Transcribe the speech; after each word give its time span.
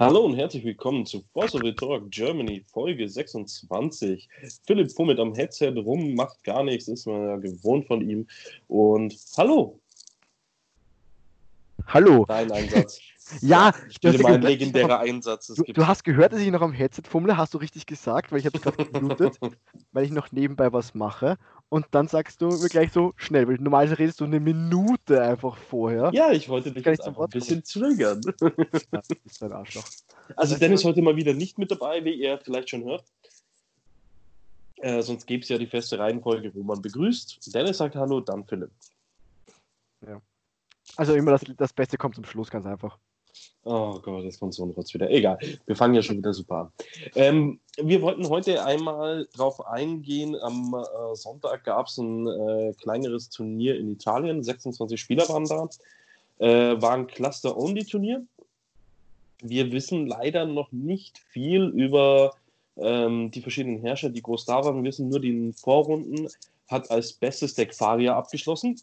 Hallo 0.00 0.20
und 0.20 0.34
herzlich 0.34 0.64
willkommen 0.64 1.04
zu 1.04 1.20
Force 1.34 1.54
of 1.54 1.60
the 1.62 1.74
Talk 1.74 2.10
Germany 2.10 2.64
Folge 2.72 3.06
26. 3.06 4.30
Philipp 4.66 4.90
fummelt 4.90 5.20
am 5.20 5.34
Headset 5.34 5.74
rum, 5.76 6.14
macht 6.14 6.42
gar 6.42 6.64
nichts, 6.64 6.88
ist 6.88 7.04
man 7.04 7.22
ja 7.22 7.36
gewohnt 7.36 7.86
von 7.86 8.00
ihm. 8.00 8.26
Und 8.66 9.14
hallo. 9.36 9.78
Hallo. 11.92 12.24
Dein 12.26 12.50
Einsatz. 12.52 13.00
ja, 13.40 13.72
ich 13.88 14.00
bin 14.00 14.20
mein 14.22 14.42
legendärer 14.42 15.00
Einsatz. 15.00 15.48
Du, 15.48 15.64
du, 15.64 15.86
hast 15.88 16.04
gehört, 16.04 16.32
dass 16.32 16.40
ich 16.40 16.50
noch 16.50 16.62
am 16.62 16.72
Headset 16.72 17.02
fummle, 17.08 17.36
hast 17.36 17.52
du 17.52 17.58
richtig 17.58 17.86
gesagt, 17.86 18.30
weil 18.30 18.38
ich 18.38 18.46
habe 18.46 18.56
es 18.56 18.62
gerade 18.62 18.84
geblutet, 18.84 19.38
weil 19.92 20.04
ich 20.04 20.12
noch 20.12 20.30
nebenbei 20.30 20.72
was 20.72 20.94
mache. 20.94 21.36
Und 21.68 21.86
dann 21.90 22.06
sagst 22.06 22.42
du 22.42 22.48
mir 22.48 22.68
gleich 22.68 22.92
so 22.92 23.12
schnell, 23.16 23.48
weil 23.48 23.56
normalerweise 23.56 23.98
redest 23.98 24.20
du 24.20 24.24
eine 24.24 24.38
Minute 24.38 25.20
einfach 25.20 25.56
vorher. 25.56 26.10
Ja, 26.12 26.30
ich 26.30 26.48
wollte 26.48 26.72
dich 26.72 26.84
jetzt 26.84 27.06
einfach 27.06 27.24
ein 27.24 27.30
bisschen 27.30 27.62
triggern. 27.64 28.20
Ja, 28.92 29.00
ist 29.24 29.42
ein 29.42 29.52
Arschloch. 29.52 29.84
Also 30.36 30.56
Dennis 30.56 30.84
heute 30.84 31.02
mal 31.02 31.16
wieder 31.16 31.34
nicht 31.34 31.58
mit 31.58 31.72
dabei, 31.72 32.04
wie 32.04 32.12
ihr 32.12 32.38
vielleicht 32.38 32.70
schon 32.70 32.84
hört. 32.84 33.02
Äh, 34.76 35.02
sonst 35.02 35.26
gäbe 35.26 35.42
es 35.42 35.48
ja 35.48 35.58
die 35.58 35.66
feste 35.66 35.98
Reihenfolge, 35.98 36.54
wo 36.54 36.62
man 36.62 36.80
begrüßt. 36.80 37.52
Dennis 37.52 37.78
sagt 37.78 37.96
Hallo, 37.96 38.20
dann 38.20 38.44
Philipp. 38.44 38.70
Ja. 40.06 40.22
Also 40.96 41.14
immer 41.14 41.32
das, 41.32 41.42
das 41.56 41.72
Beste 41.72 41.96
kommt 41.96 42.14
zum 42.14 42.24
Schluss, 42.24 42.50
ganz 42.50 42.66
einfach. 42.66 42.98
Oh 43.62 43.98
Gott, 44.00 44.24
jetzt 44.24 44.40
kommt 44.40 44.54
so 44.54 44.64
ein 44.64 44.70
Rotz 44.70 44.94
wieder. 44.94 45.10
Egal, 45.10 45.38
wir 45.66 45.76
fangen 45.76 45.94
ja 45.94 46.02
schon 46.02 46.16
wieder 46.16 46.32
super 46.32 46.56
an. 46.56 46.72
Ähm, 47.14 47.60
wir 47.76 48.00
wollten 48.00 48.28
heute 48.28 48.64
einmal 48.64 49.28
darauf 49.36 49.66
eingehen. 49.66 50.34
Am 50.36 50.74
äh, 50.74 51.14
Sonntag 51.14 51.64
gab 51.64 51.86
es 51.86 51.98
ein 51.98 52.26
äh, 52.26 52.72
kleineres 52.80 53.28
Turnier 53.28 53.78
in 53.78 53.90
Italien. 53.90 54.42
26 54.42 54.98
Spieler 54.98 55.28
waren 55.28 55.44
da. 55.44 55.68
Äh, 56.38 56.80
war 56.80 56.92
ein 56.92 57.06
Cluster-Only-Turnier. 57.06 58.24
Wir 59.42 59.72
wissen 59.72 60.06
leider 60.06 60.46
noch 60.46 60.72
nicht 60.72 61.18
viel 61.18 61.64
über 61.68 62.34
ähm, 62.76 63.30
die 63.30 63.42
verschiedenen 63.42 63.80
Herrscher, 63.80 64.08
die 64.08 64.22
groß 64.22 64.46
da 64.46 64.64
waren. 64.64 64.76
Wir 64.76 64.88
wissen 64.88 65.10
nur, 65.10 65.20
die 65.20 65.52
Vorrunden 65.52 66.28
hat 66.70 66.90
als 66.90 67.12
bestes 67.12 67.54
Deck 67.54 67.74
Faria 67.74 68.16
abgeschlossen. 68.16 68.80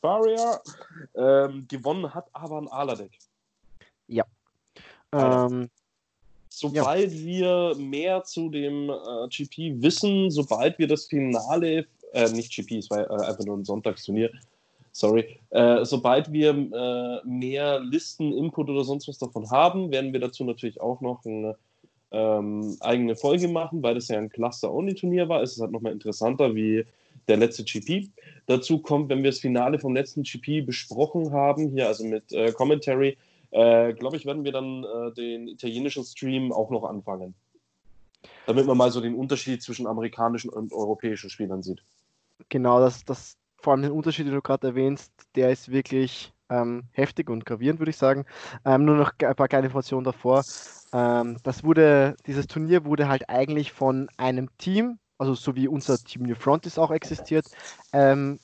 Faria. 0.00 0.60
Ähm, 1.14 1.66
gewonnen 1.68 2.12
hat 2.12 2.28
aber 2.32 2.58
ein 2.58 2.68
Ala-Deck. 2.68 3.18
Ja. 4.08 4.24
Ähm, 5.12 5.70
sobald 6.48 7.12
ja. 7.12 7.18
wir 7.18 7.74
mehr 7.76 8.24
zu 8.24 8.48
dem 8.48 8.90
äh, 8.90 9.28
GP 9.28 9.82
wissen, 9.82 10.30
sobald 10.30 10.78
wir 10.78 10.88
das 10.88 11.04
Finale, 11.06 11.86
äh, 12.12 12.28
nicht 12.30 12.52
GP, 12.54 12.78
es 12.78 12.90
war 12.90 13.08
äh, 13.08 13.26
einfach 13.26 13.44
nur 13.44 13.56
ein 13.56 13.64
Sonntagsturnier, 13.64 14.30
sorry, 14.92 15.38
äh, 15.50 15.84
sobald 15.84 16.32
wir 16.32 16.50
äh, 16.50 17.26
mehr 17.26 17.80
Listen, 17.80 18.32
Input 18.32 18.68
oder 18.68 18.84
sonst 18.84 19.06
was 19.08 19.18
davon 19.18 19.50
haben, 19.50 19.92
werden 19.92 20.12
wir 20.12 20.20
dazu 20.20 20.44
natürlich 20.44 20.80
auch 20.80 21.00
noch 21.00 21.24
eine 21.24 21.56
ähm, 22.12 22.76
eigene 22.80 23.16
Folge 23.16 23.48
machen, 23.48 23.82
weil 23.82 23.94
das 23.94 24.08
ja 24.08 24.18
ein 24.18 24.28
Cluster-Only-Turnier 24.28 25.28
war. 25.28 25.42
Es 25.42 25.52
ist 25.52 25.60
halt 25.60 25.72
nochmal 25.72 25.92
interessanter 25.92 26.54
wie 26.54 26.84
der 27.28 27.36
letzte 27.36 27.64
GP. 27.64 28.10
Dazu 28.46 28.78
kommt, 28.78 29.08
wenn 29.08 29.22
wir 29.22 29.30
das 29.30 29.40
Finale 29.40 29.78
vom 29.78 29.94
letzten 29.94 30.22
GP 30.22 30.64
besprochen 30.64 31.32
haben, 31.32 31.70
hier 31.70 31.88
also 31.88 32.04
mit 32.04 32.32
äh, 32.32 32.52
Commentary, 32.52 33.16
äh, 33.50 33.92
glaube 33.94 34.16
ich, 34.16 34.26
werden 34.26 34.44
wir 34.44 34.52
dann 34.52 34.84
äh, 34.84 35.12
den 35.12 35.48
italienischen 35.48 36.04
Stream 36.04 36.52
auch 36.52 36.70
noch 36.70 36.84
anfangen. 36.84 37.34
Damit 38.46 38.66
man 38.66 38.76
mal 38.76 38.90
so 38.90 39.00
den 39.00 39.14
Unterschied 39.14 39.62
zwischen 39.62 39.86
amerikanischen 39.86 40.50
und 40.50 40.72
europäischen 40.72 41.30
Spielern 41.30 41.62
sieht. 41.62 41.82
Genau, 42.48 42.80
das, 42.80 43.04
das 43.04 43.36
vor 43.56 43.72
allem 43.72 43.82
den 43.82 43.92
Unterschied, 43.92 44.26
den 44.26 44.34
du 44.34 44.42
gerade 44.42 44.68
erwähnst, 44.68 45.12
der 45.34 45.50
ist 45.50 45.70
wirklich 45.70 46.32
ähm, 46.50 46.84
heftig 46.92 47.30
und 47.30 47.44
gravierend, 47.44 47.80
würde 47.80 47.90
ich 47.90 47.96
sagen. 47.96 48.24
Ähm, 48.64 48.84
nur 48.84 48.96
noch 48.96 49.12
ein 49.18 49.34
paar 49.34 49.48
kleine 49.48 49.66
Informationen 49.66 50.04
davor. 50.04 50.44
Ähm, 50.92 51.38
das 51.42 51.64
wurde, 51.64 52.16
dieses 52.26 52.46
Turnier 52.46 52.84
wurde 52.84 53.08
halt 53.08 53.28
eigentlich 53.28 53.72
von 53.72 54.08
einem 54.16 54.48
Team, 54.58 54.98
also 55.18 55.34
so 55.34 55.54
wie 55.56 55.68
unser 55.68 55.98
Team 55.98 56.22
New 56.22 56.34
Frontis 56.34 56.78
auch 56.78 56.90
existiert, 56.90 57.46
ähm, 57.92 58.38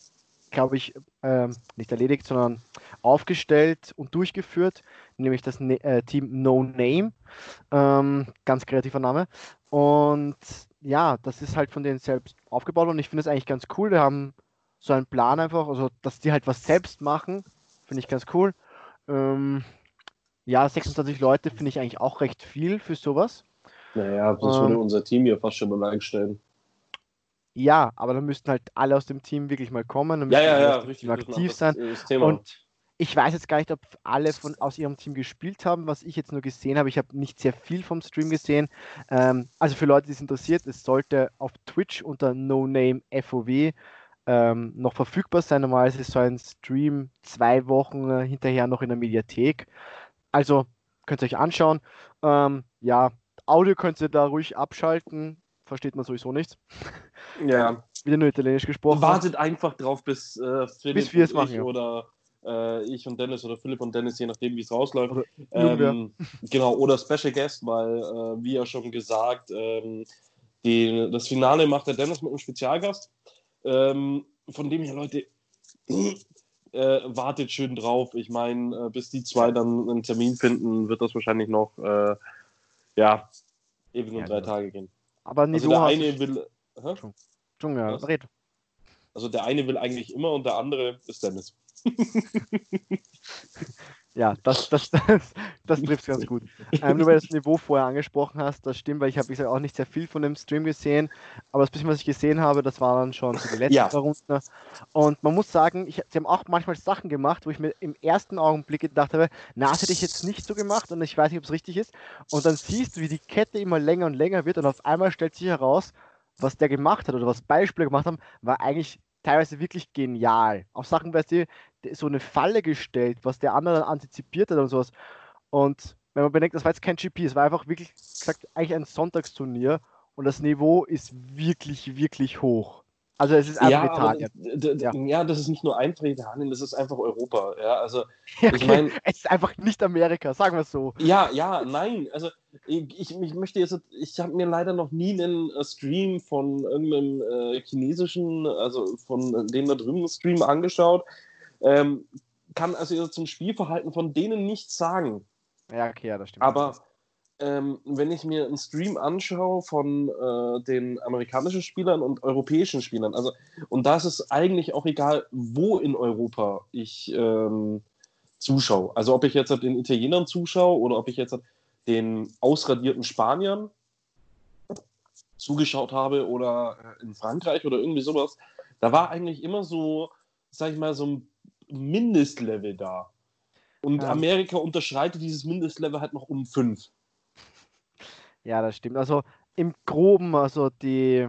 glaube 0.51 0.77
ich, 0.77 0.95
ähm, 1.23 1.57
nicht 1.77 1.91
erledigt, 1.91 2.27
sondern 2.27 2.61
aufgestellt 3.01 3.93
und 3.97 4.15
durchgeführt, 4.15 4.83
nämlich 5.17 5.43
das 5.43 5.61
ne 5.61 5.83
äh, 5.83 6.03
Team 6.03 6.43
No 6.43 6.63
Name. 6.63 7.13
Ähm, 7.71 8.27
ganz 8.45 8.67
kreativer 8.67 9.01
Name. 9.01 9.27
Und 9.71 10.37
ja, 10.83 11.17
das 11.23 11.41
ist 11.43 11.57
halt 11.57 11.71
von 11.71 11.83
denen 11.83 11.99
selbst 11.99 12.37
aufgebaut 12.51 12.89
und 12.89 12.99
ich 12.99 13.09
finde 13.09 13.21
es 13.21 13.27
eigentlich 13.27 13.47
ganz 13.47 13.65
cool. 13.77 13.91
Die 13.91 13.97
haben 13.97 14.35
so 14.79 14.93
einen 14.93 15.07
Plan 15.07 15.41
einfach, 15.41 15.69
also 15.69 15.89
dass 16.03 16.21
die 16.21 16.33
halt 16.33 16.47
was 16.47 16.65
selbst 16.65 17.01
machen, 17.01 17.45
finde 17.93 18.01
ich 18.01 18.09
ganz 18.09 18.25
cool. 18.33 18.55
Ähm, 19.07 19.65
ja, 20.47 20.67
26 20.67 21.21
Leute 21.21 21.51
finde 21.51 21.69
ich 21.69 21.79
eigentlich 21.79 22.01
auch 22.01 22.23
recht 22.23 22.43
viel 22.43 22.79
für 22.79 22.95
sowas. 22.95 23.45
Naja, 23.95 24.33
das 24.33 24.61
würde 24.61 24.73
ähm, 24.73 24.81
unser 24.81 25.05
Team 25.05 25.27
ja 25.27 25.37
fast 25.37 25.59
schon 25.59 25.69
mal 25.69 25.91
einstellen. 25.91 26.41
Ja, 27.53 27.93
aber 27.95 28.15
dann 28.15 28.25
müssten 28.25 28.51
halt 28.51 28.63
alle 28.73 28.97
aus 28.97 29.05
dem 29.05 29.23
Team 29.23 29.51
wirklich 29.51 29.71
mal 29.71 29.85
kommen. 29.85 30.31
ja, 30.31 30.41
ja, 30.41 30.59
ja, 30.59 30.77
richtig. 30.79 31.11
Aktiv 31.11 31.53
sein. 31.53 31.77
Und 32.19 32.65
ich 32.97 33.15
weiß 33.15 33.35
jetzt 33.35 33.47
gar 33.47 33.59
nicht, 33.59 33.71
ob 33.71 33.81
alle 34.05 34.33
von, 34.33 34.55
aus 34.59 34.79
ihrem 34.79 34.97
Team 34.97 35.13
gespielt 35.13 35.67
haben, 35.67 35.87
was 35.87 36.03
ich 36.03 36.17
jetzt 36.17 36.33
nur 36.33 36.41
gesehen 36.41 36.79
habe. 36.79 36.89
Ich 36.89 36.97
habe 36.97 37.19
nicht 37.19 37.41
sehr 37.41 37.53
viel 37.53 37.83
vom 37.83 38.01
Stream 38.01 38.31
gesehen. 38.31 38.69
Ähm, 39.11 39.51
also 39.59 39.75
für 39.75 39.85
Leute, 39.85 40.07
die 40.07 40.13
es 40.13 40.21
interessiert, 40.23 40.67
es 40.67 40.83
sollte 40.83 41.31
auf 41.37 41.53
Twitch 41.67 42.01
unter 42.01 42.33
NoNameFOW 42.33 43.75
ähm, 44.27 44.73
noch 44.77 44.95
verfügbar 44.95 45.43
sein. 45.43 45.63
Normalerweise 45.63 46.01
ist 46.01 46.13
so 46.13 46.19
ein 46.19 46.39
Stream 46.39 47.11
zwei 47.23 47.67
Wochen 47.67 48.11
äh, 48.11 48.27
hinterher 48.27 48.67
noch 48.67 48.83
in 48.83 48.89
der 48.89 48.99
Mediathek. 48.99 49.67
Also 50.31 50.67
könnt 51.07 51.23
ihr 51.23 51.27
euch 51.27 51.37
anschauen. 51.37 51.81
Ähm, 52.23 52.65
ja, 52.81 53.11
Audio 53.47 53.75
könnt 53.75 54.01
ihr 54.01 54.09
da 54.09 54.27
ruhig 54.27 54.57
abschalten 54.57 55.43
versteht 55.73 55.97
man 55.97 56.05
sowieso 56.05 56.33
nichts. 56.33 56.57
Ja. 57.47 57.83
Wieder 58.05 58.17
nur 58.19 58.29
Italienisch 58.29 58.67
gesprochen. 58.67 59.01
Wartet 59.01 59.37
einfach 59.37 59.75
drauf, 59.75 60.05
bis 60.05 60.37
äh, 60.37 60.67
Philipp 60.67 60.97
bis 60.97 61.15
wir 61.15 61.25
es 61.25 61.33
machen, 61.33 61.55
ja. 61.55 61.63
oder 61.63 62.09
äh, 62.45 62.83
ich 62.85 63.07
und 63.07 63.19
Dennis 63.19 63.45
oder 63.45 63.57
Philipp 63.57 63.81
und 63.81 63.95
Dennis, 63.95 64.19
je 64.19 64.27
nachdem, 64.27 64.55
wie 64.57 64.61
es 64.61 64.71
rausläuft. 64.71 65.27
Ähm, 65.53 66.13
genau, 66.43 66.75
oder 66.75 66.99
Special 66.99 67.33
Guest, 67.33 67.65
weil, 67.65 67.99
äh, 67.99 68.43
wie 68.43 68.55
ja 68.55 68.67
schon 68.67 68.91
gesagt, 68.91 69.51
ähm, 69.51 70.05
die, 70.65 71.09
das 71.11 71.29
Finale 71.29 71.67
macht 71.67 71.87
der 71.87 71.95
Dennis 71.95 72.21
mit 72.21 72.31
einem 72.31 72.39
Spezialgast. 72.39 73.11
Ähm, 73.65 74.27
von 74.51 74.71
dem 74.71 74.83
her, 74.83 74.95
Leute, 74.95 75.27
äh, 76.73 77.01
wartet 77.05 77.51
schön 77.51 77.77
drauf. 77.77 78.15
Ich 78.15 78.29
meine, 78.29 78.87
äh, 78.87 78.91
bis 78.91 79.11
die 79.11 79.25
zwei 79.25 79.51
dann 79.51 79.89
einen 79.89 80.03
Termin 80.03 80.37
finden, 80.37 80.89
wird 80.89 81.01
das 81.01 81.15
wahrscheinlich 81.15 81.49
noch, 81.49 81.79
äh, 81.79 82.17
ja, 82.97 83.31
eben 83.93 84.13
nur 84.13 84.21
ja, 84.21 84.27
drei 84.27 84.41
genau. 84.41 84.47
Tage 84.47 84.71
gehen. 84.71 84.91
Aber 85.25 85.43
also 85.43 85.69
der 85.69 85.83
eine 85.85 86.19
will. 86.19 86.47
Hä? 86.81 86.95
Schon, 87.61 87.77
ja, 87.77 87.95
red. 87.97 88.23
Also 89.15 89.29
der 89.29 89.45
eine 89.45 89.67
will 89.67 89.77
eigentlich 89.77 90.15
immer 90.15 90.33
und 90.33 90.45
der 90.45 90.57
andere 90.57 90.99
ist 91.07 91.23
Dennis. 91.23 91.55
ja, 94.15 94.35
das, 94.43 94.69
das, 94.69 94.91
das, 95.07 95.33
das 95.65 95.83
trifft 95.83 96.07
ganz 96.07 96.27
gut. 96.27 96.43
Ähm, 96.73 96.99
nur 96.99 97.07
weil 97.07 97.15
du 97.15 97.27
das 97.27 97.31
Niveau 97.31 97.57
vorher 97.57 97.87
angesprochen 97.87 98.43
hast, 98.43 98.67
das 98.67 98.77
stimmt, 98.77 99.01
weil 99.01 99.09
ich 99.09 99.17
habe 99.17 99.29
gesagt, 99.29 99.49
auch 99.49 99.59
nicht 99.59 99.77
sehr 99.77 99.87
viel 99.87 100.07
von 100.07 100.23
dem 100.23 100.37
Stream 100.37 100.65
gesehen, 100.65 101.11
aber 101.51 101.63
das 101.63 101.71
bisschen, 101.71 101.89
was 101.89 101.99
ich 101.99 102.05
gesehen 102.05 102.41
habe, 102.41 102.63
das 102.63 102.81
war 102.81 103.01
dann 103.01 103.13
schon 103.13 103.39
die 103.53 103.57
letzte 103.57 103.75
ja. 103.75 103.87
Runde. 103.87 104.41
Und 104.93 105.23
man 105.23 105.35
muss 105.35 105.51
sagen, 105.51 105.87
ich, 105.87 106.03
sie 106.09 106.19
haben 106.19 106.27
auch 106.27 106.45
manchmal 106.49 106.77
Sachen 106.77 107.09
gemacht, 107.09 107.47
wo 107.47 107.51
ich 107.51 107.59
mir 107.59 107.75
im 107.81 107.95
ersten 108.03 108.39
Augenblick 108.39 108.83
gedacht 108.83 109.15
habe, 109.15 109.29
na, 109.55 109.71
das 109.71 109.83
hätte 109.83 109.93
ich 109.93 110.03
jetzt 110.03 110.25
nicht 110.25 110.47
so 110.47 110.55
gemacht 110.55 110.93
und 110.93 111.01
ich 111.01 111.17
weiß 111.17 111.31
nicht, 111.31 111.39
ob 111.39 111.45
es 111.45 111.53
richtig 111.53 111.79
ist. 111.79 111.93
Und 112.31 112.45
dann 112.45 112.57
siehst 112.57 112.97
du, 112.97 113.01
wie 113.01 113.09
die 113.09 113.19
Kette 113.19 113.59
immer 113.59 113.79
länger 113.79 114.07
und 114.07 114.15
länger 114.15 114.45
wird 114.45 114.59
und 114.59 114.67
auf 114.67 114.85
einmal 114.85 115.11
stellt 115.11 115.35
sich 115.35 115.47
heraus, 115.47 115.93
was 116.39 116.57
der 116.57 116.69
gemacht 116.69 117.09
hat 117.09 117.15
oder 117.15 117.27
was 117.27 117.41
Beispiele 117.41 117.89
gemacht 117.89 118.07
haben, 118.07 118.19
war 118.43 118.61
eigentlich 118.61 119.01
teilweise 119.23 119.61
wirklich 119.61 119.93
genial. 119.93 120.67
Auch 120.73 120.85
Sachen, 120.85 121.15
weißt 121.15 121.33
du, 121.33 121.47
so 121.93 122.07
eine 122.07 122.21
Falle 122.21 122.63
gestellt, 122.63 123.19
was 123.23 123.39
der 123.39 123.55
andere 123.55 123.77
dann 123.77 123.85
antizipiert 123.85 124.51
hat 124.51 124.59
und 124.59 124.69
sowas. 124.69 124.93
Und 125.51 125.97
wenn 126.15 126.25
man 126.25 126.33
bedenkt, 126.33 126.55
das 126.55 126.65
war 126.65 126.71
jetzt 126.71 126.83
kein 126.83 126.97
GP, 126.97 127.25
es 127.25 127.35
war 127.35 127.45
einfach 127.45 127.67
wirklich 127.67 127.95
gesagt, 127.95 128.47
eigentlich 128.55 128.75
ein 128.75 128.85
Sonntagsturnier 128.85 129.81
und 130.15 130.25
das 130.25 130.41
Niveau 130.41 130.85
ist 130.85 131.13
wirklich, 131.37 131.97
wirklich 131.97 132.43
hoch. 132.43 132.83
Also 133.19 133.37
es 133.37 133.49
ist 133.49 133.59
einfach 133.59 133.85
ja, 133.85 133.95
Italien. 133.95 134.81
Ja. 134.81 134.93
ja. 134.93 135.25
das 135.25 135.39
ist 135.39 135.47
nicht 135.47 135.63
nur 135.63 135.79
einfach 135.79 136.05
Italien, 136.05 136.51
das 136.51 136.61
ist 136.61 136.75
einfach 136.75 136.99
Europa. 136.99 137.55
Ja, 137.57 137.75
also 137.75 138.03
ja, 138.41 138.53
ich 138.53 138.67
meine, 138.67 138.91
es 139.05 139.19
ist 139.19 139.31
einfach 139.31 139.57
nicht 139.59 139.81
Amerika, 139.83 140.35
sagen 140.35 140.57
wir 140.57 140.63
es 140.63 140.73
so. 140.73 140.93
Ja, 140.99 141.31
ja, 141.33 141.63
nein. 141.65 142.09
Also 142.13 142.31
ich, 142.67 142.99
ich, 142.99 143.21
ich 143.21 143.35
möchte 143.35 143.61
jetzt, 143.61 143.79
ich 143.91 144.19
habe 144.19 144.35
mir 144.35 144.47
leider 144.47 144.73
noch 144.73 144.91
nie 144.91 145.13
einen 145.13 145.51
äh, 145.51 145.63
Stream 145.63 146.19
von 146.21 146.65
irgendeinem 146.65 147.23
äh, 147.23 147.61
chinesischen, 147.61 148.47
also 148.47 148.97
von 149.07 149.47
dem 149.47 149.67
da 149.67 149.77
drüben 149.77 150.09
Stream 150.09 150.43
angeschaut. 150.43 151.05
Ähm, 151.63 152.07
kann 152.55 152.75
also 152.75 153.07
zum 153.09 153.27
Spielverhalten 153.27 153.93
von 153.93 154.13
denen 154.13 154.47
nichts 154.47 154.77
sagen. 154.77 155.25
Ja, 155.71 155.89
okay, 155.89 156.09
ja, 156.09 156.19
das 156.19 156.31
stimmt. 156.31 156.43
Aber 156.43 156.77
ähm, 157.39 157.81
wenn 157.85 158.13
ich 158.13 158.25
mir 158.25 158.45
einen 158.45 158.59
Stream 158.59 158.97
anschaue 158.97 159.63
von 159.63 160.09
äh, 160.09 160.63
den 160.65 161.03
amerikanischen 161.03 161.63
Spielern 161.63 162.03
und 162.03 162.23
europäischen 162.23 162.83
Spielern, 162.83 163.15
also 163.15 163.33
und 163.69 163.85
da 163.85 163.97
ist 163.97 164.05
es 164.05 164.31
eigentlich 164.31 164.75
auch 164.75 164.87
egal, 164.87 165.27
wo 165.31 165.79
in 165.79 165.97
Europa 165.97 166.67
ich 166.71 167.13
ähm, 167.15 167.83
zuschaue. 168.39 168.97
Also 168.97 169.15
ob 169.15 169.25
ich 169.25 169.35
jetzt 169.35 169.51
den 169.51 169.79
Italienern 169.79 170.27
zuschaue 170.27 170.79
oder 170.79 170.99
ob 170.99 171.09
ich 171.09 171.17
jetzt 171.17 171.37
den 171.87 172.33
ausradierten 172.41 173.03
Spaniern 173.03 173.71
zugeschaut 175.37 175.91
habe 175.91 176.29
oder 176.29 176.77
äh, 177.01 177.03
in 177.03 177.15
Frankreich 177.15 177.65
oder 177.65 177.79
irgendwie 177.79 178.03
sowas, 178.03 178.37
da 178.81 178.93
war 178.93 179.11
eigentlich 179.11 179.43
immer 179.43 179.65
so, 179.65 180.11
sag 180.51 180.73
ich 180.73 180.79
mal, 180.79 180.95
so 180.95 181.07
ein 181.07 181.29
Mindestlevel 181.73 182.77
da. 182.77 183.11
Und 183.83 184.03
ja. 184.03 184.11
Amerika 184.11 184.57
unterschreitet 184.57 185.21
dieses 185.21 185.45
Mindestlevel 185.45 186.01
halt 186.01 186.13
noch 186.13 186.29
um 186.29 186.47
fünf. 186.47 186.87
Ja, 188.45 188.63
das 188.63 188.77
stimmt. 188.77 188.97
Also 188.97 189.23
im 189.57 189.75
Groben, 189.87 190.35
also 190.35 190.71
die, 190.71 191.29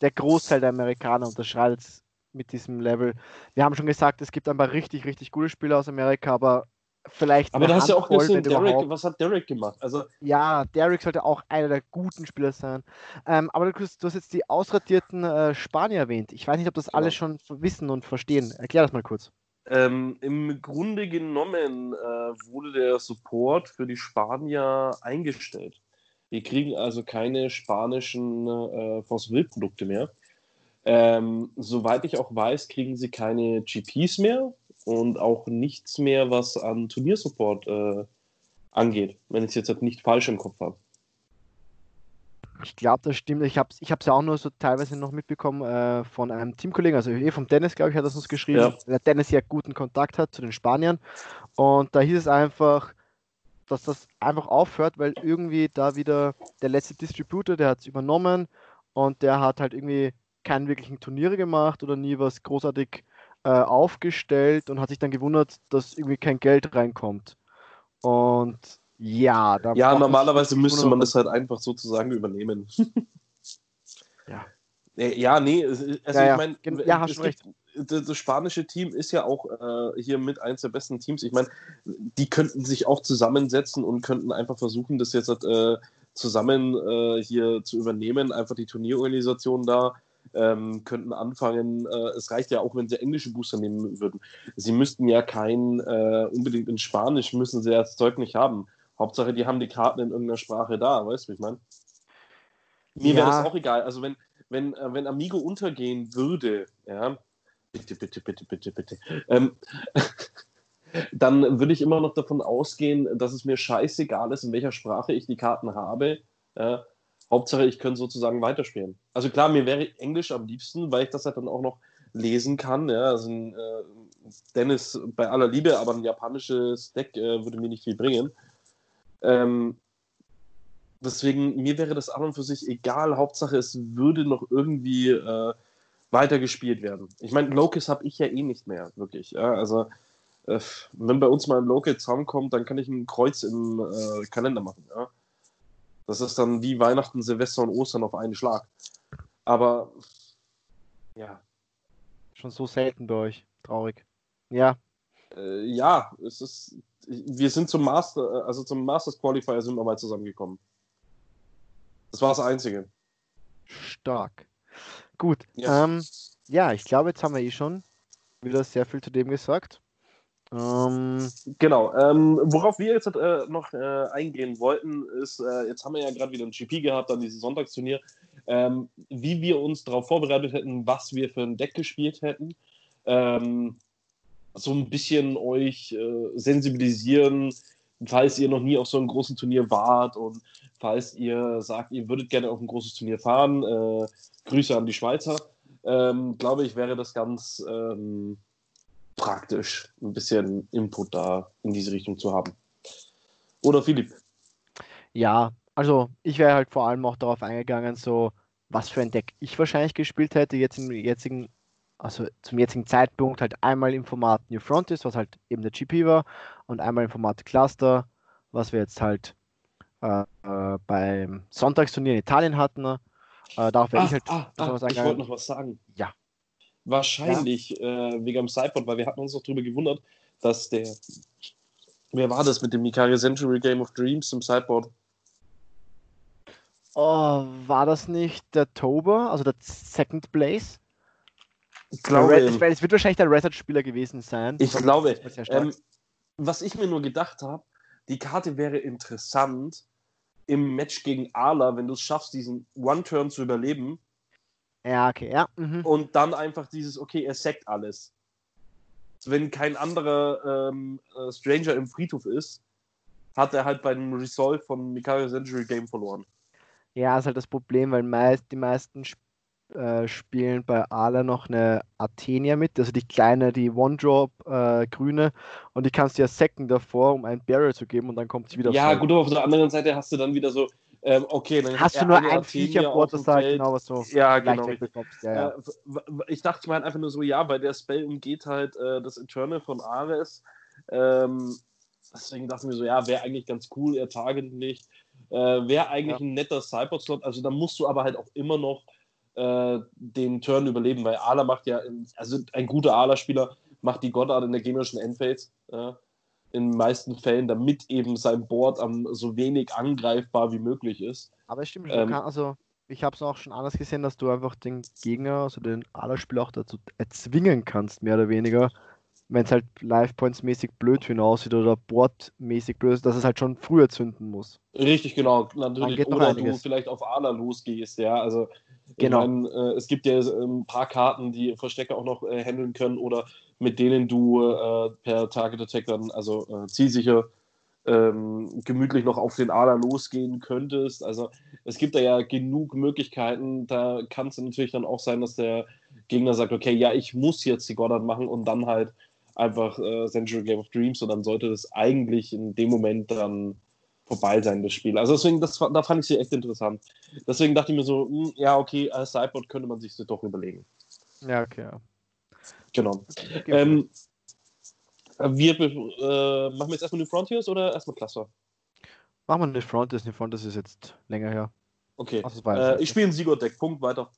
der 0.00 0.10
Großteil 0.10 0.60
der 0.60 0.70
Amerikaner 0.70 1.26
unterschreitet 1.26 2.02
mit 2.32 2.52
diesem 2.52 2.80
Level. 2.80 3.14
Wir 3.54 3.64
haben 3.64 3.74
schon 3.74 3.86
gesagt, 3.86 4.20
es 4.22 4.32
gibt 4.32 4.48
ein 4.48 4.56
paar 4.56 4.72
richtig, 4.72 5.04
richtig 5.04 5.30
gute 5.30 5.48
Spieler 5.48 5.78
aus 5.78 5.88
Amerika, 5.88 6.34
aber 6.34 6.66
vielleicht. 7.08 7.54
Aber 7.54 7.66
du 7.66 7.74
hast 7.74 7.88
ja 7.88 7.96
auch 7.96 8.08
gesehen, 8.08 8.42
Derek, 8.42 8.88
was 8.88 9.04
hat 9.04 9.20
Derek 9.20 9.46
gemacht? 9.46 9.76
Also, 9.80 10.04
ja, 10.20 10.64
Derek 10.66 11.02
sollte 11.02 11.24
auch 11.24 11.42
einer 11.48 11.68
der 11.68 11.82
guten 11.90 12.26
Spieler 12.26 12.52
sein. 12.52 12.82
Ähm, 13.26 13.50
aber 13.52 13.72
du, 13.72 13.78
du, 13.78 14.06
hast 14.06 14.14
jetzt 14.14 14.32
die 14.32 14.48
ausratierten 14.48 15.24
äh, 15.24 15.54
Spanier 15.54 15.98
erwähnt. 15.98 16.32
Ich 16.32 16.46
weiß 16.46 16.58
nicht, 16.58 16.68
ob 16.68 16.74
das 16.74 16.86
genau. 16.86 16.98
alle 16.98 17.10
schon 17.10 17.38
wissen 17.48 17.90
und 17.90 18.04
verstehen. 18.04 18.52
Erklär 18.52 18.82
das 18.82 18.92
mal 18.92 19.02
kurz. 19.02 19.32
Ähm, 19.70 20.16
Im 20.20 20.62
Grunde 20.62 21.08
genommen 21.08 21.92
äh, 21.92 21.96
wurde 21.96 22.72
der 22.72 22.98
Support 22.98 23.68
für 23.68 23.86
die 23.86 23.96
Spanier 23.96 24.92
eingestellt. 25.02 25.80
Wir 26.30 26.42
kriegen 26.42 26.76
also 26.76 27.02
keine 27.02 27.50
spanischen 27.50 28.46
äh, 28.46 29.02
Fossil-Produkte 29.02 29.84
mehr. 29.84 30.10
Ähm, 30.84 31.50
soweit 31.56 32.04
ich 32.04 32.18
auch 32.18 32.34
weiß, 32.34 32.68
kriegen 32.68 32.96
sie 32.96 33.10
keine 33.10 33.62
GPs 33.62 34.18
mehr 34.18 34.54
und 34.84 35.18
auch 35.18 35.46
nichts 35.46 35.98
mehr, 35.98 36.30
was 36.30 36.56
an 36.56 36.88
Turniersupport 36.88 37.66
äh, 37.66 38.04
angeht, 38.70 39.18
wenn 39.28 39.42
ich 39.42 39.50
es 39.50 39.54
jetzt 39.54 39.68
halt 39.68 39.82
nicht 39.82 40.00
falsch 40.00 40.28
im 40.28 40.38
Kopf 40.38 40.58
habe. 40.60 40.76
Ich 42.62 42.76
glaube, 42.76 43.00
das 43.04 43.16
stimmt. 43.16 43.42
Ich 43.44 43.58
habe 43.58 43.68
es 43.70 43.80
ich 43.80 43.88
ja 43.88 43.96
auch 44.12 44.22
nur 44.22 44.38
so 44.38 44.50
teilweise 44.58 44.96
noch 44.96 45.12
mitbekommen 45.12 45.62
äh, 45.62 46.04
von 46.04 46.30
einem 46.30 46.56
Teamkollegen, 46.56 46.96
also 46.96 47.10
eh 47.10 47.30
vom 47.30 47.46
Dennis, 47.46 47.74
glaube 47.74 47.90
ich, 47.90 47.96
hat 47.96 48.04
das 48.04 48.16
uns 48.16 48.28
geschrieben, 48.28 48.58
ja. 48.58 48.74
der 48.86 48.98
Dennis 48.98 49.30
ja 49.30 49.40
guten 49.46 49.74
Kontakt 49.74 50.18
hat 50.18 50.34
zu 50.34 50.42
den 50.42 50.52
Spaniern. 50.52 50.98
Und 51.56 51.94
da 51.94 52.00
hieß 52.00 52.18
es 52.18 52.28
einfach, 52.28 52.92
dass 53.66 53.82
das 53.82 54.08
einfach 54.20 54.46
aufhört, 54.48 54.98
weil 54.98 55.14
irgendwie 55.22 55.68
da 55.72 55.94
wieder 55.96 56.34
der 56.62 56.70
letzte 56.70 56.94
Distributor, 56.94 57.56
der 57.56 57.68
hat 57.68 57.80
es 57.80 57.86
übernommen 57.86 58.48
und 58.92 59.22
der 59.22 59.40
hat 59.40 59.60
halt 59.60 59.74
irgendwie 59.74 60.12
keinen 60.42 60.68
wirklichen 60.68 61.00
Turniere 61.00 61.36
gemacht 61.36 61.82
oder 61.82 61.96
nie 61.96 62.18
was 62.18 62.42
großartig 62.42 63.04
äh, 63.44 63.50
aufgestellt 63.50 64.70
und 64.70 64.80
hat 64.80 64.88
sich 64.88 64.98
dann 64.98 65.10
gewundert, 65.10 65.56
dass 65.68 65.94
irgendwie 65.94 66.16
kein 66.16 66.40
Geld 66.40 66.74
reinkommt. 66.74 67.36
Und 68.00 68.58
ja, 68.98 69.58
da 69.58 69.74
ja 69.74 69.98
normalerweise 69.98 70.56
müsste 70.56 70.86
man 70.86 71.00
das 71.00 71.14
halt 71.14 71.28
einfach 71.28 71.58
sozusagen 71.58 72.10
übernehmen. 72.12 72.66
ja. 74.28 74.44
Ja, 74.96 75.38
nee, 75.38 75.64
also 75.64 75.86
ja, 75.86 76.32
ich 76.32 76.36
meine, 76.36 76.56
ja, 76.84 76.98
hast 76.98 77.20
recht. 77.20 77.42
Das, 77.76 78.16
spanische 78.16 78.66
Team 78.66 78.88
ist 78.88 79.12
ja 79.12 79.22
auch 79.22 79.46
äh, 79.46 80.02
hier 80.02 80.18
mit 80.18 80.42
eins 80.42 80.62
der 80.62 80.70
besten 80.70 80.98
Teams. 80.98 81.22
Ich 81.22 81.30
meine, 81.30 81.46
die 81.84 82.28
könnten 82.28 82.64
sich 82.64 82.88
auch 82.88 83.02
zusammensetzen 83.02 83.84
und 83.84 84.00
könnten 84.00 84.32
einfach 84.32 84.58
versuchen, 84.58 84.98
das 84.98 85.12
jetzt 85.12 85.28
äh, 85.28 85.76
zusammen 86.14 86.74
äh, 86.74 87.22
hier 87.22 87.62
zu 87.62 87.78
übernehmen, 87.78 88.32
einfach 88.32 88.56
die 88.56 88.66
Turnierorganisation 88.66 89.62
da 89.62 89.94
ähm, 90.34 90.84
könnten 90.84 91.12
anfangen, 91.12 91.86
äh, 91.86 92.08
es 92.16 92.30
reicht 92.30 92.50
ja 92.50 92.60
auch, 92.60 92.74
wenn 92.74 92.88
sie 92.88 93.00
englische 93.00 93.32
Booster 93.32 93.58
nehmen 93.58 94.00
würden. 94.00 94.20
Sie 94.56 94.72
müssten 94.72 95.08
ja 95.08 95.22
kein, 95.22 95.80
äh, 95.80 96.26
unbedingt 96.30 96.68
in 96.68 96.78
Spanisch, 96.78 97.32
müssen 97.32 97.62
sie 97.62 97.72
ja 97.72 97.78
das 97.78 97.96
Zeug 97.96 98.18
nicht 98.18 98.34
haben. 98.34 98.66
Hauptsache, 98.98 99.32
die 99.32 99.46
haben 99.46 99.60
die 99.60 99.68
Karten 99.68 100.00
in 100.00 100.10
irgendeiner 100.10 100.36
Sprache 100.36 100.78
da, 100.78 101.06
weißt 101.06 101.28
du, 101.28 101.32
wie 101.32 101.34
ich 101.34 101.40
meine? 101.40 101.58
Mir 102.94 103.12
ja. 103.12 103.16
wäre 103.16 103.26
das 103.26 103.46
auch 103.46 103.54
egal. 103.54 103.82
Also, 103.82 104.02
wenn, 104.02 104.16
wenn, 104.48 104.74
äh, 104.74 104.92
wenn 104.92 105.06
Amigo 105.06 105.38
untergehen 105.38 106.14
würde, 106.14 106.66
ja, 106.86 107.18
bitte, 107.72 107.94
bitte, 107.94 108.20
bitte, 108.20 108.44
bitte, 108.44 108.72
bitte, 108.72 108.98
ähm, 109.28 109.56
dann 111.12 111.60
würde 111.60 111.72
ich 111.72 111.82
immer 111.82 112.00
noch 112.00 112.14
davon 112.14 112.40
ausgehen, 112.40 113.08
dass 113.16 113.32
es 113.32 113.44
mir 113.44 113.56
scheißegal 113.56 114.32
ist, 114.32 114.44
in 114.44 114.52
welcher 114.52 114.72
Sprache 114.72 115.12
ich 115.12 115.26
die 115.26 115.36
Karten 115.36 115.74
habe. 115.74 116.18
Ja, 116.56 116.84
Hauptsache, 117.30 117.66
ich 117.66 117.78
könnte 117.78 117.98
sozusagen 117.98 118.40
weiterspielen. 118.40 118.98
Also 119.12 119.28
klar, 119.28 119.48
mir 119.48 119.66
wäre 119.66 119.88
Englisch 119.98 120.32
am 120.32 120.46
liebsten, 120.46 120.90
weil 120.90 121.04
ich 121.04 121.10
das 121.10 121.26
halt 121.26 121.36
dann 121.36 121.48
auch 121.48 121.60
noch 121.60 121.78
lesen 122.14 122.56
kann. 122.56 122.88
Ja, 122.88 123.02
also 123.02 123.28
ein, 123.28 123.54
äh, 123.54 123.82
Dennis 124.54 124.98
bei 125.14 125.28
aller 125.28 125.48
Liebe, 125.48 125.78
aber 125.78 125.94
ein 125.94 126.04
japanisches 126.04 126.92
Deck 126.92 127.16
äh, 127.16 127.44
würde 127.44 127.60
mir 127.60 127.68
nicht 127.68 127.84
viel 127.84 127.96
bringen. 127.96 128.32
Ähm, 129.22 129.76
deswegen, 131.00 131.56
mir 131.62 131.78
wäre 131.78 131.94
das 131.94 132.08
an 132.08 132.22
und 132.22 132.34
für 132.34 132.42
sich 132.42 132.68
egal. 132.68 133.16
Hauptsache, 133.16 133.56
es 133.56 133.78
würde 133.94 134.24
noch 134.24 134.46
irgendwie 134.50 135.10
äh, 135.10 135.54
weitergespielt 136.10 136.82
werden. 136.82 137.08
Ich 137.20 137.32
meine, 137.32 137.48
Locus 137.48 137.88
habe 137.88 138.04
ich 138.06 138.18
ja 138.18 138.26
eh 138.26 138.42
nicht 138.42 138.66
mehr, 138.66 138.92
wirklich. 138.96 139.32
Ja? 139.32 139.52
Also, 139.54 139.86
äh, 140.46 140.60
wenn 140.92 141.20
bei 141.20 141.26
uns 141.26 141.46
mal 141.46 141.58
ein 141.58 141.66
Local 141.66 141.96
zusammenkommt, 141.96 142.52
dann 142.52 142.64
kann 142.64 142.78
ich 142.78 142.88
ein 142.88 143.06
Kreuz 143.06 143.42
im 143.42 143.80
äh, 143.80 144.26
Kalender 144.26 144.60
machen. 144.60 144.84
Ja? 144.94 145.08
Das 146.06 146.20
ist 146.20 146.38
dann 146.38 146.62
wie 146.62 146.80
Weihnachten, 146.80 147.22
Silvester 147.22 147.62
und 147.62 147.70
Ostern 147.70 148.02
auf 148.02 148.14
einen 148.14 148.34
Schlag. 148.34 148.66
Aber 149.44 149.92
ja. 151.14 151.40
Schon 152.34 152.50
so 152.50 152.66
selten 152.66 153.06
bei 153.06 153.14
euch. 153.14 153.44
Traurig. 153.62 154.06
Ja. 154.50 154.76
Äh, 155.36 155.64
ja, 155.64 156.12
es 156.24 156.40
ist. 156.40 156.76
Wir 157.08 157.50
sind 157.50 157.70
zum 157.70 157.82
Master, 157.82 158.44
also 158.46 158.62
zum 158.64 158.84
Masters 158.84 159.18
Qualifier 159.18 159.62
sind 159.62 159.76
wir 159.76 159.84
mal 159.84 159.96
zusammengekommen. 159.96 160.58
Das 162.10 162.20
war 162.20 162.30
das 162.30 162.40
Einzige. 162.40 162.88
Stark. 163.64 164.46
Gut. 165.16 165.44
Ja. 165.54 165.84
Ähm, 165.84 166.04
ja, 166.48 166.72
ich 166.72 166.84
glaube, 166.84 167.10
jetzt 167.10 167.22
haben 167.22 167.34
wir 167.34 167.42
eh 167.42 167.50
schon 167.50 167.82
wieder 168.42 168.62
sehr 168.62 168.86
viel 168.86 169.00
zu 169.00 169.10
dem 169.10 169.28
gesagt. 169.28 169.80
Ähm, 170.52 171.30
genau. 171.58 171.94
Ähm, 171.94 172.40
worauf 172.44 172.78
wir 172.78 172.92
jetzt 172.92 173.06
äh, 173.06 173.46
noch 173.48 173.72
äh, 173.72 174.06
eingehen 174.12 174.58
wollten, 174.58 175.06
ist, 175.22 175.40
äh, 175.40 175.66
jetzt 175.66 175.84
haben 175.84 175.94
wir 175.94 176.02
ja 176.02 176.10
gerade 176.10 176.32
wieder 176.32 176.46
ein 176.46 176.50
GP 176.50 176.82
gehabt, 176.82 177.10
dann 177.10 177.20
dieses 177.20 177.40
Sonntagsturnier, 177.40 178.00
ähm, 178.46 178.88
wie 179.10 179.42
wir 179.42 179.60
uns 179.60 179.84
darauf 179.84 180.08
vorbereitet 180.08 180.52
hätten, 180.52 180.86
was 180.86 181.12
wir 181.14 181.28
für 181.28 181.42
ein 181.42 181.56
Deck 181.56 181.74
gespielt 181.74 182.22
hätten. 182.22 182.54
Ähm, 183.04 183.76
so 184.58 184.72
ein 184.72 184.88
bisschen 184.88 185.36
euch 185.36 185.92
äh, 185.92 186.30
sensibilisieren, 186.36 187.52
falls 188.06 188.38
ihr 188.38 188.48
noch 188.48 188.60
nie 188.60 188.76
auf 188.76 188.88
so 188.88 188.98
einem 188.98 189.08
großen 189.08 189.36
Turnier 189.36 189.70
wart 189.70 190.16
und 190.16 190.40
falls 190.78 191.14
ihr 191.14 191.60
sagt, 191.60 191.92
ihr 191.92 192.08
würdet 192.08 192.30
gerne 192.30 192.50
auf 192.50 192.60
ein 192.60 192.66
großes 192.66 192.94
Turnier 192.94 193.18
fahren. 193.18 193.62
Äh, 193.62 194.06
Grüße 194.44 194.76
an 194.76 194.86
die 194.86 194.92
Schweizer. 194.92 195.36
Ähm, 195.84 196.36
glaube 196.38 196.64
ich, 196.64 196.76
wäre 196.76 196.96
das 196.96 197.14
ganz 197.14 197.64
ähm, 197.68 198.38
praktisch, 199.16 199.92
ein 200.00 200.12
bisschen 200.12 200.68
Input 200.72 201.14
da 201.14 201.50
in 201.62 201.72
diese 201.72 201.92
Richtung 201.92 202.18
zu 202.18 202.32
haben. 202.32 202.52
Oder 203.62 203.82
Philipp? 203.82 204.14
Ja, 205.12 205.50
also 205.74 206.10
ich 206.22 206.38
wäre 206.38 206.54
halt 206.54 206.70
vor 206.70 206.88
allem 206.88 207.04
auch 207.04 207.16
darauf 207.16 207.42
eingegangen, 207.42 207.96
so 207.96 208.32
was 208.68 208.88
für 208.88 209.00
ein 209.00 209.10
Deck 209.10 209.34
ich 209.40 209.58
wahrscheinlich 209.58 209.94
gespielt 209.94 210.34
hätte, 210.34 210.56
jetzt 210.56 210.78
im 210.78 210.90
jetzigen, 210.90 211.48
also 211.98 212.26
zum 212.42 212.58
jetzigen 212.58 212.86
Zeitpunkt 212.86 213.40
halt 213.40 213.62
einmal 213.62 213.92
im 213.92 214.04
Format 214.04 214.40
New 214.50 214.60
Frontiers, 214.60 215.04
was 215.04 215.16
halt 215.16 215.38
eben 215.50 215.62
der 215.62 215.72
GP 215.72 216.06
war, 216.06 216.24
und 216.66 216.80
einmal 216.80 217.04
im 217.04 217.10
Format 217.10 217.44
Cluster, 217.44 218.08
was 218.52 218.72
wir 218.72 218.80
jetzt 218.80 219.00
halt 219.00 219.34
äh, 220.00 220.22
äh, 220.42 220.78
beim 220.86 221.42
Sonntagsturnier 221.50 222.12
in 222.12 222.18
Italien 222.20 222.56
hatten. 222.56 222.84
Äh, 222.84 223.72
darauf 223.72 223.92
wäre 223.92 224.04
ich 224.04 224.12
halt. 224.12 224.22
Ah, 224.28 224.52
ah, 224.56 224.76
ich 224.88 224.96
wollte 225.02 225.18
noch 225.18 225.30
was 225.30 225.46
sagen. 225.46 225.78
Ja. 225.94 226.12
Wahrscheinlich 226.84 227.70
ja. 227.70 228.10
äh, 228.10 228.24
wegen 228.24 228.38
dem 228.38 228.48
Sideboard, 228.48 228.86
weil 228.86 228.98
wir 228.98 229.06
hatten 229.06 229.20
uns 229.20 229.34
noch 229.34 229.42
darüber 229.42 229.62
gewundert, 229.62 230.00
dass 230.40 230.68
der. 230.68 230.88
Wer 232.12 232.30
war 232.30 232.44
das 232.44 232.62
mit 232.62 232.72
dem 232.72 232.84
Ikari 232.84 233.18
Century 233.18 233.60
Game 233.60 233.80
of 233.80 233.92
Dreams 233.92 234.32
im 234.32 234.40
Sideboard? 234.40 234.88
Oh, 236.94 237.44
war 237.66 237.84
das 237.84 238.08
nicht 238.08 238.44
der 238.54 238.72
Tober, 238.72 239.30
also 239.30 239.44
der 239.44 239.54
Second 239.60 240.32
Place? 240.32 240.80
Ich 241.90 242.02
glaube. 242.02 242.36
Es, 242.36 242.60
es 242.60 242.82
wird 242.82 242.92
wahrscheinlich 242.92 243.16
der 243.16 243.30
Reset-Spieler 243.30 243.82
gewesen 243.82 244.20
sein. 244.20 244.56
Ich 244.60 244.72
glaube. 244.72 245.18
Ähm, 245.48 245.74
was 246.36 246.62
ich 246.62 246.76
mir 246.76 246.86
nur 246.86 247.02
gedacht 247.02 247.42
habe, 247.42 247.64
die 248.08 248.18
Karte 248.18 248.56
wäre 248.56 248.78
interessant 248.78 249.84
im 250.46 250.76
Match 250.76 251.02
gegen 251.02 251.30
Ala, 251.34 251.76
wenn 251.76 251.88
du 251.88 251.94
es 251.94 252.00
schaffst, 252.00 252.32
diesen 252.32 252.66
One-Turn 252.74 253.30
zu 253.30 253.42
überleben 253.42 253.98
ja, 254.88 255.08
okay, 255.08 255.30
ja. 255.30 255.48
Mhm. 255.56 255.84
Und 255.84 256.16
dann 256.16 256.34
einfach 256.34 256.66
dieses, 256.68 256.98
okay, 256.98 257.24
er 257.24 257.34
sackt 257.34 257.66
alles. 257.68 258.12
Wenn 259.26 259.50
kein 259.50 259.76
anderer 259.76 260.70
ähm, 260.70 261.00
äh, 261.14 261.30
Stranger 261.30 261.74
im 261.74 261.86
Friedhof 261.86 262.24
ist, 262.24 262.62
hat 263.36 263.52
er 263.52 263.64
halt 263.64 263.82
beim 263.82 264.14
Resolve 264.14 264.60
von 264.60 264.92
Mikario 264.94 265.28
Century 265.28 265.64
Game 265.64 265.86
verloren. 265.86 266.24
Ja, 266.94 267.18
ist 267.18 267.26
halt 267.26 267.36
das 267.36 267.46
Problem, 267.46 267.90
weil 267.90 268.02
meist, 268.02 268.44
die 268.50 268.56
meisten 268.56 269.04
äh, 269.74 270.08
spielen 270.08 270.64
bei 270.64 270.84
Ala 270.90 271.22
noch 271.22 271.48
eine 271.48 271.82
Athenia 271.98 272.56
mit, 272.56 272.78
also 272.78 272.92
die 272.92 273.06
kleine, 273.06 273.52
die 273.52 273.70
One-Drop 273.70 274.30
äh, 274.46 274.86
grüne 274.86 275.32
und 275.74 275.84
die 275.84 275.90
kannst 275.90 276.18
du 276.18 276.22
ja 276.22 276.28
Second 276.28 276.70
davor, 276.70 277.14
um 277.14 277.24
einen 277.24 277.42
Barrel 277.44 277.74
zu 277.74 277.86
geben 277.86 278.08
und 278.08 278.16
dann 278.16 278.28
kommt 278.28 278.48
sie 278.48 278.58
wieder 278.58 278.70
Ja, 278.70 278.94
gut, 278.94 279.10
aber 279.10 279.20
auf 279.20 279.28
der 279.28 279.44
anderen 279.44 279.70
Seite 279.70 279.94
hast 279.94 280.10
du 280.12 280.16
dann 280.16 280.34
wieder 280.34 280.50
so, 280.50 280.68
ähm, 281.02 281.26
okay, 281.28 281.62
dann 281.62 281.78
hast 281.78 282.00
du 282.00 282.06
nur 282.06 282.16
ein 282.16 282.44
Viecher-Board, 282.44 283.12
das 283.12 283.22
sagt 283.22 283.42
genau 283.42 283.72
was 283.72 283.84
so 283.84 284.04
ja, 284.10 284.38
genau, 284.38 284.66
bekommst. 284.66 285.22
Ja, 285.22 285.34
ja. 285.34 285.48
Äh, 285.48 285.52
ich 286.28 286.42
dachte 286.42 286.68
mir 286.68 286.74
halt 286.74 286.84
einfach 286.84 286.98
nur 286.98 287.10
so, 287.10 287.22
ja, 287.22 287.48
weil 287.48 287.60
der 287.60 287.74
Spell 287.74 288.04
umgeht 288.04 288.46
halt 288.46 288.74
äh, 288.76 289.00
das 289.00 289.16
Eternal 289.16 289.60
von 289.60 289.80
Ares. 289.80 290.42
Ähm, 290.90 291.56
deswegen 292.12 292.48
dachte 292.48 292.66
ich 292.66 292.68
mir 292.68 292.76
so, 292.76 292.84
ja, 292.84 293.06
wäre 293.06 293.22
eigentlich 293.22 293.46
ganz 293.46 293.68
cool, 293.76 293.96
er 293.96 294.08
target 294.08 294.52
nicht. 294.52 294.88
Äh, 295.30 295.36
wäre 295.36 295.88
eigentlich 295.88 296.20
ja. 296.20 296.26
ein 296.26 296.34
netter 296.34 296.60
Cyborg-Slot. 296.60 297.22
Also 297.22 297.42
da 297.42 297.50
musst 297.50 297.78
du 297.78 297.86
aber 297.86 298.02
halt 298.02 298.16
auch 298.16 298.28
immer 298.34 298.58
noch 298.58 298.82
äh, 299.38 299.80
den 299.94 300.40
Turn 300.40 300.66
überleben, 300.66 301.04
weil 301.04 301.16
Ala 301.16 301.44
macht 301.44 301.66
ja, 301.66 301.80
also 302.16 302.38
ein 302.52 302.66
guter 302.66 302.96
Ala-Spieler 302.96 303.56
macht 303.80 304.02
die 304.02 304.10
Goddard 304.10 304.44
in 304.44 304.52
der 304.52 304.60
gegnerischen 304.60 305.00
Endphase. 305.00 305.48
Äh, 305.68 305.92
in 306.52 306.70
den 306.70 306.78
meisten 306.78 307.14
Fällen, 307.14 307.46
damit 307.46 307.84
eben 307.90 308.16
sein 308.16 308.46
Board 308.46 308.80
am 308.80 309.06
so 309.12 309.36
wenig 309.36 309.72
angreifbar 309.74 310.50
wie 310.50 310.58
möglich 310.58 311.02
ist. 311.02 311.30
Aber 311.46 311.62
es 311.62 311.68
stimmt, 311.68 311.88
ähm, 311.90 312.08
kann, 312.08 312.24
also 312.24 312.56
ich 312.88 313.04
habe 313.04 313.14
es 313.14 313.22
auch 313.22 313.36
schon 313.36 313.52
anders 313.52 313.76
gesehen, 313.76 314.02
dass 314.02 314.16
du 314.16 314.30
einfach 314.30 314.54
den 314.54 314.82
Gegner, 315.02 315.42
also 315.42 315.60
den 315.60 315.84
Ala-Spieler 315.92 316.42
auch 316.42 316.50
dazu 316.50 316.78
erzwingen 316.96 317.64
kannst, 317.66 318.02
mehr 318.02 318.14
oder 318.14 318.30
weniger, 318.30 318.70
wenn 319.28 319.44
es 319.44 319.52
halt 319.52 319.66
Life-Points-mäßig 319.80 320.70
blöd 320.78 321.04
für 321.04 321.12
ihn 321.12 321.20
aussieht 321.20 321.52
oder 321.52 321.76
Board-mäßig 321.76 322.78
blöd 322.78 322.94
ist, 322.94 323.04
dass 323.04 323.16
es 323.16 323.24
halt 323.24 323.38
schon 323.38 323.56
früher 323.56 323.90
zünden 323.90 324.30
muss. 324.30 324.58
Richtig, 324.74 325.14
genau. 325.14 325.50
Natürlich. 325.54 326.06
Oder 326.06 326.32
du 326.32 326.54
vielleicht 326.54 326.88
auf 326.88 327.06
Ala 327.06 327.28
losgehst, 327.28 327.98
ja. 327.98 328.18
Also 328.22 328.48
genau. 328.96 329.26
Mein, 329.26 329.46
äh, 329.46 329.74
es 329.76 329.86
gibt 329.86 330.06
ja 330.06 330.18
ein 330.18 330.64
paar 330.66 330.86
Karten, 330.86 331.32
die 331.32 331.56
Verstecke 331.56 331.94
auch 331.96 332.04
noch 332.04 332.22
äh, 332.22 332.44
handeln 332.44 332.72
können 332.72 332.98
oder 332.98 333.24
mit 333.58 333.78
denen 333.78 334.08
du 334.08 334.42
äh, 334.42 334.90
per 335.02 335.28
Target 335.30 335.60
Attack 335.60 335.86
dann, 335.86 336.10
also 336.10 336.46
äh, 336.48 336.66
zielsicher, 336.68 337.24
ähm, 337.86 338.60
gemütlich 338.64 339.04
noch 339.04 339.16
auf 339.16 339.36
den 339.36 339.50
Ala 339.50 339.74
losgehen 339.74 340.40
könntest. 340.40 341.04
Also 341.04 341.30
es 341.64 341.78
gibt 341.78 341.94
da 341.94 342.00
ja 342.00 342.20
genug 342.20 342.74
Möglichkeiten. 342.74 343.66
Da 343.66 344.02
kann 344.10 344.28
es 344.28 344.38
natürlich 344.38 344.72
dann 344.72 344.84
auch 344.84 345.00
sein, 345.00 345.20
dass 345.20 345.36
der 345.36 345.66
Gegner 346.08 346.34
sagt, 346.34 346.52
okay, 346.52 346.72
ja, 346.72 346.92
ich 346.92 347.14
muss 347.14 347.44
jetzt 347.44 347.68
die 347.68 347.74
Goddard 347.74 348.04
machen 348.04 348.28
und 348.28 348.44
dann 348.44 348.66
halt 348.66 348.92
einfach 349.34 349.78
äh, 349.78 350.06
Century 350.06 350.42
Game 350.42 350.58
of 350.58 350.68
Dreams 350.68 351.00
und 351.00 351.08
dann 351.08 351.24
sollte 351.24 351.48
das 351.48 351.72
eigentlich 351.72 352.32
in 352.32 352.54
dem 352.54 352.70
Moment 352.70 353.10
dann 353.10 353.56
vorbei 354.08 354.42
sein, 354.42 354.62
das 354.62 354.72
Spiel. 354.72 354.98
Also 354.98 355.12
deswegen, 355.12 355.40
das, 355.40 355.58
da 355.58 355.82
fand 355.82 356.00
ich 356.00 356.06
sie 356.06 356.18
echt 356.18 356.32
interessant. 356.32 356.82
Deswegen 357.26 357.54
dachte 357.54 357.72
ich 357.72 357.78
mir 357.78 357.84
so, 357.84 358.06
mh, 358.06 358.28
hm, 358.28 358.32
ja, 358.36 358.56
okay, 358.56 358.90
als 358.90 359.12
Sideboard 359.12 359.48
könnte 359.48 359.68
man 359.68 359.80
sich 359.80 359.94
das 359.96 360.06
doch 360.06 360.22
überlegen. 360.22 360.64
Ja, 361.20 361.42
okay. 361.42 361.62
Ja. 361.62 361.80
Genau. 362.72 363.04
Ähm, 363.46 363.88
wir 365.18 365.60
äh, 365.60 366.50
machen 366.50 366.68
wir 366.68 366.74
jetzt 366.74 366.82
erstmal 366.82 367.00
New 367.00 367.06
Frontiers 367.06 367.48
oder 367.48 367.72
erstmal 367.72 367.94
Cluster? 367.96 368.28
Machen 369.26 369.40
wir 369.40 369.46
New 369.46 369.60
Frontiers. 369.60 370.04
New 370.04 370.12
Frontiers 370.12 370.44
ist 370.44 370.56
jetzt 370.56 370.96
länger 371.08 371.30
her. 371.30 371.52
Okay. 371.96 372.22
Äh, 372.46 372.82
ich 372.82 372.88
spiele 372.88 373.06
ein 373.06 373.12
Sigurd-Deck. 373.12 373.58
Punkt, 373.58 373.82
weiter. 373.82 374.10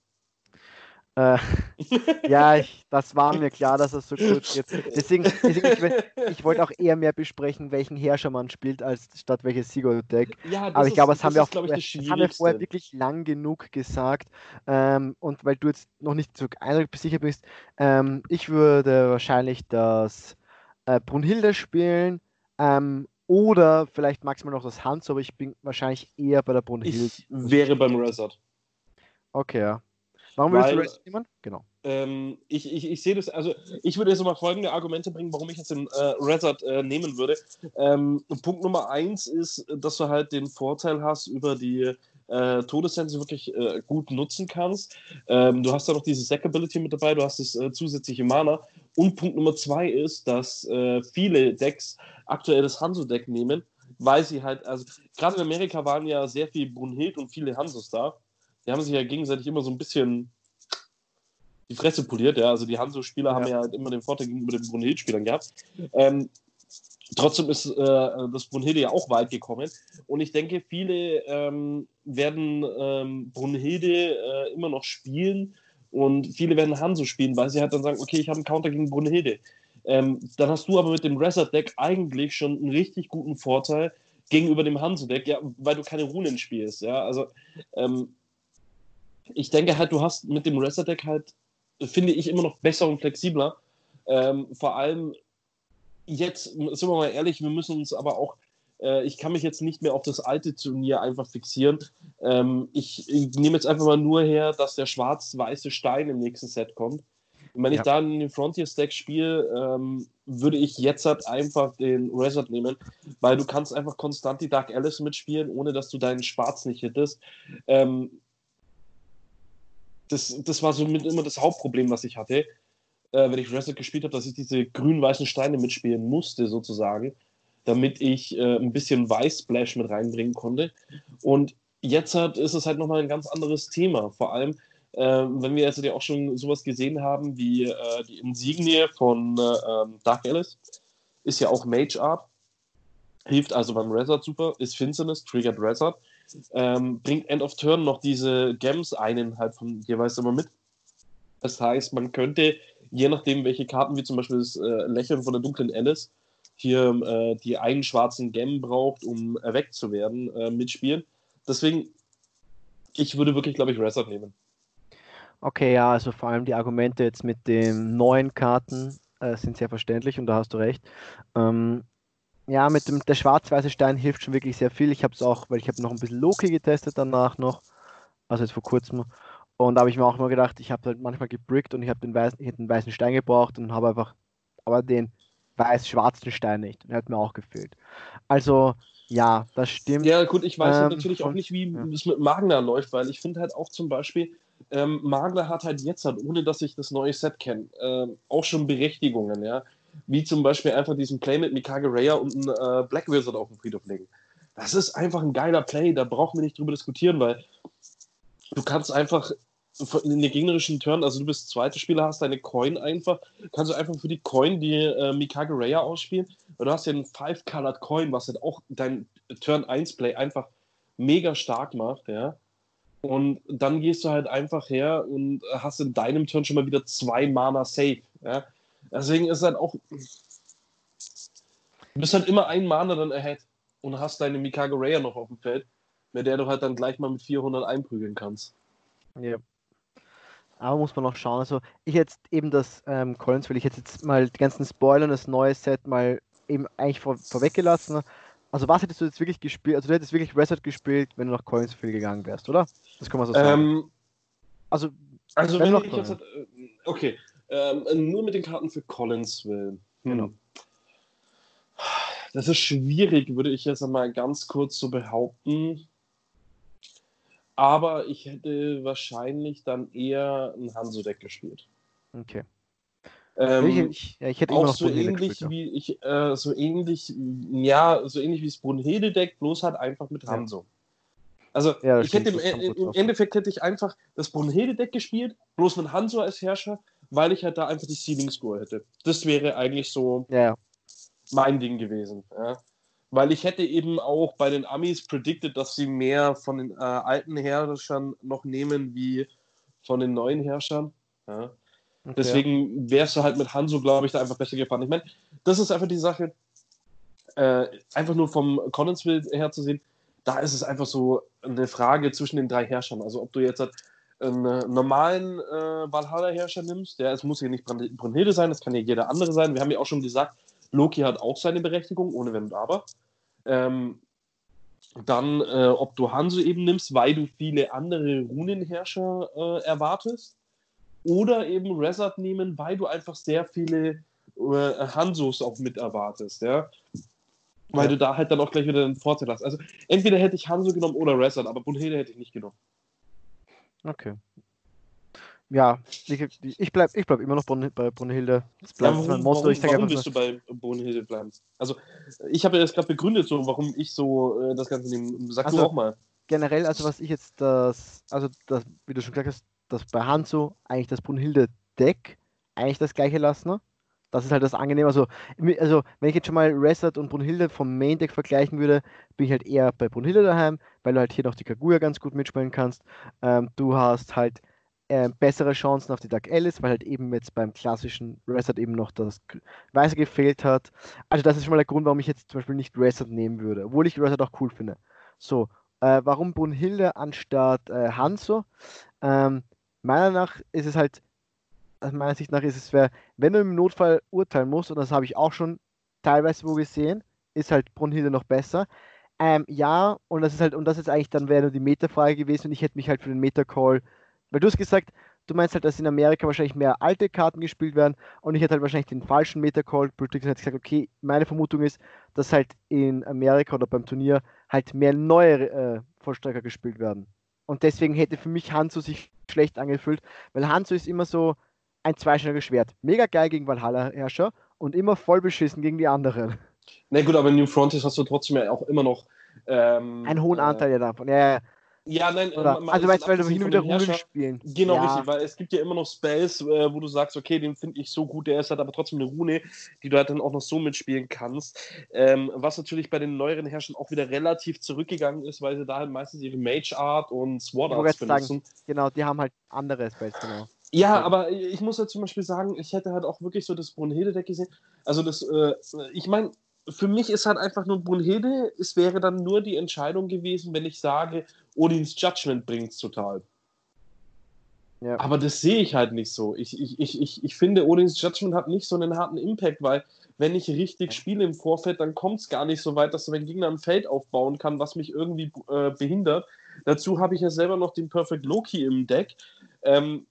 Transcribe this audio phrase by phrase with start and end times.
[1.21, 1.39] Äh,
[2.29, 4.67] ja, ich, das war mir klar, dass es so kurz geht.
[4.97, 9.45] Deswegen, deswegen ich, ich wollte auch eher mehr besprechen, welchen Herrscher man spielt, als statt
[9.45, 10.37] welches Sigurd-Deck.
[10.51, 13.25] Ja, Aber ich glaube, das, haben wir auch ich, das haben wir vorher wirklich lang
[13.25, 14.29] genug gesagt.
[14.67, 16.47] Ähm, und weil du jetzt noch nicht so
[16.95, 17.45] sicher bist,
[17.77, 20.37] ähm, ich würde wahrscheinlich das
[20.87, 22.21] äh, Brunhilde spielen.
[22.59, 27.07] Ähm, oder vielleicht maximal noch das Hans, aber ich bin wahrscheinlich eher bei der Brunhilde.
[27.07, 28.41] Ich wäre beim Resort.
[29.33, 29.83] Okay, ja.
[30.37, 31.27] Warum willst du Racing nehmen?
[31.43, 31.65] Genau.
[31.83, 35.49] Ähm, ich, ich, ich sehe das, also ich würde jetzt mal folgende Argumente bringen, warum
[35.51, 37.37] ich jetzt den äh, Resort äh, nehmen würde.
[37.77, 41.95] Ähm, Punkt Nummer eins ist, dass du halt den Vorteil hast über die
[42.29, 44.97] äh, Todessense wirklich äh, gut nutzen kannst.
[45.27, 48.61] Ähm, du hast da noch diese Sack-Ability mit dabei, du hast das äh, zusätzliche Mana.
[48.97, 51.97] Und Punkt Nummer zwei ist, dass äh, viele Decks
[52.27, 53.63] aktuell das Hanzo-Deck nehmen,
[53.99, 54.85] weil sie halt, also
[55.17, 58.15] gerade in Amerika waren ja sehr viel Brunhild und viele Hansos da
[58.71, 60.31] die haben sich ja gegenseitig immer so ein bisschen
[61.69, 62.51] die Fresse poliert, ja.
[62.51, 63.35] Also die Hanso-Spieler ja.
[63.35, 65.53] haben ja halt immer den Vorteil gegenüber den Brunhild-Spielern gehabt.
[65.93, 66.31] Ähm,
[67.17, 69.69] trotzdem ist äh, das Brunhilde ja auch weit gekommen.
[70.07, 75.57] Und ich denke, viele ähm, werden ähm, Brunhilde äh, immer noch spielen
[75.91, 78.71] und viele werden Hanso spielen, weil sie halt dann sagen, okay, ich habe einen Counter
[78.71, 79.41] gegen Brunhilde.
[79.85, 83.93] Ähm, dann hast du aber mit dem Resort-Deck eigentlich schon einen richtig guten Vorteil
[84.29, 86.83] gegenüber dem Hanso-Deck, ja, weil du keine Runen spielst.
[86.83, 87.27] Ja, also
[87.75, 88.15] ähm,
[89.35, 91.35] ich denke halt, du hast mit dem Reset-Deck halt,
[91.83, 93.57] finde ich, immer noch besser und flexibler.
[94.07, 95.15] Ähm, vor allem
[96.07, 98.37] jetzt, sind wir mal ehrlich, wir müssen uns aber auch,
[98.81, 101.79] äh, ich kann mich jetzt nicht mehr auf das alte Turnier einfach fixieren.
[102.21, 106.49] Ähm, ich, ich nehme jetzt einfach mal nur her, dass der schwarz-weiße Stein im nächsten
[106.49, 107.03] Set kommt.
[107.53, 107.81] Und wenn ja.
[107.81, 112.77] ich da in den Frontier-Stack spiele, ähm, würde ich jetzt halt einfach den Resort nehmen,
[113.21, 116.83] weil du kannst einfach konstant die Dark Alice mitspielen, ohne dass du deinen Schwarz nicht
[116.83, 117.21] hättest.
[117.67, 118.11] Ähm,
[120.11, 122.45] das, das war so mit immer das Hauptproblem, was ich hatte,
[123.13, 127.15] äh, wenn ich Reset gespielt habe, dass ich diese grün-weißen Steine mitspielen musste, sozusagen,
[127.65, 130.73] damit ich äh, ein bisschen Weiß-Splash mit reinbringen konnte.
[131.23, 134.11] Und jetzt hat, ist es halt nochmal ein ganz anderes Thema.
[134.11, 134.57] Vor allem,
[134.93, 139.37] äh, wenn wir jetzt ja auch schon sowas gesehen haben wie äh, die Insignie von
[139.39, 140.59] äh, ähm, Dark Alice,
[141.23, 142.27] ist ja auch Mage Art,
[143.27, 146.01] hilft also beim Resort super, ist Finsternis, triggert Resort
[146.53, 150.49] ähm, bringt End of Turn noch diese Gems einen halt von jeweils immer mit.
[151.41, 152.57] Das heißt, man könnte,
[152.91, 156.11] je nachdem, welche Karten, wie zum Beispiel das äh, Lächeln von der dunklen Alice,
[156.57, 161.05] hier äh, die einen schwarzen Gem braucht, um erweckt zu werden, äh, mitspielen.
[161.49, 161.89] Deswegen,
[162.95, 164.35] ich würde wirklich, glaube ich, Resort nehmen.
[165.41, 169.71] Okay, ja, also vor allem die Argumente jetzt mit den neuen Karten äh, sind sehr
[169.71, 170.83] verständlich und da hast du recht.
[171.35, 171.85] Ähm,
[172.51, 174.91] ja, mit dem der schwarz-weiße Stein hilft schon wirklich sehr viel.
[174.91, 177.63] Ich habe es auch, weil ich habe noch ein bisschen Loki getestet danach noch,
[178.29, 179.05] also jetzt vor kurzem.
[179.57, 181.89] Und da habe ich mir auch immer gedacht, ich habe halt manchmal gebrickt und ich
[181.89, 184.15] habe den weißen, ich den weißen Stein gebraucht und habe einfach,
[184.65, 185.13] aber den
[185.57, 186.85] weiß-schwarzen Stein nicht.
[186.85, 187.77] Und er hat mir auch gefehlt.
[188.27, 188.75] Also
[189.07, 190.07] ja, das stimmt.
[190.07, 191.85] Ja, gut, ich weiß ähm, natürlich auch nicht, wie ja.
[191.93, 194.33] es mit Magna läuft, weil ich finde halt auch zum Beispiel,
[194.71, 198.45] ähm, Magler hat halt jetzt, halt, ohne dass ich das neue Set kenne, äh, auch
[198.45, 199.63] schon Berechtigungen, ja.
[200.07, 203.49] Wie zum Beispiel einfach diesen Play mit Mikage Raya und einen äh, Black Wizard auf
[203.49, 204.09] den Friedhof legen.
[204.55, 207.45] Das ist einfach ein geiler Play, da brauchen wir nicht drüber diskutieren, weil
[208.53, 209.31] du kannst einfach
[210.05, 213.21] in den gegnerischen Turn, also du bist zweiter Spieler, hast deine Coin einfach,
[213.53, 216.27] kannst du einfach für die Coin die äh, Mikage Raya ausspielen,
[216.59, 219.09] weil du hast ja einen Five-Colored Coin, was halt auch dein
[219.41, 220.49] Turn 1 Play einfach
[220.99, 222.37] mega stark macht, ja.
[223.03, 226.85] Und dann gehst du halt einfach her und hast in deinem Turn schon mal wieder
[226.85, 228.03] zwei Mana safe.
[228.21, 228.45] Ja?
[228.91, 229.75] Deswegen ist halt auch.
[231.95, 233.41] Du bist halt immer ein Mana dann ahead
[233.81, 235.67] und hast deine Mikage Raya noch auf dem Feld,
[236.13, 238.55] mit der du halt dann gleich mal mit 400 einprügeln kannst.
[239.19, 239.37] Ja.
[240.59, 241.41] Aber muss man noch schauen.
[241.41, 245.11] Also, ich jetzt eben das ähm, Collins will ich jetzt mal die ganzen Spoiler und
[245.11, 248.03] das neue Set mal eben eigentlich vor, vorweggelassen.
[248.53, 249.77] Also was hättest du jetzt wirklich gespielt?
[249.77, 252.67] Also du hättest wirklich Reset gespielt, wenn du nach Coinsville gegangen wärst, oder?
[252.99, 253.63] Das kann man so sagen.
[253.63, 253.91] Ähm,
[254.69, 254.91] also,
[255.37, 256.23] also wenn, wenn ich jetzt halt,
[256.85, 257.17] okay,
[257.51, 259.71] ähm, nur mit den Karten für Collinsville.
[259.71, 259.81] Hm.
[260.05, 260.31] Genau.
[262.33, 265.89] Das ist schwierig, würde ich jetzt einmal ganz kurz so behaupten.
[267.57, 271.67] Aber ich hätte wahrscheinlich dann eher ein Hanzo-Deck gespielt.
[272.13, 272.45] Okay.
[273.37, 277.13] Ähm, ich, ja, ich hätte auch so ähnlich gespielt, wie ich, äh, so ähnlich,
[277.51, 280.67] ja, so ähnlich wie das Brunhilde-Deck, bloß halt einfach mit Hanzo.
[281.53, 285.93] Also ja, ich hätte im, im Endeffekt hätte ich einfach das Brunhilde-Deck gespielt, bloß mit
[285.93, 286.79] Hanzo als Herrscher,
[287.11, 288.85] weil ich halt da einfach die Sealing Score hätte.
[289.05, 290.55] Das wäre eigentlich so ja.
[291.33, 292.25] mein Ding gewesen.
[292.37, 292.59] Ja.
[293.11, 296.75] Weil ich hätte eben auch bei den Amis predicted, dass sie mehr von den äh,
[296.83, 299.27] alten Herrschern noch nehmen wie
[299.83, 300.93] von den neuen Herrschern.
[301.27, 301.51] Ja.
[302.05, 302.15] Okay.
[302.17, 304.83] Deswegen wärst du halt mit Hanzo, glaube ich, da einfach besser gefahren.
[304.83, 305.05] Ich meine,
[305.45, 306.33] das ist einfach die Sache,
[307.37, 309.81] äh, einfach nur vom Collinsville her zu sehen,
[310.25, 313.03] da ist es einfach so eine Frage zwischen den drei Herrschern.
[313.03, 313.73] Also ob du jetzt halt
[314.21, 318.81] einen normalen äh, Valhalla-Herrscher nimmst, der es muss ja nicht Brunhilde sein, das kann ja
[318.81, 319.55] jeder andere sein.
[319.55, 320.37] Wir haben ja auch schon gesagt,
[320.73, 322.85] Loki hat auch seine Berechtigung, ohne Wenn und Aber.
[323.47, 323.99] Ähm,
[325.05, 330.37] dann, äh, ob du Hanzo eben nimmst, weil du viele andere Runenherrscher äh, erwartest
[331.05, 334.03] oder eben Resort nehmen, weil du einfach sehr viele
[334.37, 336.69] äh, Hansos auch mit erwartest, ja.
[337.73, 337.91] Weil ja.
[337.91, 339.45] du da halt dann auch gleich wieder einen Vorteil hast.
[339.45, 342.57] Also entweder hätte ich Hanzo genommen oder Resort, aber Brunhilde hätte ich nicht genommen.
[343.85, 344.15] Okay.
[345.53, 348.45] Ja, ich, ich bleibe ich bleib immer noch bei Brunhilde.
[348.61, 349.51] Das bleibt ja, warum, Motto.
[349.51, 351.33] Ich warum willst du bei Brunhilde bleiben?
[351.59, 351.75] Also,
[352.31, 355.33] ich habe ja das gerade begründet, so, warum ich so äh, das Ganze nehme.
[355.33, 355.97] Sag also, du auch mal.
[356.29, 360.03] Generell, also was ich jetzt das, also das, wie du schon gesagt hast, das bei
[360.03, 362.17] Hanzo eigentlich das Brunhilde-Deck
[362.55, 363.59] eigentlich das gleiche lassen.
[364.11, 364.89] Das ist halt das Angenehme.
[364.89, 365.07] Also,
[365.59, 368.83] also wenn ich jetzt schon mal Reset und Brunhilde vom Main-Deck vergleichen würde,
[369.17, 372.01] bin ich halt eher bei Brunhilde daheim, weil du halt hier noch die Kaguya ganz
[372.01, 372.83] gut mitspielen kannst.
[373.23, 374.41] Ähm, du hast halt
[374.89, 378.73] äh, bessere Chancen auf die Dark Alice, weil halt eben jetzt beim klassischen Reset eben
[378.73, 379.21] noch das
[379.73, 380.73] Weiße gefehlt hat.
[381.09, 383.41] Also das ist schon mal der Grund, warum ich jetzt zum Beispiel nicht Reset nehmen
[383.41, 384.77] würde, obwohl ich Reset auch cool finde.
[385.19, 385.49] So,
[385.81, 388.45] äh, warum Brunhilde anstatt äh, Hanzo?
[389.03, 389.45] Ähm,
[389.83, 391.03] meiner nach ist es halt,
[391.93, 392.73] meiner Sicht nach ist es,
[393.17, 395.59] wenn du im Notfall urteilen musst, und das habe ich auch schon
[396.03, 398.67] teilweise wo gesehen, ist halt Brunhilde noch besser.
[399.19, 402.17] Ähm, ja, und das ist halt, und das ist eigentlich dann wäre nur die Meta-Frage
[402.17, 403.83] gewesen und ich hätte mich halt für den Meta-Call,
[404.31, 404.91] weil du hast gesagt,
[405.27, 408.53] du meinst halt, dass in Amerika wahrscheinlich mehr alte Karten gespielt werden und ich hätte
[408.53, 411.79] halt wahrscheinlich den falschen Meta-Call predicted gesagt, okay, meine Vermutung ist,
[412.15, 417.07] dass halt in Amerika oder beim Turnier halt mehr neue äh, Vollstrecker gespielt werden.
[417.47, 420.01] Und deswegen hätte für mich Hanzo sich schlecht angefühlt,
[420.33, 421.37] weil Hanzo ist immer so
[421.83, 422.71] ein zweischneidiges Schwert.
[422.83, 426.39] Mega geil gegen Valhalla-Herrscher und immer voll beschissen gegen die anderen.
[426.91, 429.07] Na gut, aber in New Frontiers hast du trotzdem ja auch immer noch
[429.47, 431.09] ähm, einen hohen Anteil äh, davon.
[431.09, 431.39] Ja, ja.
[431.87, 434.41] Ja, nein, Oder, also weißt du, weil du hin und wieder Runen spielen.
[434.45, 434.85] Genau, ja.
[434.85, 437.81] richtig, weil es gibt ja immer noch Spells, äh, wo du sagst, okay, den finde
[437.81, 439.41] ich so gut, der ist halt aber trotzdem eine Rune,
[439.83, 441.59] die du halt dann auch noch so mitspielen kannst.
[441.93, 445.79] Ähm, was natürlich bei den neueren Herrschern auch wieder relativ zurückgegangen ist, weil sie da
[445.79, 448.27] halt meistens ihre Mage Art und Sword Arts benutzen.
[448.27, 450.47] Sagen, genau, die haben halt andere Spells, genau.
[450.73, 453.73] Ja, aber ich muss halt zum Beispiel sagen, ich hätte halt auch wirklich so das
[453.73, 454.49] Brunhilde-Deck gesehen.
[454.85, 455.55] Also das, äh,
[455.93, 456.31] ich meine,
[456.69, 460.65] für mich ist halt einfach nur Brunhilde, es wäre dann nur die Entscheidung gewesen, wenn
[460.65, 463.23] ich sage, Odins Judgment bringt es total.
[464.81, 464.99] Ja.
[464.99, 466.35] Aber das sehe ich halt nicht so.
[466.37, 469.85] Ich, ich, ich, ich, ich finde, Odins Judgment hat nicht so einen harten Impact, weil
[470.17, 473.27] wenn ich richtig spiele im Vorfeld, dann kommt es gar nicht so weit, dass mein
[473.27, 476.27] Gegner ein Feld aufbauen kann, was mich irgendwie äh, behindert.
[476.65, 479.17] Dazu habe ich ja selber noch den Perfect Loki im Deck,
[479.63, 480.07] ähm,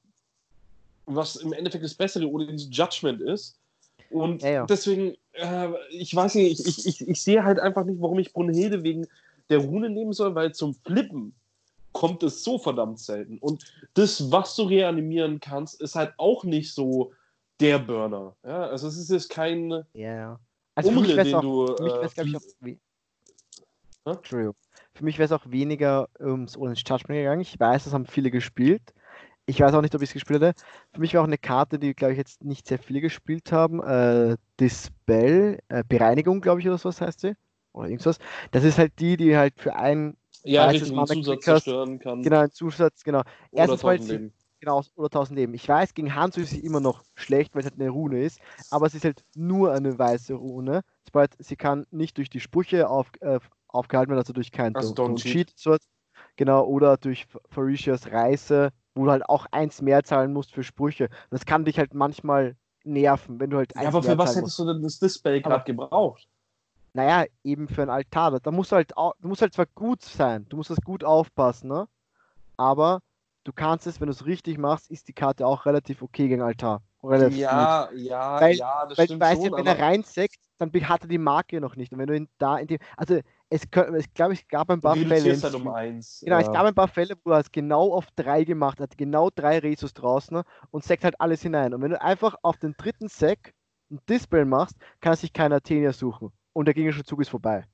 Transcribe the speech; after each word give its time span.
was 1.16 1.36
im 1.38 1.54
Endeffekt 1.54 1.84
das 1.84 1.94
bessere 1.94 2.28
Odins 2.28 2.68
Judgment 2.72 3.22
ist. 3.22 3.58
Und 4.10 4.42
ja, 4.42 4.50
ja. 4.50 4.66
deswegen, 4.66 5.16
äh, 5.34 5.70
ich 5.92 6.16
weiß 6.16 6.36
nicht, 6.36 6.60
ich, 6.60 6.86
ich, 6.86 7.08
ich, 7.08 7.22
sehe 7.22 7.44
halt 7.44 7.60
einfach 7.60 7.86
nicht, 7.86 8.02
warum 8.02 8.20
ich 8.20 8.34
Brunhilde 8.34 8.84
wegen 8.84 9.08
der 9.50 9.60
Rune 9.60 9.90
nehmen 9.90 10.14
soll, 10.14 10.34
weil 10.36 10.54
zum 10.54 10.74
Flippen 10.74 11.34
kommt 11.92 12.24
es 12.24 12.44
so 12.44 12.58
verdammt 12.58 13.00
selten. 13.00 13.38
Und 13.40 13.64
das, 13.94 14.32
was 14.32 14.56
du 14.56 14.64
reanimieren 14.64 15.40
kannst, 15.40 15.82
ist 15.82 15.96
halt 15.96 16.14
auch 16.18 16.44
nicht 16.44 16.74
so 16.74 17.12
der 17.60 17.80
Burner. 17.80 18.36
Ja, 18.44 18.68
also 18.68 18.88
es 18.88 18.98
ist 18.98 19.12
jetzt 19.12 19.30
kein 19.30 19.84
ja. 19.94 20.40
Also 20.76 20.90
Umrill, 20.90 21.24
den 21.24 21.36
auch, 21.36 21.42
du. 21.42 21.76
Für 21.76 21.84
mich 21.84 22.18
äh, 22.18 22.24
ich, 22.24 22.36
auch, 22.38 22.42
wie, 22.62 22.80
Entschuldigung. 24.06 24.56
Für 24.94 25.04
mich 25.04 25.18
wäre 25.18 25.26
es 25.26 25.32
auch 25.32 25.50
weniger 25.50 26.08
ums 26.20 26.58
Orange 26.58 26.84
Judgment 26.88 27.20
gegangen. 27.20 27.42
Ich 27.42 27.60
weiß, 27.60 27.84
das 27.84 27.94
haben 27.94 28.06
viele 28.06 28.32
gespielt. 28.32 28.82
Ich 29.50 29.60
weiß 29.60 29.74
auch 29.74 29.82
nicht, 29.82 29.96
ob 29.96 30.04
ich 30.04 30.10
es 30.10 30.14
gespielt 30.14 30.44
hätte. 30.44 30.60
Für 30.94 31.02
mich 31.02 31.16
war 31.16 31.22
auch 31.22 31.28
eine 31.28 31.40
Karte, 31.40 31.80
die, 31.80 31.96
glaube 31.96 32.14
ich, 32.14 32.20
jetzt 32.20 32.44
nicht 32.44 32.68
sehr 32.68 32.78
viele 32.78 33.02
gespielt 33.02 33.52
haben. 33.52 33.82
Äh, 33.82 34.38
Dispel, 34.60 35.60
äh, 35.70 35.84
Bereinigung, 35.88 36.40
glaube 36.40 36.62
ich, 36.62 36.68
oder 36.68 36.78
sowas 36.78 37.02
heißt 37.02 37.22
sie. 37.22 37.36
Oder 37.74 37.88
irgendwas. 37.88 38.20
Das 38.52 38.64
ist 38.64 38.78
halt 38.78 39.00
die, 39.00 39.18
die 39.18 39.36
halt 39.36 39.56
für 39.58 39.76
ein 39.76 40.18
ja, 40.44 40.68
richtig, 40.68 40.96
einen 40.96 41.08
Zusatz 41.08 41.44
zerstören 41.44 41.98
kann. 41.98 42.22
Genau, 42.22 42.42
ein 42.42 42.52
Zusatz, 42.52 43.04
genau. 43.04 43.24
Erstens 43.52 43.82
mal 43.82 44.00
sie, 44.00 44.32
genau, 44.60 44.84
oder 44.96 45.08
1000 45.08 45.40
Leben. 45.40 45.56
Ich 45.56 45.68
weiß, 45.68 45.96
gegen 45.96 46.14
Hanzo 46.14 46.42
ist 46.42 46.52
sie 46.52 46.60
immer 46.60 46.80
noch 46.80 47.04
schlecht, 47.16 47.56
weil 47.56 47.62
es 47.62 47.72
halt 47.72 47.80
eine 47.80 47.90
Rune 47.90 48.22
ist, 48.22 48.40
aber 48.70 48.86
es 48.86 48.94
ist 48.94 49.04
halt 49.04 49.24
nur 49.36 49.74
eine 49.74 49.98
weiße 49.98 50.36
Rune. 50.36 50.82
Sobald 51.06 51.36
sie 51.40 51.56
kann 51.56 51.88
nicht 51.90 52.18
durch 52.18 52.30
die 52.30 52.40
Sprüche 52.40 52.88
auf, 52.88 53.08
äh, 53.22 53.40
aufgehalten 53.68 54.12
werden, 54.12 54.20
also 54.20 54.34
durch 54.34 54.52
kein 54.52 54.76
also 54.76 54.94
Don't, 54.94 55.16
Cheat. 55.18 55.56
Genau, 56.36 56.66
oder 56.66 56.98
durch 56.98 57.26
Faricias 57.50 58.12
Reise, 58.12 58.72
wo 58.96 59.06
du 59.06 59.12
halt 59.12 59.28
auch 59.28 59.46
eins 59.52 59.82
mehr 59.82 60.04
zahlen 60.04 60.34
musst 60.34 60.54
für 60.54 60.64
Sprüche. 60.64 61.10
Das 61.30 61.46
kann 61.46 61.66
dich 61.66 61.78
halt 61.78 61.94
manchmal 61.94 62.56
nerven, 62.84 63.40
wenn 63.40 63.50
du 63.50 63.58
halt 63.58 63.76
eins 63.76 63.84
Ja, 63.84 63.90
aber 63.90 64.04
für 64.04 64.18
was 64.18 64.36
hättest 64.36 64.58
du 64.60 64.66
denn 64.66 64.82
das 64.82 65.00
Display 65.00 65.42
gerade 65.42 65.64
gebraucht? 65.64 66.28
Naja, 66.94 67.26
eben 67.44 67.68
für 67.68 67.84
ein 67.84 67.90
Altar. 67.90 68.40
Da 68.40 68.52
musst 68.52 68.72
du 68.72 68.76
halt, 68.76 68.92
du 68.92 69.28
musst 69.28 69.42
halt 69.42 69.54
zwar 69.54 69.68
gut 69.68 70.02
sein, 70.04 70.46
du 70.50 70.58
musst 70.58 70.70
das 70.70 70.82
gut 70.82 71.04
aufpassen, 71.04 71.70
ne? 71.70 71.88
Aber 72.58 73.02
du 73.44 73.54
kannst 73.54 73.88
es, 73.88 74.02
wenn 74.02 74.08
du 74.08 74.14
es 74.14 74.26
richtig 74.26 74.58
machst, 74.58 74.90
ist 74.90 75.08
die 75.08 75.14
Karte 75.14 75.46
auch 75.46 75.66
relativ 75.66 76.02
okay 76.02 76.28
gegen 76.28 76.42
Altar. 76.42 76.82
Relativ 77.04 77.38
ja, 77.38 77.86
gut. 77.86 78.00
ja, 78.00 78.42
weil, 78.42 78.56
ja, 78.56 78.86
das 78.86 78.98
weil, 78.98 79.06
stimmt 79.06 79.22
weißt 79.22 79.42
schon. 79.42 79.52
Ja, 79.52 79.58
wenn 79.58 79.66
er 79.68 79.80
reinseckt, 79.80 80.40
dann 80.58 80.72
hat 80.74 81.02
er 81.04 81.08
die 81.08 81.18
Marke 81.18 81.62
noch 81.62 81.76
nicht. 81.76 81.94
Und 81.94 82.00
wenn 82.00 82.08
du 82.08 82.16
ihn 82.16 82.28
da 82.38 82.58
in 82.58 82.68
dem, 82.68 82.80
also 82.98 83.20
es, 83.50 83.64
es 83.64 84.14
glaube 84.14 84.34
ich, 84.34 84.48
gab 84.48 84.70
ein 84.70 84.82
paar 84.82 84.96
Fälle. 84.96 85.42
Halt 85.42 85.56
um 85.56 85.68
eins. 85.70 86.22
Genau, 86.24 86.38
ja. 86.38 86.42
es 86.42 86.52
gab 86.52 86.66
ein 86.66 86.76
paar 86.76 86.88
Fälle, 86.88 87.16
wo 87.24 87.32
er 87.32 87.40
es 87.40 87.52
genau 87.52 87.94
auf 87.94 88.08
drei 88.16 88.44
gemacht 88.44 88.80
hat, 88.80 88.98
genau 88.98 89.30
drei 89.30 89.60
Resus 89.60 89.94
draußen 89.94 90.42
und 90.72 90.84
seckt 90.84 91.04
halt 91.04 91.20
alles 91.20 91.42
hinein. 91.42 91.74
Und 91.74 91.82
wenn 91.82 91.92
du 91.92 92.02
einfach 92.02 92.36
auf 92.44 92.58
den 92.58 92.76
dritten 92.78 93.08
Sec 93.08 93.54
ein 93.92 94.00
Dispel 94.08 94.46
machst, 94.46 94.78
kann 95.02 95.16
sich 95.16 95.34
keiner 95.34 95.56
Athenia 95.56 95.94
suchen. 95.94 96.32
Und 96.54 96.66
der 96.66 96.74
gegnerische 96.74 97.04
Zug 97.04 97.22
ist 97.22 97.30
vorbei. 97.30 97.66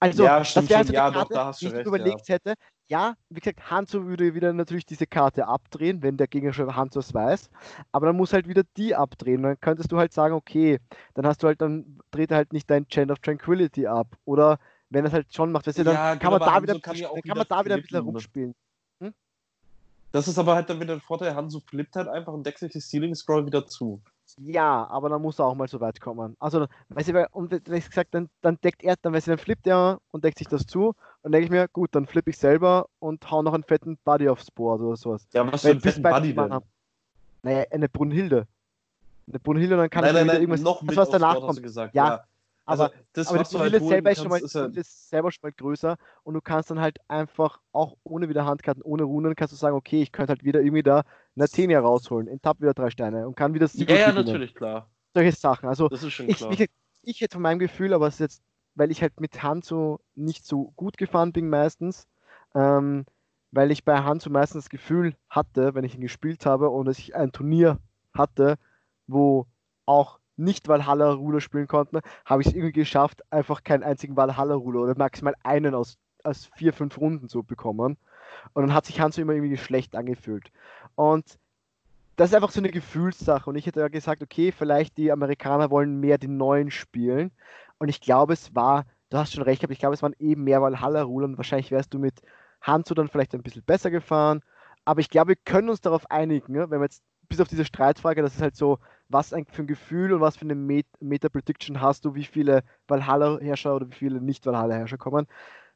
Also, 0.00 0.24
ja, 0.24 0.40
das 0.40 0.56
wäre 0.68 0.78
also 0.78 0.92
ja, 0.92 1.10
Karte, 1.10 1.34
doch, 1.34 1.56
die 1.56 1.66
ich 1.66 1.72
recht, 1.72 1.86
überlegt 1.86 2.28
ja. 2.28 2.34
hätte. 2.34 2.54
Ja, 2.88 3.14
wie 3.28 3.40
gesagt, 3.40 3.70
Hanzo 3.70 4.06
würde 4.06 4.34
wieder 4.34 4.52
natürlich 4.52 4.86
diese 4.86 5.06
Karte 5.06 5.46
abdrehen, 5.46 6.02
wenn 6.02 6.16
der 6.16 6.26
gegnerische 6.26 6.74
Hanzo 6.74 7.00
es 7.00 7.12
weiß. 7.12 7.50
Aber 7.92 8.06
dann 8.06 8.16
muss 8.16 8.32
halt 8.32 8.48
wieder 8.48 8.62
die 8.76 8.94
abdrehen. 8.94 9.42
Dann 9.42 9.60
könntest 9.60 9.92
du 9.92 9.98
halt 9.98 10.12
sagen, 10.12 10.34
okay, 10.34 10.78
dann 11.14 11.26
hast 11.26 11.42
du 11.42 11.48
halt, 11.48 11.60
dann 11.60 11.98
dreht 12.10 12.30
er 12.30 12.38
halt 12.38 12.52
nicht 12.52 12.70
dein 12.70 12.88
Chain 12.88 13.10
of 13.10 13.18
Tranquility 13.18 13.86
ab. 13.86 14.16
Oder 14.24 14.58
wenn 14.90 15.04
er 15.04 15.08
es 15.08 15.12
halt 15.12 15.34
schon 15.34 15.52
macht, 15.52 15.66
weißt 15.66 15.78
du, 15.78 15.84
dann 15.84 15.94
ja, 15.94 16.16
kann, 16.16 16.30
man 16.30 16.40
da, 16.40 16.62
wieder, 16.62 16.80
kann, 16.80 16.96
dann 16.96 17.22
kann 17.22 17.36
man 17.36 17.46
da 17.48 17.64
wieder 17.64 17.74
ein 17.74 17.82
bisschen 17.82 17.98
rumspielen. 17.98 18.54
Hm? 19.02 19.12
Das 20.12 20.28
ist 20.28 20.38
aber 20.38 20.54
halt 20.54 20.70
dann 20.70 20.80
wieder 20.80 20.94
der 20.94 21.02
Vorteil, 21.02 21.34
Hanzo 21.34 21.60
flippt 21.60 21.96
halt 21.96 22.08
einfach 22.08 22.32
und 22.32 22.46
deckt 22.46 22.58
sich 22.58 22.72
die 22.72 22.80
Stealing 22.80 23.14
Scroll 23.14 23.44
wieder 23.44 23.66
zu. 23.66 24.00
Ja, 24.36 24.86
aber 24.88 25.08
dann 25.08 25.22
muss 25.22 25.38
er 25.38 25.46
auch 25.46 25.54
mal 25.54 25.68
so 25.68 25.80
weit 25.80 26.00
kommen. 26.00 26.36
Also, 26.38 26.66
weißt 26.90 27.08
du, 27.08 27.28
und 27.32 27.50
wenn 27.50 27.76
ich 27.76 27.88
gesagt, 27.88 28.14
dann, 28.14 28.28
dann 28.40 28.58
deckt 28.60 28.82
er, 28.82 28.96
dann, 29.00 29.12
weißt 29.12 29.26
du, 29.26 29.32
dann 29.32 29.38
flippt 29.38 29.66
er 29.66 30.00
und 30.10 30.24
deckt 30.24 30.38
sich 30.38 30.48
das 30.48 30.66
zu. 30.66 30.94
Und 31.22 31.32
denke 31.32 31.46
ich 31.46 31.50
mir, 31.50 31.68
gut, 31.68 31.94
dann 31.94 32.06
flippe 32.06 32.30
ich 32.30 32.38
selber 32.38 32.88
und 32.98 33.30
hau 33.30 33.42
noch 33.42 33.54
einen 33.54 33.64
fetten 33.64 33.98
Buddy 34.04 34.28
aufs 34.28 34.50
Board 34.50 34.80
oder 34.80 34.96
sowas. 34.96 35.26
Ja, 35.32 35.50
was 35.50 35.62
für 35.62 35.70
einen 35.70 35.80
fetten 35.80 36.02
Buddy 36.02 36.34
denn? 36.34 36.52
Haben. 36.52 36.66
Naja, 37.42 37.64
eine 37.70 37.88
Brunhilde. 37.88 38.46
Eine 39.28 39.38
Brunhilde 39.40 39.74
und 39.74 39.80
dann 39.80 39.90
kann 39.90 40.02
nein, 40.02 40.10
ich 40.10 40.16
nein, 40.16 40.26
nein, 40.26 40.40
irgendwas, 40.40 40.60
noch 40.60 40.84
das, 40.86 40.96
was 40.96 41.10
danach 41.10 41.40
kommt. 41.40 41.62
Gesagt, 41.62 41.94
ja, 41.94 42.08
ja. 42.08 42.24
Also, 42.64 42.84
aber, 42.84 42.92
das, 43.14 43.28
aber 43.28 43.38
die 43.38 43.56
Brunhilde 43.56 43.80
halt 43.80 43.88
selber, 43.88 44.10
ist 44.10 44.18
schon 44.18 44.28
mal, 44.28 44.40
ist 44.40 44.54
ist 44.54 45.10
selber 45.10 45.32
schon 45.32 45.40
mal 45.42 45.52
größer 45.52 45.96
und 46.22 46.34
du 46.34 46.40
kannst 46.42 46.70
dann 46.70 46.80
halt 46.80 46.98
einfach, 47.08 47.60
auch 47.72 47.96
ohne 48.04 48.28
wieder 48.28 48.44
Handkarten, 48.44 48.82
ohne 48.82 49.04
Runen, 49.04 49.34
kannst 49.34 49.52
du 49.52 49.56
sagen, 49.56 49.74
okay, 49.74 50.02
ich 50.02 50.12
könnte 50.12 50.32
halt 50.32 50.44
wieder 50.44 50.60
irgendwie 50.60 50.82
da 50.82 51.04
eine 51.38 51.44
Athenia 51.44 51.80
rausholen, 51.80 52.28
enttapp 52.28 52.60
wieder 52.60 52.74
drei 52.74 52.90
Steine 52.90 53.26
und 53.26 53.36
kann 53.36 53.54
wieder 53.54 53.68
Ja, 53.72 53.96
ja, 53.96 54.12
natürlich, 54.12 54.54
klar 54.54 54.88
solche 55.14 55.32
Sachen. 55.32 55.68
Also 55.68 55.88
das 55.88 56.02
ist 56.02 56.12
schon 56.12 56.28
klar. 56.28 56.52
Ich, 56.52 56.68
ich 57.02 57.20
hätte 57.20 57.34
von 57.34 57.42
meinem 57.42 57.58
Gefühl, 57.58 57.92
aber 57.92 58.06
es 58.06 58.14
ist 58.14 58.20
jetzt, 58.20 58.42
weil 58.74 58.90
ich 58.90 59.02
halt 59.02 59.20
mit 59.20 59.42
Hanzo 59.42 60.00
nicht 60.14 60.44
so 60.44 60.72
gut 60.76 60.96
gefahren 60.96 61.32
bin 61.32 61.48
meistens, 61.48 62.06
ähm, 62.54 63.04
weil 63.50 63.70
ich 63.70 63.84
bei 63.84 63.98
Hanzo 63.98 64.30
meistens 64.30 64.64
das 64.64 64.70
Gefühl 64.70 65.14
hatte, 65.28 65.74
wenn 65.74 65.84
ich 65.84 65.94
ihn 65.94 66.00
gespielt 66.00 66.46
habe 66.46 66.70
und 66.70 66.88
ich 66.88 67.14
ein 67.14 67.32
Turnier 67.32 67.78
hatte, 68.14 68.56
wo 69.06 69.46
auch 69.86 70.18
nicht 70.36 70.68
Valhalla-Ruler 70.68 71.40
spielen 71.40 71.66
konnte, 71.66 72.00
habe 72.24 72.42
ich 72.42 72.48
es 72.48 72.54
irgendwie 72.54 72.72
geschafft, 72.72 73.22
einfach 73.32 73.64
keinen 73.64 73.82
einzigen 73.82 74.16
Valhalla-Ruler 74.16 74.82
oder 74.82 74.96
maximal 74.96 75.34
einen 75.42 75.74
aus, 75.74 75.98
aus 76.22 76.50
vier, 76.56 76.72
fünf 76.72 76.98
Runden 76.98 77.28
zu 77.28 77.42
bekommen. 77.42 77.96
Und 78.52 78.62
dann 78.62 78.74
hat 78.74 78.86
sich 78.86 79.00
Hanzo 79.00 79.20
immer 79.20 79.32
irgendwie 79.32 79.56
schlecht 79.56 79.96
angefühlt. 79.96 80.52
Und 80.98 81.38
das 82.16 82.30
ist 82.30 82.34
einfach 82.34 82.50
so 82.50 82.58
eine 82.58 82.70
Gefühlssache. 82.70 83.48
Und 83.48 83.54
ich 83.54 83.66
hätte 83.66 83.78
ja 83.78 83.86
gesagt, 83.86 84.20
okay, 84.20 84.50
vielleicht 84.50 84.96
die 84.96 85.12
Amerikaner 85.12 85.70
wollen 85.70 86.00
mehr 86.00 86.18
den 86.18 86.36
neuen 86.36 86.72
spielen. 86.72 87.30
Und 87.78 87.88
ich 87.88 88.00
glaube, 88.00 88.32
es 88.32 88.52
war, 88.56 88.84
du 89.10 89.18
hast 89.18 89.32
schon 89.32 89.44
recht 89.44 89.60
gehabt, 89.60 89.72
ich 89.72 89.78
glaube, 89.78 89.94
es 89.94 90.02
waren 90.02 90.16
eben 90.18 90.42
mehr 90.42 90.60
Valhalla-Ruler 90.60 91.26
und 91.26 91.36
wahrscheinlich 91.36 91.70
wärst 91.70 91.94
du 91.94 92.00
mit 92.00 92.20
Hanzo 92.62 92.94
dann 92.94 93.06
vielleicht 93.06 93.32
ein 93.32 93.44
bisschen 93.44 93.62
besser 93.62 93.92
gefahren. 93.92 94.42
Aber 94.84 94.98
ich 94.98 95.08
glaube, 95.08 95.28
wir 95.28 95.36
können 95.36 95.68
uns 95.68 95.80
darauf 95.80 96.10
einigen, 96.10 96.52
ne? 96.52 96.68
wenn 96.68 96.80
wir 96.80 96.86
jetzt 96.86 97.04
bis 97.28 97.40
auf 97.40 97.46
diese 97.46 97.64
Streitfrage, 97.64 98.20
das 98.20 98.34
ist 98.34 98.42
halt 98.42 98.56
so, 98.56 98.80
was 99.08 99.28
für 99.28 99.36
ein 99.36 99.66
Gefühl 99.68 100.12
und 100.12 100.20
was 100.20 100.36
für 100.36 100.46
eine 100.46 100.56
Meta-Prediction 100.56 101.80
hast 101.80 102.04
du, 102.06 102.16
wie 102.16 102.24
viele 102.24 102.64
Valhalla-Herrscher 102.88 103.76
oder 103.76 103.88
wie 103.88 103.94
viele 103.94 104.20
Nicht-Valhalla-Herrscher 104.20 104.98
kommen. 104.98 105.28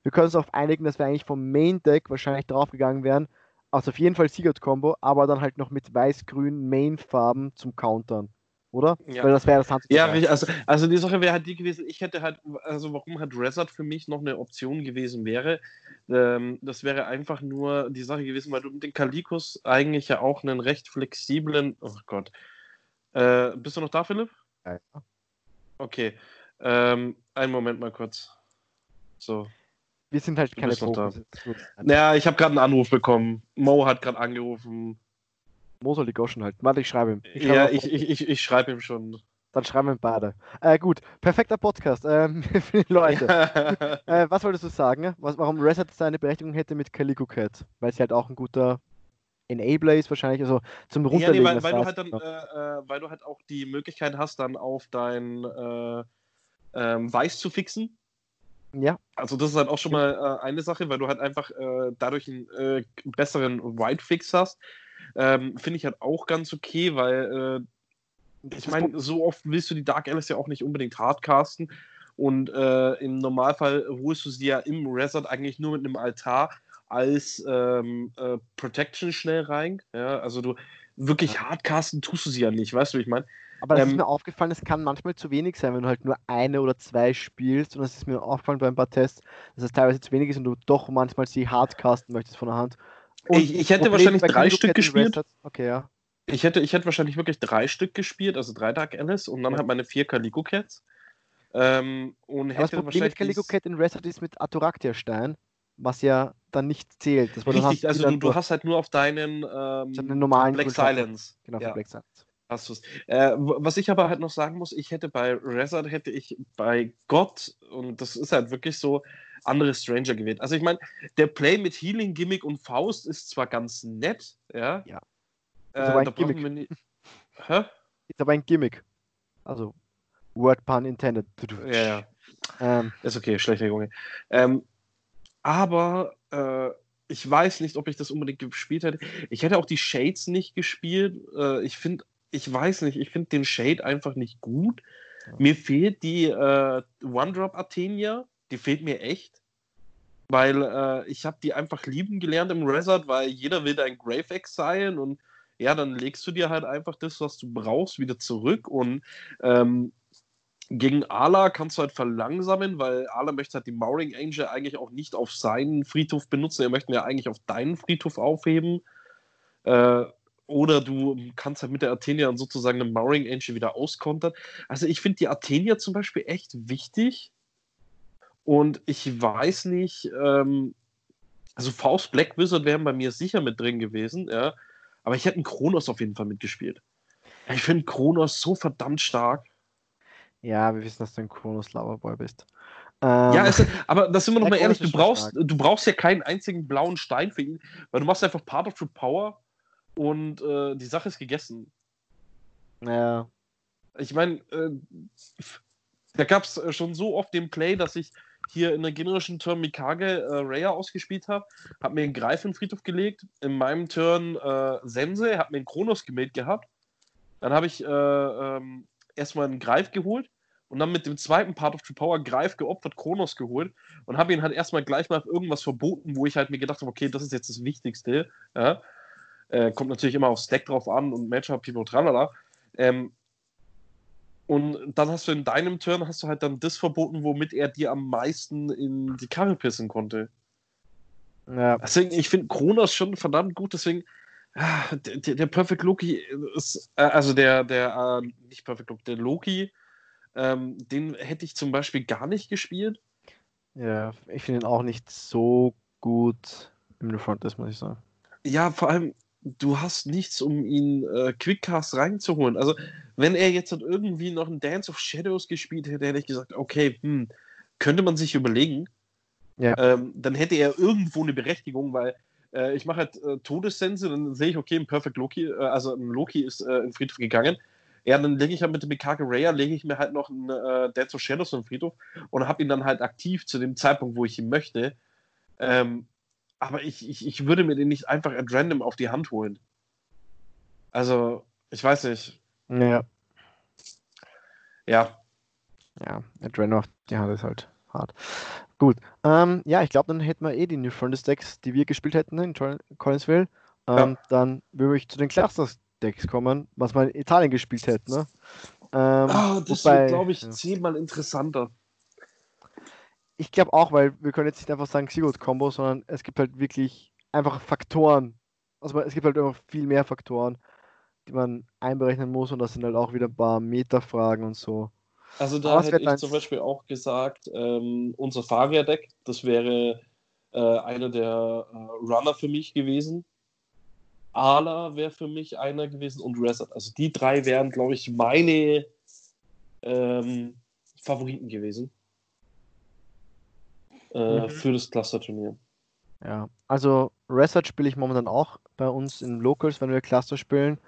Wir 0.02 0.10
können 0.10 0.24
uns 0.24 0.32
darauf 0.32 0.52
einigen, 0.52 0.82
dass 0.82 0.98
wir 0.98 1.06
eigentlich 1.06 1.24
vom 1.24 1.52
Main-Deck 1.52 2.10
wahrscheinlich 2.10 2.48
draufgegangen 2.48 3.04
wären, 3.04 3.28
also 3.72 3.90
auf 3.90 3.98
jeden 3.98 4.14
Fall 4.14 4.28
Sigurd-Kombo, 4.28 4.96
aber 5.00 5.26
dann 5.26 5.40
halt 5.40 5.58
noch 5.58 5.70
mit 5.70 5.92
weiß-grün 5.92 6.68
Main-Farben 6.68 7.52
zum 7.56 7.74
Countern. 7.74 8.28
Oder? 8.70 8.96
Ja. 9.06 9.24
Weil 9.24 9.32
das 9.32 9.46
wäre 9.46 9.58
das 9.58 9.70
Hand 9.70 9.84
Ja, 9.90 10.06
also, 10.06 10.46
also 10.66 10.86
die 10.86 10.96
Sache 10.96 11.20
wäre 11.20 11.32
halt 11.32 11.46
die 11.46 11.56
gewesen, 11.56 11.84
ich 11.86 12.00
hätte 12.00 12.22
halt, 12.22 12.40
also 12.64 12.92
warum 12.92 13.18
halt 13.18 13.36
Resort 13.36 13.70
für 13.70 13.82
mich 13.82 14.08
noch 14.08 14.20
eine 14.20 14.38
Option 14.38 14.82
gewesen 14.82 15.26
wäre, 15.26 15.60
ähm, 16.08 16.58
das 16.62 16.82
wäre 16.82 17.06
einfach 17.06 17.42
nur 17.42 17.90
die 17.90 18.02
Sache 18.02 18.24
gewesen, 18.24 18.50
weil 18.50 18.62
du 18.62 18.70
mit 18.70 18.82
den 18.82 18.94
Kalikus 18.94 19.60
eigentlich 19.64 20.08
ja 20.08 20.20
auch 20.20 20.42
einen 20.42 20.60
recht 20.60 20.88
flexiblen, 20.88 21.76
oh 21.80 21.90
Gott. 22.06 22.32
Äh, 23.12 23.50
bist 23.56 23.76
du 23.76 23.82
noch 23.82 23.90
da, 23.90 24.04
Philipp? 24.04 24.30
Ja. 24.64 24.78
Okay. 25.76 26.18
Ähm, 26.60 27.16
einen 27.34 27.52
Moment 27.52 27.78
mal 27.78 27.90
kurz. 27.90 28.30
So. 29.18 29.48
Wir 30.12 30.20
sind 30.20 30.38
halt 30.38 30.54
keine 30.54 30.76
Profis. 30.76 31.22
Naja, 31.80 32.14
ich 32.14 32.26
habe 32.26 32.36
gerade 32.36 32.50
einen 32.50 32.58
Anruf 32.58 32.90
bekommen. 32.90 33.42
Mo 33.54 33.86
hat 33.86 34.02
gerade 34.02 34.18
angerufen. 34.18 34.98
Mo 35.80 35.94
soll 35.94 36.04
die 36.04 36.12
Goschen 36.12 36.44
halten. 36.44 36.58
Warte, 36.60 36.82
ich 36.82 36.88
schreibe 36.88 37.12
ihm. 37.12 37.22
Ich 37.32 37.44
ja, 37.44 37.70
ich, 37.70 37.90
ich, 37.90 38.10
ich, 38.10 38.28
ich 38.28 38.42
schreibe 38.42 38.72
ihm 38.72 38.80
schon. 38.80 39.22
Dann 39.52 39.64
schreiben 39.64 39.88
wir 39.88 39.94
ihm 39.94 39.98
beide. 39.98 40.34
Äh, 40.60 40.78
gut, 40.78 41.00
perfekter 41.22 41.56
Podcast 41.56 42.04
ähm, 42.06 42.42
für 42.60 42.84
die 42.84 42.92
Leute. 42.92 43.26
äh, 44.06 44.26
was 44.28 44.44
wolltest 44.44 44.64
du 44.64 44.68
sagen? 44.68 45.14
Was, 45.16 45.38
warum 45.38 45.58
Reset 45.58 45.86
seine 45.90 46.18
Berechtigung 46.18 46.52
hätte 46.52 46.74
mit 46.74 46.92
Calico 46.92 47.24
Cat? 47.24 47.64
Weil 47.80 47.94
sie 47.94 48.00
halt 48.00 48.12
auch 48.12 48.28
ein 48.28 48.36
guter 48.36 48.80
Enabler 49.48 49.94
ist 49.94 50.10
wahrscheinlich, 50.10 50.42
also 50.42 50.60
zum 50.90 51.06
Runterlegen. 51.06 51.46
Ja, 51.46 51.54
nee, 51.54 51.62
weil, 51.62 51.72
weil 51.72 51.80
du 51.80 51.86
halt 51.86 51.96
dann, 51.96 52.12
äh, 52.12 52.16
äh, 52.16 52.82
weil 52.86 53.00
du 53.00 53.08
halt 53.08 53.24
auch 53.24 53.40
die 53.48 53.64
Möglichkeit 53.64 54.18
hast, 54.18 54.38
dann 54.40 54.58
auf 54.58 54.88
dein 54.90 55.42
äh, 55.44 56.04
ähm, 56.74 57.10
Weiß 57.10 57.38
zu 57.38 57.48
fixen. 57.48 57.96
Ja. 58.72 58.98
Also 59.16 59.36
das 59.36 59.50
ist 59.50 59.56
halt 59.56 59.68
auch 59.68 59.78
schon 59.78 59.92
mal 59.92 60.14
äh, 60.14 60.44
eine 60.44 60.62
Sache, 60.62 60.88
weil 60.88 60.98
du 60.98 61.08
halt 61.08 61.20
einfach 61.20 61.50
äh, 61.50 61.92
dadurch 61.98 62.28
einen 62.28 62.48
äh, 62.58 62.84
besseren 63.04 63.60
White-Fix 63.78 64.32
hast. 64.32 64.58
Ähm, 65.14 65.58
Finde 65.58 65.76
ich 65.76 65.84
halt 65.84 66.00
auch 66.00 66.26
ganz 66.26 66.52
okay, 66.52 66.94
weil 66.94 67.64
äh, 68.44 68.56
ich 68.56 68.68
meine, 68.68 68.98
so 68.98 69.24
oft 69.24 69.42
willst 69.44 69.70
du 69.70 69.74
die 69.74 69.84
Dark 69.84 70.08
Alice 70.08 70.28
ja 70.28 70.36
auch 70.36 70.48
nicht 70.48 70.64
unbedingt 70.64 70.98
hardcasten. 70.98 71.70
Und 72.16 72.50
äh, 72.50 72.94
im 72.94 73.18
Normalfall 73.18 73.86
holst 73.88 74.24
du 74.24 74.30
sie 74.30 74.46
ja 74.46 74.58
im 74.60 74.86
Resort 74.86 75.26
eigentlich 75.26 75.58
nur 75.58 75.72
mit 75.72 75.84
einem 75.84 75.96
Altar 75.96 76.50
als 76.88 77.42
ähm, 77.48 78.12
äh, 78.16 78.38
Protection 78.56 79.12
schnell 79.12 79.42
rein. 79.42 79.80
Ja, 79.94 80.20
also 80.20 80.40
du 80.40 80.56
wirklich 80.96 81.40
hardcasten 81.40 82.02
tust 82.02 82.26
du 82.26 82.30
sie 82.30 82.42
ja 82.42 82.50
nicht, 82.50 82.74
weißt 82.74 82.92
du, 82.92 82.98
wie 82.98 83.02
ich 83.02 83.08
meine? 83.08 83.26
Aber 83.62 83.76
das 83.76 83.84
ähm, 83.84 83.90
ist 83.90 83.96
mir 83.96 84.06
aufgefallen, 84.06 84.50
es 84.50 84.60
kann 84.62 84.82
manchmal 84.82 85.14
zu 85.14 85.30
wenig 85.30 85.56
sein, 85.56 85.72
wenn 85.72 85.82
du 85.82 85.88
halt 85.88 86.04
nur 86.04 86.16
eine 86.26 86.60
oder 86.60 86.76
zwei 86.76 87.14
spielst. 87.14 87.76
Und 87.76 87.82
das 87.82 87.96
ist 87.96 88.08
mir 88.08 88.20
aufgefallen 88.20 88.58
bei 88.58 88.66
ein 88.66 88.74
paar 88.74 88.90
Tests, 88.90 89.20
dass 89.54 89.64
es 89.64 89.70
teilweise 89.70 90.00
zu 90.00 90.10
wenig 90.10 90.30
ist 90.30 90.36
und 90.36 90.42
du 90.42 90.56
doch 90.66 90.88
manchmal 90.88 91.28
sie 91.28 91.48
hardcasten 91.48 92.12
möchtest 92.12 92.36
von 92.36 92.48
der 92.48 92.56
Hand. 92.56 92.76
Und 93.28 93.38
ich, 93.38 93.54
ich 93.54 93.70
hätte 93.70 93.92
wahrscheinlich 93.92 94.20
drei 94.20 94.50
Stück 94.50 94.74
gespielt. 94.74 95.20
Okay, 95.44 95.66
ja. 95.66 95.88
Ich 96.26 96.42
hätte, 96.42 96.58
ich 96.58 96.72
hätte 96.72 96.86
wahrscheinlich 96.86 97.16
wirklich 97.16 97.38
drei 97.38 97.68
Stück 97.68 97.94
gespielt, 97.94 98.36
also 98.36 98.52
drei 98.52 98.72
Dark 98.72 98.98
Alice 98.98 99.28
und 99.28 99.44
dann 99.44 99.52
ja. 99.52 99.58
halt 99.58 99.68
meine 99.68 99.84
vier 99.84 100.06
Calico 100.06 100.42
Cats. 100.42 100.82
Ähm, 101.54 102.16
und 102.26 102.50
hätte 102.50 102.62
das 102.62 102.70
Problem 102.72 103.04
mit 103.04 103.14
Calico 103.14 103.44
Cat 103.44 103.64
in 103.66 103.74
Reset 103.74 104.00
ist 104.02 104.22
mit 104.22 104.40
Atoraktia 104.40 104.92
Stein. 104.92 105.36
was 105.76 106.02
ja 106.02 106.34
dann 106.50 106.66
nicht 106.66 107.00
zählt. 107.00 107.30
Richtig, 107.46 107.86
also 107.86 108.10
du, 108.10 108.16
du, 108.16 108.34
hast 108.34 108.50
halt 108.50 108.64
nur 108.64 108.76
auf 108.76 108.88
deinen 108.88 109.44
ähm, 109.44 110.18
normalen 110.18 110.54
Black 110.54 110.70
Silence. 110.72 111.34
Genau, 111.44 111.60
ja. 111.60 111.70
Black 111.70 111.86
Silence. 111.86 112.26
Hast 112.52 112.68
du's. 112.68 112.82
Äh, 113.06 113.32
was 113.36 113.76
ich 113.76 113.90
aber 113.90 114.08
halt 114.08 114.20
noch 114.20 114.30
sagen 114.30 114.58
muss, 114.58 114.72
ich 114.72 114.90
hätte 114.90 115.08
bei 115.08 115.34
Rezard 115.34 115.90
hätte 115.90 116.10
ich 116.10 116.36
bei 116.56 116.92
Gott, 117.08 117.54
und 117.70 118.00
das 118.00 118.16
ist 118.16 118.32
halt 118.32 118.50
wirklich 118.50 118.78
so, 118.78 119.02
andere 119.44 119.74
Stranger 119.74 120.14
gewählt. 120.14 120.40
Also 120.40 120.54
ich 120.54 120.62
meine, 120.62 120.78
der 121.16 121.26
Play 121.26 121.58
mit 121.58 121.74
Healing, 121.74 122.14
Gimmick 122.14 122.44
und 122.44 122.58
Faust 122.58 123.06
ist 123.06 123.30
zwar 123.30 123.46
ganz 123.46 123.82
nett, 123.82 124.36
ja. 124.52 124.82
Ja. 124.86 125.00
Äh, 125.72 125.82
ist 125.82 125.88
aber 125.88 126.00
ein 126.00 126.14
Gimmick. 126.14 126.52
Nie... 126.52 126.68
Hä? 127.46 127.64
Ist 128.08 128.20
aber 128.20 128.32
ein 128.32 128.44
Gimmick. 128.44 128.84
Also, 129.44 129.74
Word 130.34 130.64
Pun 130.64 130.84
intended. 130.84 131.26
Ja, 131.66 131.72
ja. 131.72 132.06
Ähm, 132.60 132.92
ist 133.02 133.16
okay, 133.16 133.38
schlechter 133.38 133.66
Junge. 133.66 133.90
Ähm, 134.30 134.64
aber 135.42 136.14
äh, 136.30 136.70
ich 137.08 137.28
weiß 137.28 137.60
nicht, 137.60 137.76
ob 137.76 137.88
ich 137.88 137.96
das 137.96 138.10
unbedingt 138.10 138.38
gespielt 138.38 138.84
hätte. 138.84 138.98
Ich 139.28 139.42
hätte 139.42 139.58
auch 139.58 139.66
die 139.66 139.76
Shades 139.76 140.28
nicht 140.28 140.54
gespielt. 140.54 141.20
Äh, 141.36 141.62
ich 141.62 141.76
finde, 141.76 142.04
ich 142.32 142.52
weiß 142.52 142.82
nicht, 142.82 142.98
ich 142.98 143.10
finde 143.10 143.28
den 143.28 143.44
Shade 143.44 143.84
einfach 143.84 144.16
nicht 144.16 144.40
gut. 144.40 144.82
Ja. 145.26 145.34
Mir 145.38 145.54
fehlt 145.54 146.02
die 146.02 146.24
äh, 146.24 146.82
One-Drop 147.04 147.54
Athenia, 147.54 148.24
die 148.50 148.58
fehlt 148.58 148.82
mir 148.82 149.00
echt. 149.00 149.40
Weil 150.28 150.62
äh, 150.62 151.08
ich 151.08 151.26
habe 151.26 151.36
die 151.42 151.52
einfach 151.52 151.84
lieben 151.86 152.18
gelernt 152.18 152.50
im 152.50 152.66
Resort, 152.66 153.06
weil 153.06 153.28
jeder 153.28 153.64
will 153.64 153.74
dein 153.74 153.98
Grave 153.98 154.30
Exile 154.30 155.00
und 155.00 155.20
ja, 155.58 155.74
dann 155.74 155.94
legst 155.94 156.26
du 156.26 156.32
dir 156.32 156.48
halt 156.48 156.64
einfach 156.64 156.96
das, 156.96 157.20
was 157.20 157.36
du 157.36 157.52
brauchst, 157.52 157.98
wieder 157.98 158.18
zurück 158.18 158.66
und 158.66 159.02
ähm, 159.42 159.92
gegen 160.70 161.04
Ala 161.04 161.50
kannst 161.50 161.76
du 161.76 161.82
halt 161.82 161.92
verlangsamen, 161.92 162.78
weil 162.78 163.06
Ala 163.08 163.32
möchte 163.32 163.54
halt 163.54 163.66
die 163.66 163.72
Mauring 163.72 164.14
Angel 164.16 164.46
eigentlich 164.46 164.78
auch 164.78 164.90
nicht 164.90 165.14
auf 165.14 165.30
seinen 165.30 165.84
Friedhof 165.84 166.28
benutzen. 166.28 166.62
Er 166.62 166.70
möchte 166.70 166.92
ja 166.94 167.04
eigentlich 167.04 167.28
auf 167.28 167.38
deinen 167.46 167.76
Friedhof 167.76 168.16
aufheben. 168.16 168.80
Äh, 169.64 170.04
oder 170.52 170.80
du 170.80 171.16
kannst 171.34 171.62
halt 171.62 171.72
mit 171.72 171.82
der 171.82 171.90
Athenia 171.90 172.30
sozusagen 172.36 172.80
eine 172.80 172.90
Mauring 172.90 173.24
Angel 173.26 173.54
wieder 173.54 173.76
auskontern. 173.76 174.32
Also 174.68 174.86
ich 174.86 175.00
finde 175.00 175.16
die 175.16 175.28
Athenia 175.28 175.78
zum 175.78 175.94
Beispiel 175.94 176.24
echt 176.26 176.52
wichtig. 176.68 177.32
Und 178.44 178.80
ich 178.86 179.20
weiß 179.20 179.66
nicht, 179.66 180.10
ähm, 180.22 180.74
also 181.54 181.70
Faust 181.70 182.12
Black 182.12 182.36
Wizard 182.36 182.64
wären 182.64 182.84
bei 182.84 182.92
mir 182.92 183.12
sicher 183.12 183.40
mit 183.40 183.58
drin 183.58 183.78
gewesen, 183.78 184.28
ja. 184.28 184.54
Aber 185.04 185.16
ich 185.16 185.24
hätte 185.24 185.36
einen 185.36 185.44
Kronos 185.44 185.88
auf 185.88 186.00
jeden 186.00 186.14
Fall 186.14 186.26
mitgespielt. 186.26 186.80
Ich 187.48 187.62
finde 187.62 187.84
Kronos 187.84 188.40
so 188.40 188.54
verdammt 188.54 189.00
stark. 189.00 189.46
Ja, 190.42 190.74
wir 190.74 190.82
wissen, 190.82 190.98
dass 191.00 191.14
du 191.14 191.22
ein 191.22 191.28
Kronos 191.28 191.72
Loverboy 191.72 192.16
bist. 192.16 192.46
Ähm, 193.00 193.32
ja, 193.32 193.46
es, 193.46 193.64
aber 193.88 194.08
das 194.08 194.24
sind 194.24 194.34
wir 194.34 194.40
noch 194.40 194.48
mal 194.48 194.56
ehrlich, 194.56 194.78
du 194.78 194.90
brauchst, 194.90 195.32
du 195.34 195.56
brauchst 195.56 195.86
ja 195.86 195.92
keinen 195.92 196.22
einzigen 196.22 196.68
blauen 196.68 196.96
Stein 196.96 197.32
für 197.32 197.42
ihn, 197.42 197.60
weil 197.90 198.00
du 198.00 198.06
machst 198.06 198.22
einfach 198.22 198.44
Part 198.44 198.68
of 198.68 198.78
the 198.78 198.86
Power 198.86 199.41
und 199.94 200.40
äh, 200.42 200.74
die 200.76 200.86
Sache 200.86 201.08
ist 201.08 201.18
gegessen. 201.18 201.70
Ja. 202.80 203.28
Ich 203.98 204.14
meine, 204.14 204.36
äh, 204.50 204.70
da 206.14 206.24
gab 206.24 206.44
es 206.44 206.56
äh, 206.56 206.72
schon 206.72 206.94
so 206.94 207.16
oft 207.16 207.32
den 207.34 207.50
Play, 207.50 207.76
dass 207.76 207.96
ich 207.96 208.10
hier 208.50 208.74
in 208.74 208.82
der 208.82 208.92
generischen 208.92 209.38
Turn 209.38 209.60
Mikage 209.60 210.22
äh, 210.22 210.40
Raya 210.44 210.70
ausgespielt 210.70 211.28
habe, 211.28 211.46
habe 211.82 211.94
mir 211.94 212.02
einen 212.02 212.12
Greif 212.12 212.44
in 212.44 212.50
den 212.50 212.56
Friedhof 212.56 212.82
gelegt, 212.82 213.26
in 213.40 213.56
meinem 213.56 213.88
Turn 213.88 214.36
äh, 214.36 214.78
Sense, 214.82 215.38
habe 215.38 215.52
mir 215.52 215.58
einen 215.58 215.64
Kronos 215.64 216.04
gemäht 216.04 216.34
gehabt, 216.34 216.68
dann 217.40 217.52
habe 217.52 217.66
ich 217.66 217.84
äh, 217.84 217.86
ähm, 217.86 218.86
erstmal 219.14 219.46
einen 219.46 219.58
Greif 219.58 219.92
geholt 219.92 220.28
und 220.68 220.78
dann 220.78 220.90
mit 220.90 221.06
dem 221.06 221.16
zweiten 221.16 221.54
Part 221.54 221.74
of 221.74 221.82
the 221.86 221.92
Power 221.92 222.22
Greif 222.22 222.56
geopfert, 222.56 222.96
Kronos 222.96 223.36
geholt 223.36 223.72
und 224.06 224.16
habe 224.16 224.32
ihn 224.32 224.42
halt 224.42 224.52
erstmal 224.52 224.84
gleich 224.84 225.08
mal 225.08 225.18
auf 225.18 225.26
irgendwas 225.26 225.62
verboten, 225.62 226.16
wo 226.16 226.26
ich 226.26 226.36
halt 226.36 226.50
mir 226.50 226.58
gedacht 226.58 226.80
habe, 226.80 226.90
okay, 226.90 227.08
das 227.08 227.22
ist 227.22 227.32
jetzt 227.32 227.48
das 227.48 227.62
Wichtigste. 227.62 228.28
Ja? 228.54 228.82
Äh, 229.52 229.70
kommt 229.70 229.90
natürlich 229.90 230.14
immer 230.14 230.28
aufs 230.28 230.46
Deck 230.46 230.64
drauf 230.64 230.88
an 230.88 231.12
und 231.12 231.28
Matchup, 231.28 231.60
Pipo, 231.60 231.84
tralala. 231.84 232.30
Ähm, 232.78 233.12
und 234.46 234.94
dann 234.94 235.10
hast 235.10 235.28
du 235.28 235.32
in 235.32 235.44
deinem 235.44 235.78
Turn 235.78 236.06
hast 236.06 236.22
du 236.22 236.28
halt 236.28 236.42
dann 236.42 236.58
das 236.58 236.78
verboten, 236.78 237.22
womit 237.22 237.52
er 237.52 237.68
dir 237.68 237.90
am 237.90 238.08
meisten 238.08 238.70
in 238.70 239.16
die 239.18 239.28
Karre 239.28 239.54
pissen 239.54 239.88
konnte. 239.88 240.30
Ja. 241.46 241.76
Deswegen, 241.78 242.12
ich 242.12 242.30
finde 242.30 242.48
Kronos 242.48 242.94
schon 242.94 243.14
verdammt 243.14 243.54
gut, 243.54 243.74
deswegen 243.74 244.04
ah, 244.54 244.96
der, 244.96 245.34
der, 245.34 245.46
Perfect 245.46 245.82
Loki 245.82 246.22
ist, 246.56 246.90
äh, 246.96 247.02
also 247.02 247.34
der, 247.34 247.62
der, 247.64 248.22
äh, 248.22 248.28
nicht 248.48 248.64
Perfect 248.64 248.88
Loki, 248.88 249.04
der 249.04 249.16
Loki, 249.16 249.72
ähm, 250.34 250.78
den 250.88 251.14
hätte 251.14 251.44
ich 251.44 251.56
zum 251.56 251.72
Beispiel 251.72 252.04
gar 252.04 252.26
nicht 252.26 252.48
gespielt. 252.48 253.00
Ja, 253.74 254.12
ich 254.28 254.42
finde 254.44 254.60
ihn 254.60 254.66
auch 254.66 254.82
nicht 254.82 255.10
so 255.10 255.74
gut 256.00 256.72
im 257.00 257.08
New 257.08 257.18
Frontlist, 257.18 257.58
muss 257.58 257.70
ich 257.70 257.78
sagen. 257.78 257.98
Ja, 258.44 258.70
vor 258.70 258.90
allem, 258.90 259.14
du 259.42 259.80
hast 259.80 260.06
nichts, 260.06 260.40
um 260.40 260.64
ihn 260.64 261.04
äh, 261.04 261.32
Quickcast 261.32 261.94
reinzuholen. 261.94 262.56
Also, 262.56 262.74
wenn 263.16 263.34
er 263.34 263.50
jetzt 263.50 263.72
halt 263.72 263.82
irgendwie 263.82 264.30
noch 264.30 264.48
ein 264.48 264.60
Dance 264.60 264.90
of 264.90 264.98
Shadows 264.98 265.48
gespielt 265.48 265.86
hätte, 265.88 266.06
hätte 266.06 266.18
ich 266.18 266.26
gesagt, 266.26 266.52
okay, 266.52 266.98
hm, 267.02 267.28
könnte 267.78 268.02
man 268.02 268.16
sich 268.16 268.34
überlegen. 268.34 268.86
Ja. 269.58 269.76
Ähm, 269.76 270.12
dann 270.14 270.34
hätte 270.34 270.54
er 270.54 270.78
irgendwo 270.78 271.22
eine 271.22 271.32
Berechtigung, 271.32 271.92
weil 271.92 272.14
äh, 272.54 272.74
ich 272.74 272.86
mache 272.86 272.98
halt 272.98 273.22
äh, 273.22 273.38
Todessense, 273.38 274.08
dann 274.08 274.34
sehe 274.34 274.48
ich, 274.48 274.56
okay, 274.56 274.76
ein 274.76 274.86
Perfect 274.86 275.16
Loki, 275.16 275.46
äh, 275.46 275.54
also 275.54 275.94
ein 275.94 276.08
Loki 276.08 276.42
ist 276.42 276.60
äh, 276.60 276.76
in 276.76 276.82
den 276.84 276.92
Friedhof 276.92 277.18
gegangen. 277.18 277.56
Ja, 278.04 278.18
dann 278.18 278.36
lege 278.36 278.52
ich 278.52 278.62
halt 278.62 278.72
mit 278.72 278.82
dem 278.82 278.88
Mikage 278.88 279.24
Raya, 279.24 279.50
lege 279.50 279.74
ich 279.74 279.84
mir 279.84 279.98
halt 279.98 280.12
noch 280.12 280.28
ein 280.28 280.50
äh, 280.50 280.92
Dance 280.92 281.14
of 281.14 281.20
Shadows 281.20 281.52
in 281.52 281.60
den 281.60 281.66
Friedhof 281.66 281.94
und 282.30 282.48
habe 282.48 282.62
ihn 282.62 282.68
dann 282.68 282.84
halt 282.84 283.00
aktiv 283.00 283.46
zu 283.46 283.58
dem 283.58 283.76
Zeitpunkt, 283.76 284.16
wo 284.16 284.24
ich 284.24 284.38
ihn 284.38 284.48
möchte. 284.48 284.94
Ähm, 285.60 286.06
aber 286.62 286.82
ich, 286.82 287.08
ich, 287.08 287.26
ich 287.26 287.46
würde 287.46 287.64
mir 287.64 287.74
den 287.74 287.88
nicht 287.88 288.08
einfach 288.08 288.32
at 288.32 288.52
random 288.52 288.82
auf 288.82 288.94
die 288.94 289.08
Hand 289.08 289.32
holen. 289.32 289.58
Also, 290.92 291.44
ich 291.70 291.82
weiß 291.82 292.04
nicht. 292.04 292.40
Ja. 292.68 293.02
Ja. 294.86 295.18
Ja, 296.06 296.22
at 296.40 296.58
random 296.58 296.78
auf 296.78 296.84
die 297.10 297.16
Hand 297.16 297.32
ist 297.32 297.42
halt 297.42 297.68
hart. 297.92 298.14
Gut. 298.78 298.96
Ähm, 299.24 299.62
ja, 299.64 299.82
ich 299.82 299.90
glaube, 299.90 300.06
dann 300.06 300.20
hätten 300.20 300.44
wir 300.44 300.54
eh 300.54 300.68
die 300.68 300.76
New 300.76 300.90
Frontiers 300.90 301.24
Decks, 301.24 301.60
die 301.60 301.74
wir 301.74 301.84
gespielt 301.84 302.14
hätten 302.14 302.38
in 302.38 302.54
Collinsville. 302.98 303.48
Ähm, 303.88 303.96
ja. 303.96 304.18
Dann 304.28 304.62
würde 304.70 304.96
ich 304.96 305.08
zu 305.08 305.18
den 305.18 305.28
Clusters 305.28 305.80
Decks 306.00 306.28
kommen, 306.28 306.68
was 306.76 306.94
wir 306.94 307.02
in 307.02 307.20
Italien 307.20 307.50
gespielt 307.50 307.88
hätten. 307.88 308.12
Ne? 308.12 308.26
Ähm, 308.92 309.30
oh, 309.30 309.60
das 309.60 309.84
wobei, 309.84 310.00
wird, 310.00 310.08
glaube 310.10 310.30
ich, 310.30 310.42
ja. 310.42 310.50
zehnmal 310.50 310.94
interessanter 310.94 311.70
ich 313.42 313.50
glaube 313.50 313.72
auch, 313.72 313.90
weil 313.90 314.14
wir 314.20 314.30
können 314.30 314.46
jetzt 314.46 314.60
nicht 314.60 314.70
einfach 314.70 314.86
sagen 314.86 315.08
Xygot-Kombo, 315.08 315.72
sondern 315.72 316.04
es 316.06 316.22
gibt 316.22 316.38
halt 316.38 316.60
wirklich 316.60 317.10
einfach 317.32 317.60
Faktoren. 317.60 318.38
Also 318.80 319.00
es 319.00 319.14
gibt 319.14 319.26
halt 319.26 319.36
einfach 319.36 319.60
viel 319.66 319.84
mehr 319.84 320.04
Faktoren, 320.04 320.58
die 321.26 321.32
man 321.32 321.66
einberechnen 321.80 322.30
muss 322.30 322.52
und 322.52 322.60
das 322.60 322.74
sind 322.74 322.84
halt 322.84 322.94
auch 322.94 323.12
wieder 323.12 323.26
ein 323.26 323.34
paar 323.34 323.58
Metafragen 323.58 324.44
und 324.44 324.56
so. 324.56 324.92
Also 325.40 325.58
da 325.58 325.82
hätte 325.82 326.00
ich 326.00 326.16
zum 326.16 326.30
Beispiel 326.30 326.60
auch 326.60 326.86
gesagt, 326.86 327.50
ähm, 327.52 328.14
unser 328.16 328.44
Fahrwehrdeck, 328.44 329.08
das 329.24 329.42
wäre 329.42 330.00
äh, 330.52 330.78
einer 330.78 331.08
der 331.08 331.66
äh, 331.72 331.76
Runner 331.76 332.34
für 332.34 332.48
mich 332.48 332.74
gewesen. 332.74 333.24
Ala 334.34 334.94
wäre 334.94 335.10
für 335.10 335.26
mich 335.26 335.58
einer 335.58 335.88
gewesen 335.88 336.20
und 336.20 336.40
Reset. 336.40 336.68
Also 336.70 336.92
die 336.96 337.12
drei 337.12 337.44
wären, 337.44 337.70
glaube 337.70 337.94
ich, 337.94 338.08
meine 338.08 338.86
ähm, 339.82 340.54
Favoriten 341.02 341.48
gewesen 341.48 341.90
äh, 344.14 344.42
mhm. 344.42 344.50
für 344.50 344.72
das 344.72 344.90
Cluster-Turnier. 344.90 345.56
Ja, 346.24 346.48
also 346.68 347.10
Reset 347.28 347.62
spiele 347.66 347.88
ich 347.88 347.96
momentan 347.96 348.28
auch 348.28 348.58
bei 348.76 348.88
uns 348.88 349.22
in 349.22 349.40
Locals, 349.40 349.80
wenn 349.80 349.90
wir 349.90 350.00
Cluster 350.00 350.36
spielen, 350.36 350.78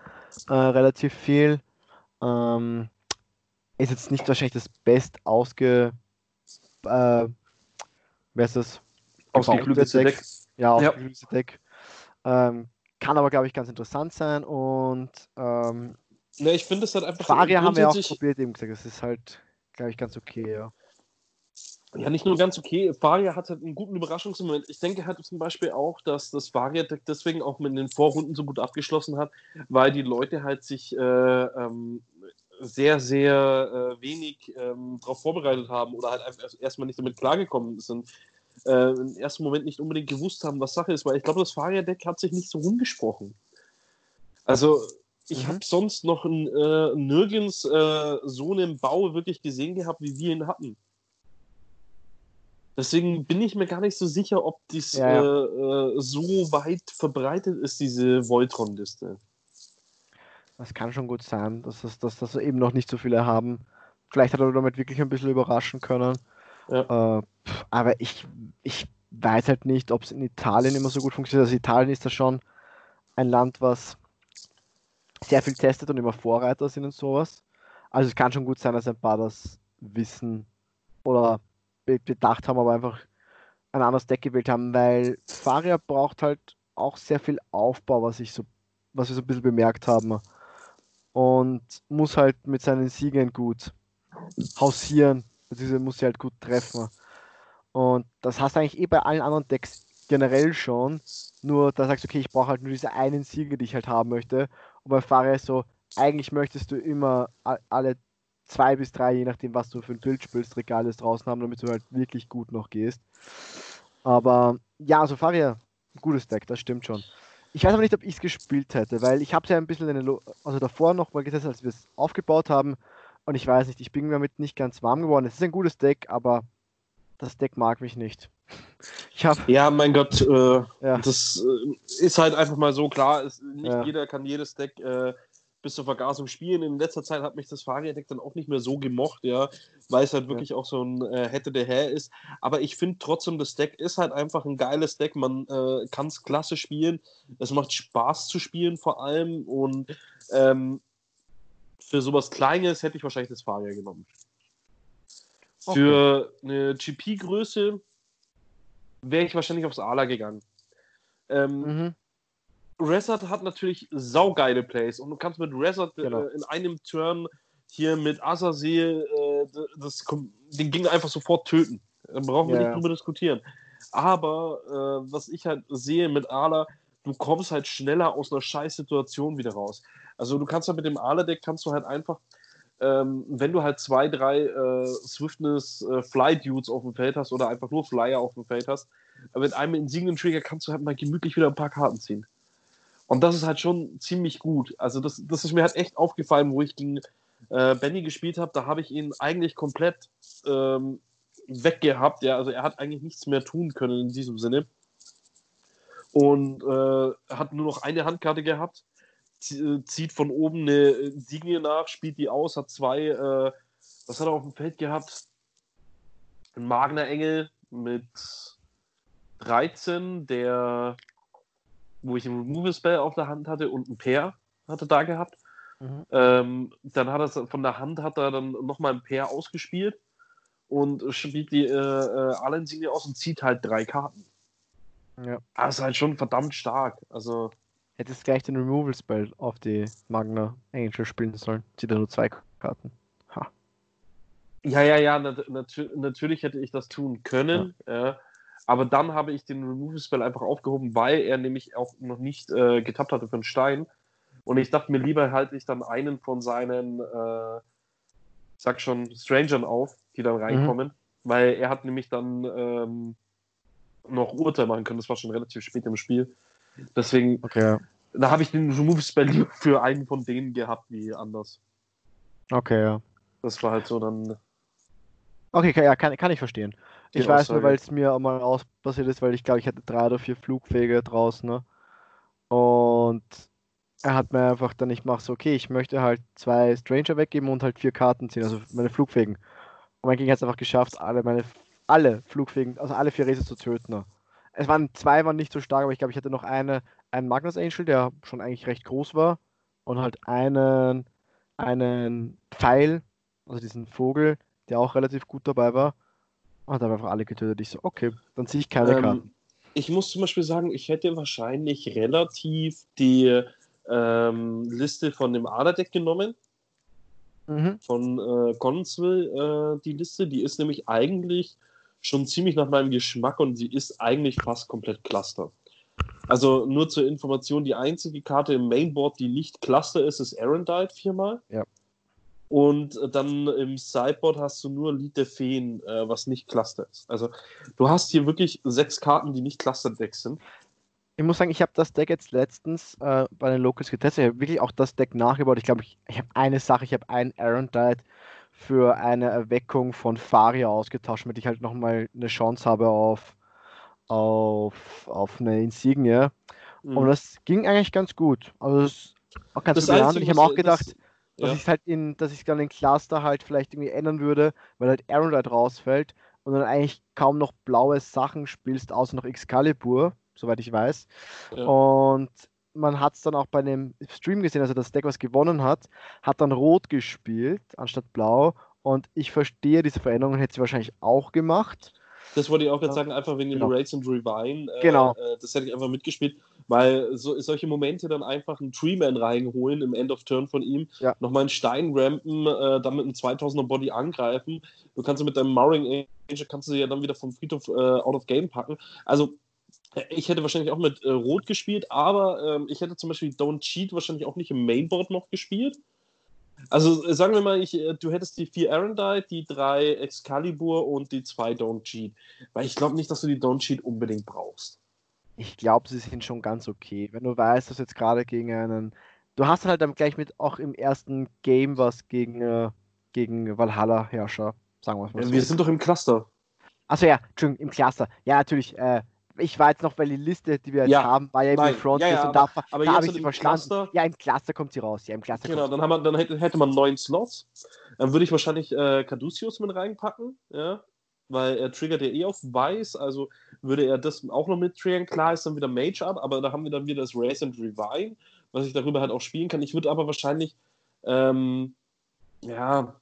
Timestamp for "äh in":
166.22-166.44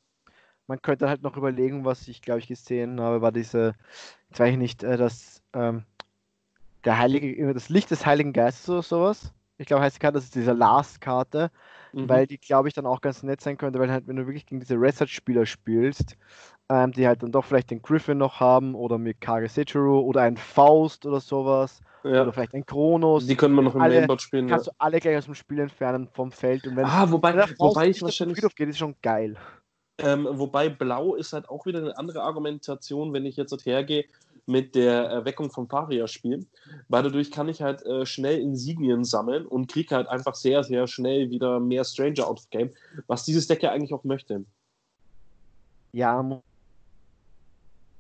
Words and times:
Man 0.69 0.81
könnte 0.81 1.09
halt 1.09 1.23
noch 1.23 1.37
überlegen, 1.37 1.85
was 1.85 2.07
ich 2.09 2.23
glaube 2.23 2.41
ich 2.41 2.47
gesehen 2.47 3.01
habe, 3.01 3.21
war 3.21 3.33
diese, 3.33 3.75
jetzt 4.31 4.41
weiß 4.41 4.53
ich 4.53 4.59
nicht, 4.59 4.83
äh, 4.85 4.97
das, 4.97 5.43
ähm, 5.53 5.85
der 6.85 6.99
Heilige, 6.99 7.53
das 7.53 7.69
Licht 7.69 7.91
des 7.91 8.07
Heiligen 8.07 8.33
Geistes 8.33 8.69
oder 8.69 8.83
sowas. 8.83 9.33
Ich 9.59 9.67
glaube, 9.67 9.83
heißt 9.83 9.97
die 9.97 10.01
Karte, 10.01 10.17
das 10.17 10.25
ist 10.25 10.35
diese 10.35 10.53
Last-Karte, 10.53 11.51
mhm. 11.93 12.09
weil 12.09 12.27
die, 12.27 12.39
glaube 12.39 12.69
ich, 12.69 12.75
dann 12.75 12.87
auch 12.87 13.01
ganz 13.01 13.23
nett 13.23 13.41
sein 13.41 13.57
könnte, 13.57 13.79
weil 13.79 13.91
halt, 13.91 14.07
wenn 14.07 14.17
du 14.17 14.27
wirklich 14.27 14.47
gegen 14.47 14.61
diese 14.61 14.75
Reset-Spieler 14.75 15.47
spielst, 15.47 16.17
ähm, 16.69 16.93
die 16.93 17.07
halt 17.07 17.23
dann 17.23 17.33
doch 17.33 17.45
vielleicht 17.45 17.71
den 17.71 17.83
Griffin 17.83 18.19
noch 18.19 18.41
haben 18.41 18.75
oder 18.75 18.99
mit 18.99 19.21
Kage 19.21 19.49
Sechiro 19.49 20.01
oder 20.01 20.23
ein 20.23 20.37
Faust 20.37 21.07
oder 21.07 21.21
sowas. 21.21 21.81
Ja. 22.05 22.23
Oder 22.23 22.33
vielleicht 22.33 22.55
ein 22.55 22.67
Kronos. 22.67 23.27
Die 23.27 23.37
können 23.37 23.55
wir 23.55 23.63
noch 23.63 23.77
im 23.77 23.81
alle, 23.81 24.01
Mainboard 24.01 24.23
spielen. 24.23 24.49
Kannst 24.49 24.67
ja. 24.67 24.73
du 24.73 24.77
alle 24.79 24.99
gleich 24.99 25.17
aus 25.17 25.27
dem 25.27 25.37
Spiel 25.37 25.61
entfernen 25.61 26.09
vom 26.13 26.33
Feld. 26.33 26.67
Und 26.67 26.75
wenn, 26.75 26.85
ah, 26.85 27.09
wobei, 27.09 27.37
wenn 27.37 27.49
wobei 27.59 27.89
ich 27.89 28.03
wahrscheinlich. 28.03 28.39
Friedhof 28.39 28.57
geht, 28.57 28.69
ist 28.69 28.79
schon 28.79 28.97
geil. 29.03 29.37
Ähm, 29.99 30.27
wobei 30.29 30.69
Blau 30.69 31.15
ist 31.15 31.33
halt 31.33 31.49
auch 31.49 31.65
wieder 31.65 31.79
eine 31.79 31.97
andere 31.97 32.23
Argumentation, 32.23 33.13
wenn 33.13 33.25
ich 33.25 33.37
jetzt 33.37 33.55
hergehe 33.65 34.05
mit 34.47 34.75
der 34.75 35.05
Erweckung 35.05 35.51
vom 35.51 35.69
Faria-Spiel, 35.69 36.47
weil 36.89 37.03
dadurch 37.03 37.31
kann 37.31 37.49
ich 37.49 37.63
halt 37.63 37.85
äh, 37.87 38.05
schnell 38.07 38.41
Insignien 38.41 39.05
sammeln 39.05 39.47
und 39.47 39.71
kriege 39.71 39.95
halt 39.95 40.09
einfach 40.09 40.35
sehr, 40.35 40.65
sehr 40.65 40.87
schnell 40.87 41.31
wieder 41.31 41.61
mehr 41.61 41.85
Stranger 41.85 42.27
out 42.27 42.39
of 42.39 42.51
game, 42.51 42.71
was 43.07 43.25
dieses 43.25 43.47
Deck 43.47 43.63
ja 43.63 43.71
eigentlich 43.71 43.95
auch 43.95 44.05
möchte. 44.05 44.45
Ja, 45.93 46.43